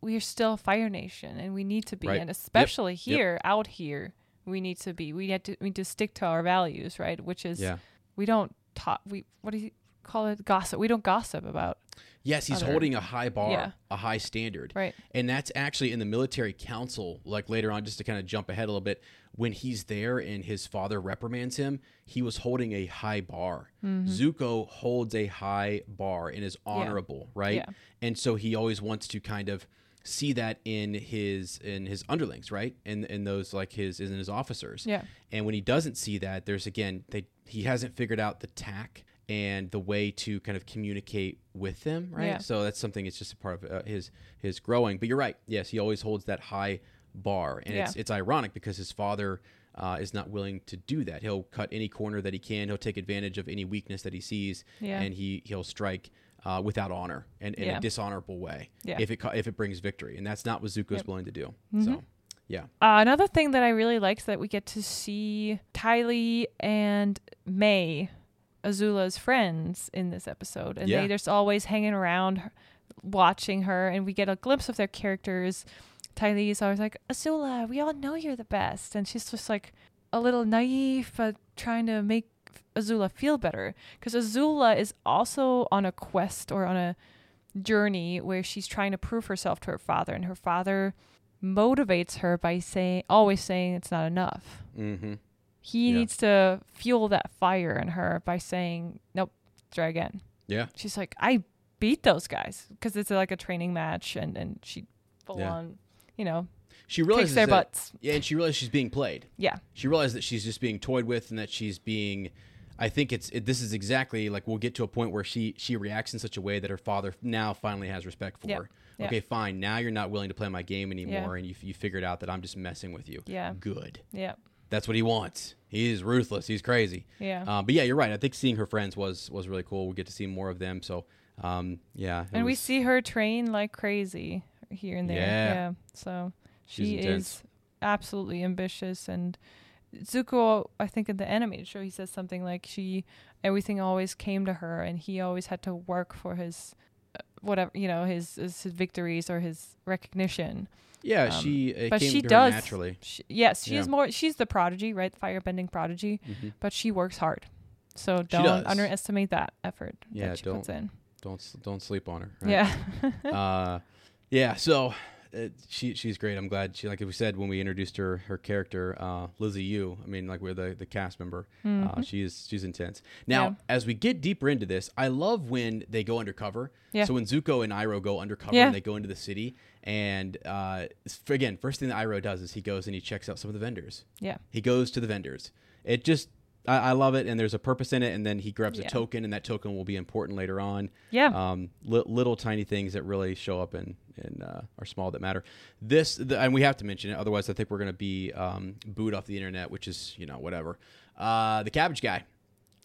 We 0.01 0.15
are 0.15 0.19
still 0.21 0.57
Fire 0.57 0.89
Nation 0.89 1.39
and 1.39 1.53
we 1.53 1.63
need 1.63 1.85
to 1.87 1.95
be. 1.95 2.07
Right. 2.07 2.21
And 2.21 2.29
especially 2.29 2.93
Yep. 2.93 2.99
here, 3.03 3.39
out 3.43 3.67
here, 3.67 4.13
we 4.45 4.61
need 4.61 4.79
to 4.81 4.93
be. 4.93 5.13
We 5.13 5.27
need 5.27 5.43
to, 5.45 5.55
we 5.59 5.65
need 5.67 5.75
to 5.75 5.85
stick 5.85 6.13
to 6.15 6.25
our 6.25 6.43
values, 6.43 6.99
right? 6.99 7.19
Which 7.19 7.45
is, 7.45 7.59
yeah 7.59 7.77
we 8.17 8.25
don't 8.25 8.55
talk, 8.75 9.01
we, 9.05 9.25
what 9.41 9.51
do 9.51 9.57
you 9.57 9.71
call 10.03 10.27
it? 10.27 10.45
Gossip. 10.45 10.79
We 10.79 10.87
don't 10.87 11.03
gossip 11.03 11.45
about. 11.45 11.79
Yes, 12.23 12.47
he's 12.47 12.63
other- 12.63 12.71
holding 12.71 12.95
a 12.95 13.01
high 13.01 13.27
bar, 13.27 13.51
Yeah. 13.51 13.71
a 13.91 13.97
high 13.97 14.19
standard. 14.19 14.71
Right. 14.73 14.95
And 15.13 15.27
that's 15.29 15.51
actually 15.53 15.91
in 15.91 15.99
the 15.99 16.05
military 16.05 16.53
council, 16.53 17.19
like 17.25 17.49
later 17.49 17.73
on, 17.73 17.83
just 17.83 17.97
to 17.97 18.03
kind 18.05 18.17
of 18.17 18.25
jump 18.25 18.47
ahead 18.49 18.65
a 18.65 18.71
little 18.71 18.79
bit, 18.79 19.03
when 19.35 19.51
he's 19.51 19.85
there 19.85 20.17
and 20.17 20.45
his 20.45 20.65
father 20.65 20.99
reprimands 21.01 21.57
him, 21.57 21.79
he 22.05 22.21
was 22.21 22.37
holding 22.37 22.71
a 22.71 22.85
high 22.85 23.21
bar. 23.21 23.71
Mm-hmm. 23.83 24.09
Zuko 24.09 24.67
holds 24.67 25.13
a 25.13 25.27
high 25.27 25.81
bar 25.87 26.29
and 26.29 26.43
is 26.43 26.57
honorable, 26.65 27.29
right? 27.35 27.55
Yeah. 27.55 27.65
And 28.01 28.17
so 28.17 28.35
he 28.35 28.55
always 28.55 28.81
wants 28.81 29.07
to 29.09 29.19
kind 29.19 29.49
of 29.49 29.67
see 30.03 30.33
that 30.33 30.59
in 30.63 30.93
his 30.93 31.57
in 31.57 31.85
his 31.87 32.03
underlings, 32.07 32.51
right? 32.51 32.75
And 32.85 33.05
in 33.05 33.23
those 33.23 33.53
like 33.53 33.73
his 33.73 33.99
in 33.99 34.17
his 34.17 34.29
officers. 34.29 34.85
Yeah. 34.85 35.01
And 35.31 35.45
when 35.45 35.53
he 35.53 35.61
doesn't 35.61 35.97
see 35.97 36.17
that, 36.19 36.45
there's 36.45 36.65
again 36.65 37.03
they 37.09 37.25
he 37.45 37.63
hasn't 37.63 37.95
figured 37.95 38.19
out 38.19 38.39
the 38.39 38.47
tack 38.47 39.03
and 39.27 39.71
the 39.71 39.79
way 39.79 40.11
to 40.11 40.39
kind 40.41 40.55
of 40.55 40.65
communicate 40.65 41.39
with 41.53 41.83
them, 41.83 42.09
right? 42.11 42.25
Yeah. 42.25 42.37
So 42.37 42.63
that's 42.63 42.79
something. 42.79 43.05
It's 43.05 43.17
just 43.17 43.33
a 43.33 43.37
part 43.37 43.63
of 43.63 43.71
uh, 43.71 43.83
his 43.85 44.11
his 44.37 44.59
growing. 44.59 44.97
But 44.97 45.07
you're 45.07 45.17
right. 45.17 45.35
Yes, 45.47 45.69
he 45.69 45.79
always 45.79 46.01
holds 46.01 46.25
that 46.25 46.39
high 46.39 46.79
bar, 47.23 47.61
and 47.65 47.75
it's 47.75 47.95
Yeah. 47.95 47.99
it's 48.01 48.11
ironic 48.11 48.53
because 48.53 48.77
his 48.77 48.91
father. 48.91 49.41
Uh, 49.77 49.97
is 49.99 50.13
not 50.13 50.29
willing 50.29 50.61
to 50.65 50.77
do 50.77 51.03
that. 51.03 51.21
He'll 51.21 51.43
cut 51.43 51.67
any 51.73 51.89
corner 51.89 52.21
that 52.21 52.31
he 52.31 52.39
can. 52.39 52.69
He'll 52.69 52.77
take 52.77 52.95
advantage 52.95 53.37
of 53.37 53.49
any 53.49 53.65
weakness 53.65 54.03
that 54.03 54.13
he 54.13 54.21
sees, 54.21 54.63
Yeah. 54.79 55.01
and 55.01 55.13
he 55.13 55.41
he'll 55.43 55.65
strike 55.65 56.11
uh, 56.45 56.61
without 56.63 56.91
honor 56.91 57.25
and 57.41 57.53
in 57.55 57.65
Yeah. 57.65 57.77
a 57.79 57.81
dishonorable 57.81 58.39
way. 58.39 58.69
Yeah. 58.85 58.95
If 59.01 59.11
it 59.11 59.19
if 59.33 59.47
it 59.47 59.57
brings 59.57 59.79
victory, 59.79 60.15
and 60.17 60.25
that's 60.25 60.45
not 60.45 60.61
what 60.61 60.71
Zuko's 60.71 60.91
Yep. 60.91 61.01
Mm-hmm. 61.01 61.11
willing 61.11 61.25
to 61.25 61.31
do. 61.31 61.53
So, 61.83 62.03
yeah, 62.47 62.61
Uh, 62.81 62.99
another 63.01 63.27
thing 63.27 63.51
that 63.51 63.63
I 63.63 63.69
really 63.69 63.99
liked 63.99 64.21
is 64.21 64.25
that 64.27 64.39
we 64.39 64.47
get 64.47 64.65
to 64.67 64.81
see 64.81 65.59
Ty 65.73 66.03
Lee 66.03 66.47
and 66.61 67.19
Mai, 67.45 68.09
Azula's 68.63 69.17
friends, 69.17 69.89
in 69.93 70.09
this 70.09 70.25
episode, 70.25 70.77
and 70.77 70.87
Yeah. 70.87 71.01
they 71.01 71.09
just 71.09 71.27
always 71.27 71.65
hanging 71.65 71.93
around, 71.93 72.37
her- 72.37 72.51
watching 73.03 73.63
her, 73.63 73.89
and 73.89 74.05
we 74.05 74.13
get 74.13 74.29
a 74.29 74.37
glimpse 74.37 74.69
of 74.69 74.77
their 74.77 74.87
characters. 74.87 75.65
Ty 76.15 76.33
Lee 76.33 76.49
is 76.49 76.61
always 76.61 76.79
like, 76.79 76.97
Azula, 77.09 77.67
we 77.67 77.79
all 77.79 77.93
know 77.93 78.15
you're 78.15 78.35
the 78.35 78.43
best, 78.45 78.95
and 78.95 79.07
she's 79.07 79.29
just 79.29 79.49
like 79.49 79.73
a 80.13 80.19
little 80.19 80.45
naive, 80.45 81.11
but 81.17 81.35
trying 81.55 81.85
to 81.87 82.01
make 82.01 82.29
Azula 82.75 83.11
feel 83.11 83.37
better, 83.37 83.75
because 83.99 84.13
Azula 84.15 84.77
is 84.77 84.93
also 85.05 85.67
on 85.71 85.85
a 85.85 85.91
quest 85.91 86.51
or 86.51 86.65
on 86.65 86.75
a 86.77 86.95
journey 87.61 88.19
where 88.21 88.43
she's 88.43 88.67
trying 88.67 88.91
to 88.91 88.97
prove 88.97 89.25
herself 89.27 89.59
to 89.61 89.71
her 89.71 89.77
father, 89.77 90.13
and 90.13 90.25
her 90.25 90.35
father 90.35 90.93
motivates 91.43 92.17
her 92.17 92.37
by 92.37 92.59
saying 92.59 93.03
always 93.09 93.41
saying 93.43 93.73
it's 93.75 93.91
not 93.91 94.05
enough. 94.07 94.63
mm-hmm. 94.77 95.13
He 95.61 95.89
Yeah. 95.89 95.95
needs 95.97 96.17
to 96.17 96.61
fuel 96.73 97.07
that 97.09 97.31
fire 97.31 97.73
in 97.77 97.89
her 97.89 98.21
by 98.23 98.37
saying, 98.37 98.99
"Nope, 99.15 99.31
try 99.71 99.87
again." 99.87 100.21
yeah, 100.47 100.67
She's 100.75 100.95
like, 100.95 101.15
"I 101.19 101.43
beat 101.79 102.03
those 102.03 102.27
guys 102.27 102.67
because 102.69 102.95
it's 102.95 103.09
like 103.09 103.31
a 103.31 103.35
training 103.35 103.73
match, 103.73 104.15
and 104.15 104.37
and 104.37 104.59
she 104.63 104.85
full 105.25 105.39
Yeah. 105.39 105.51
on, 105.51 105.79
you 106.17 106.25
know, 106.25 106.47
she 106.87 107.01
realizes 107.03 107.29
kicks 107.31 107.35
their 107.35 107.45
that, 107.47 107.51
butts." 107.71 107.91
Yeah, 108.01 108.13
and 108.13 108.23
she 108.23 108.35
realizes 108.35 108.55
she's 108.57 108.69
being 108.69 108.89
played. 108.89 109.27
Yeah, 109.37 109.57
She 109.73 109.87
realizes 109.87 110.13
that 110.13 110.23
she's 110.23 110.43
just 110.43 110.61
being 110.61 110.79
toyed 110.79 111.05
with, 111.05 111.29
and 111.29 111.39
that 111.39 111.49
she's 111.49 111.79
being. 111.79 112.29
I 112.77 112.89
think 112.89 113.13
it's 113.13 113.29
it, 113.29 113.45
this 113.45 113.61
is 113.61 113.71
exactly 113.71 114.29
like 114.29 114.47
we'll 114.47 114.57
get 114.57 114.75
to 114.75 114.83
a 114.83 114.87
point 114.87 115.11
where 115.11 115.23
she 115.23 115.55
she 115.57 115.77
reacts 115.77 116.11
in 116.13 116.19
such 116.19 116.35
a 116.37 116.41
way 116.41 116.59
that 116.59 116.69
her 116.69 116.77
father 116.77 117.13
now 117.21 117.53
finally 117.53 117.87
has 117.87 118.05
respect 118.05 118.41
for 118.41 118.47
Yeah. 118.49 118.57
her. 118.57 118.69
Yeah. 118.97 119.05
Okay, 119.07 119.19
fine. 119.21 119.59
Now 119.59 119.77
you're 119.77 119.91
not 119.91 120.09
willing 120.09 120.29
to 120.29 120.35
play 120.35 120.47
my 120.49 120.61
game 120.61 120.91
anymore, 120.91 121.35
Yeah. 121.37 121.39
and 121.39 121.45
you 121.45 121.55
you 121.61 121.73
figured 121.73 122.03
out 122.03 122.19
that 122.19 122.29
I'm 122.29 122.41
just 122.41 122.57
messing 122.57 122.91
with 122.91 123.07
you. 123.09 123.23
Yeah. 123.27 123.53
good. 123.59 123.99
yeah, 124.11 124.33
That's 124.69 124.87
what 124.89 124.95
he 124.95 125.01
wants. 125.01 125.55
He's 125.67 126.03
ruthless. 126.03 126.47
He's 126.47 126.61
crazy. 126.61 127.05
Yeah. 127.19 127.43
Um, 127.47 127.65
but 127.65 127.75
yeah, 127.75 127.83
you're 127.83 127.95
right. 127.97 128.11
I 128.11 128.17
think 128.17 128.33
seeing 128.33 128.55
her 128.57 128.65
friends 128.65 128.95
was 128.97 129.29
was 129.31 129.47
really 129.47 129.63
cool. 129.63 129.87
We 129.87 129.93
get 129.95 130.05
to 130.07 130.13
see 130.13 130.27
more 130.27 130.49
of 130.49 130.59
them. 130.59 130.81
So 130.81 131.05
um, 131.41 131.79
yeah. 131.93 132.25
and 132.33 132.43
we 132.45 132.55
see 132.55 132.81
her 132.81 133.01
train 133.01 133.51
like 133.53 133.71
crazy 133.73 134.43
here 134.69 134.97
and 134.97 135.09
there. 135.09 135.17
Yeah. 135.17 135.53
Yeah, 135.53 135.71
so 135.93 136.33
She's 136.65 136.87
she 136.87 136.97
intense. 136.99 137.25
is 137.27 137.43
absolutely 137.81 138.43
ambitious 138.43 139.07
and 139.07 139.37
Zuko, 140.03 140.69
I 140.79 140.87
think 140.87 141.07
in 141.09 141.17
the 141.17 141.29
animated 141.29 141.67
show, 141.67 141.81
he 141.81 141.89
says 141.89 142.09
something 142.09 142.43
like 142.43 142.65
she, 142.69 143.05
everything 143.45 143.79
always 143.79 144.13
came 144.13 144.45
to 144.45 144.53
her, 144.55 144.81
and 144.81 144.99
he 144.99 145.21
always 145.21 145.45
had 145.47 145.61
to 145.63 145.73
work 145.73 146.13
for 146.13 146.35
his, 146.35 146.75
uh, 147.17 147.21
whatever 147.39 147.71
you 147.73 147.87
know, 147.87 148.03
his 148.03 148.35
his, 148.35 148.61
his 148.63 148.73
victories 148.73 149.29
or 149.29 149.39
his 149.39 149.77
recognition. 149.85 150.67
Yeah, 151.01 151.25
um, 151.25 151.41
she 151.41 151.87
but 151.89 152.01
she 152.01 152.21
does 152.21 152.53
naturally. 152.53 152.97
She, 153.01 153.23
yes, 153.29 153.63
she 153.63 153.75
Yeah. 153.75 153.81
Mm-hmm. 153.83 153.91
more. 153.91 154.11
She's 154.11 154.35
the 154.35 154.45
prodigy, 154.45 154.91
right? 154.91 155.13
Firebending 155.17 155.71
prodigy, 155.71 156.19
but 156.59 156.73
she 156.73 156.91
works 156.91 157.17
hard. 157.17 157.45
So 157.95 158.21
don't 158.23 158.67
underestimate 158.67 159.29
that 159.29 159.53
effort 159.63 159.95
Yeah, 160.11 160.29
that 160.29 160.39
she 160.39 160.43
don't. 160.43 160.67
in. 160.67 160.89
Don't 161.21 161.41
don't 161.63 161.81
sleep 161.81 162.09
on 162.09 162.21
her. 162.21 162.31
right? 162.41 162.51
Yeah, 163.23 163.31
uh, 163.31 163.79
yeah. 164.29 164.55
So 164.55 164.93
uh, 165.35 165.49
she 165.67 165.93
she's 165.95 166.17
great. 166.17 166.37
I'm 166.37 166.47
glad 166.47 166.75
she 166.77 166.87
like 166.87 166.99
we 167.01 167.11
said 167.11 167.35
when 167.37 167.49
we 167.49 167.59
introduced 167.59 167.97
her 167.97 168.17
her 168.27 168.37
character 168.37 168.95
uh, 168.99 169.27
Lizzie 169.39 169.63
Yu. 169.63 169.97
I 170.03 170.07
mean 170.07 170.27
like 170.27 170.41
we're 170.41 170.53
the 170.53 170.75
the 170.77 170.85
cast 170.85 171.19
member. 171.19 171.47
Uh, 171.65 172.01
she's 172.01 172.45
she's 172.49 172.63
intense. 172.63 173.01
Now 173.27 173.45
Mm-hmm. 173.49 173.53
Yeah. 173.69 173.75
as 173.75 173.85
we 173.85 173.93
get 173.93 174.21
deeper 174.21 174.47
into 174.49 174.65
this, 174.65 174.89
I 174.97 175.07
love 175.09 175.49
when 175.49 175.83
they 175.89 176.03
go 176.03 176.19
undercover. 176.19 176.71
Yeah. 176.93 177.03
So 177.05 177.13
when 177.15 177.25
Zuko 177.25 177.63
and 177.63 177.73
Iroh 177.73 178.01
go 178.01 178.19
undercover 178.19 178.55
Yeah. 178.55 178.67
and 178.67 178.75
they 178.75 178.79
go 178.81 178.95
into 178.95 179.09
the 179.09 179.15
city, 179.17 179.57
and 179.83 180.37
uh, 180.45 180.85
again, 181.29 181.57
first 181.57 181.79
thing 181.81 181.89
that 181.89 181.97
Iroh 181.97 182.21
does 182.21 182.41
is 182.41 182.53
he 182.53 182.61
goes 182.61 182.87
and 182.87 182.95
he 182.95 183.01
checks 183.01 183.27
out 183.27 183.37
some 183.37 183.49
of 183.49 183.53
the 183.53 183.59
vendors. 183.59 184.05
yeah, 184.21 184.37
He 184.49 184.61
goes 184.61 184.89
to 184.91 185.01
the 185.01 185.07
vendors. 185.07 185.51
It 185.83 186.05
just 186.05 186.29
I, 186.67 186.77
I 186.77 186.91
love 186.93 187.15
it, 187.15 187.27
and 187.27 187.39
there's 187.39 187.53
a 187.53 187.59
purpose 187.59 187.93
in 187.93 188.03
it. 188.03 188.13
And 188.13 188.25
then 188.25 188.39
he 188.39 188.51
grabs 188.51 188.79
a 188.79 188.83
token, 188.83 189.23
and 189.23 189.33
that 189.33 189.43
token 189.43 189.75
will 189.75 189.85
be 189.85 189.95
important 189.95 190.37
later 190.37 190.59
on. 190.59 190.89
Yeah. 191.11 191.27
Um, 191.27 191.69
li- 191.83 192.03
little 192.05 192.35
tiny 192.35 192.63
things 192.63 192.93
that 192.93 193.03
really 193.03 193.35
show 193.35 193.61
up 193.61 193.73
and 193.73 193.95
and 194.17 194.43
uh, 194.43 194.61
are 194.79 194.85
small 194.85 195.11
that 195.11 195.21
matter. 195.21 195.43
This 195.81 196.15
the, 196.15 196.39
and 196.39 196.53
we 196.53 196.61
have 196.61 196.77
to 196.77 196.85
mention 196.85 197.11
it, 197.11 197.15
otherwise 197.17 197.49
I 197.49 197.53
think 197.53 197.69
we're 197.69 197.77
going 197.79 197.89
to 197.89 197.93
be 197.93 198.31
um, 198.33 198.75
booed 198.87 199.13
off 199.13 199.25
the 199.25 199.35
internet, 199.37 199.69
which 199.71 199.87
is 199.87 200.13
you 200.17 200.25
know 200.25 200.37
whatever. 200.39 200.77
Uh, 201.17 201.63
the 201.63 201.69
cabbage 201.71 202.01
guy. 202.01 202.23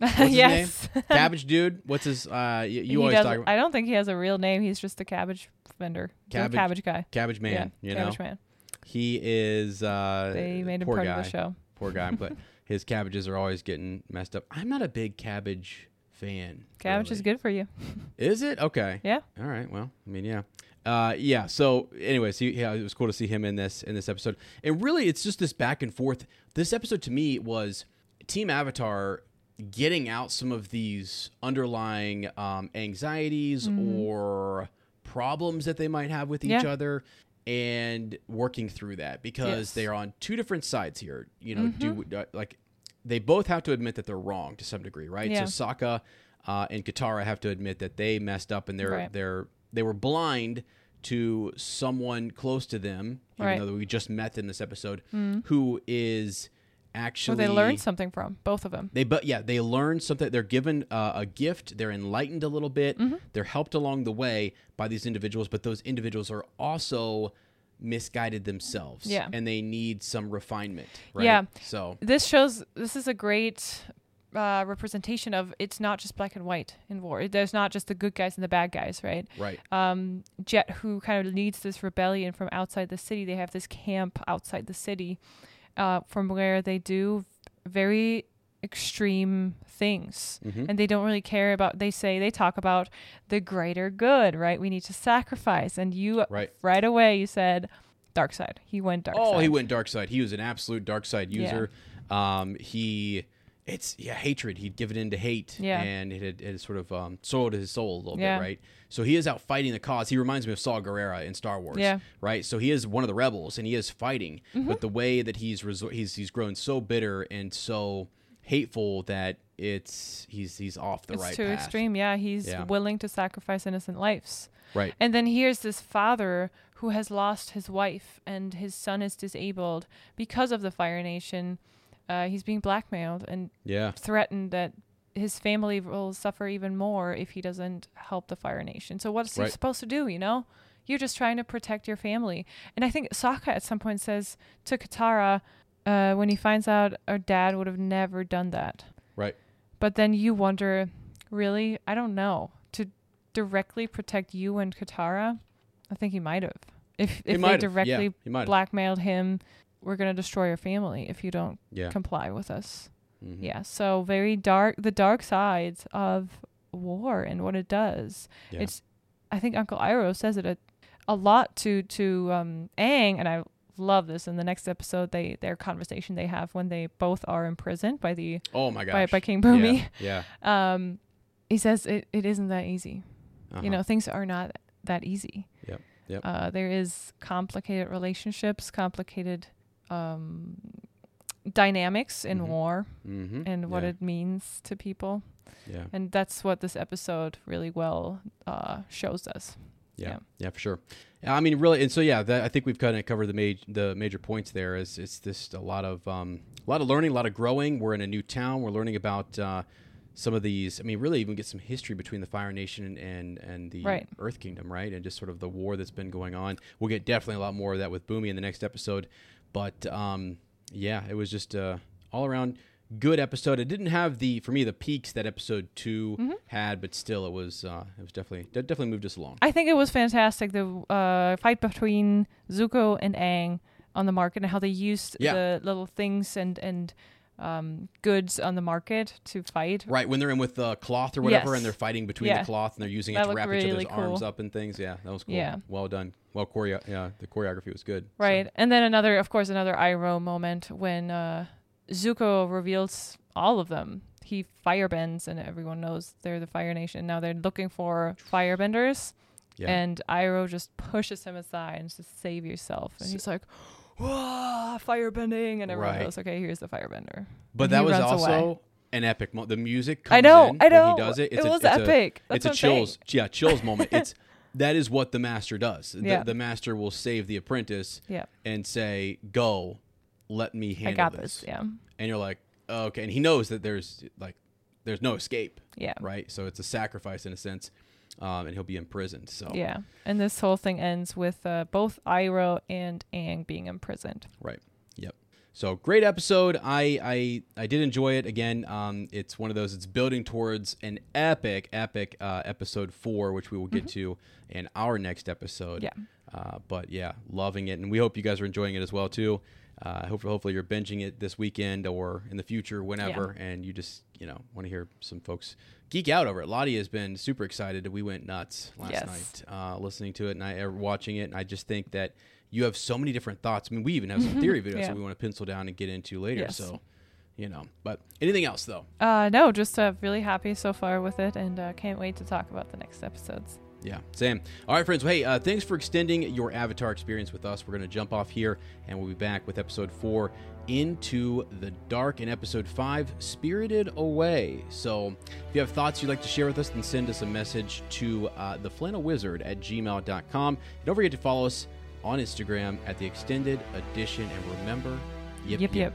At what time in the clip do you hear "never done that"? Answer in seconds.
147.79-148.85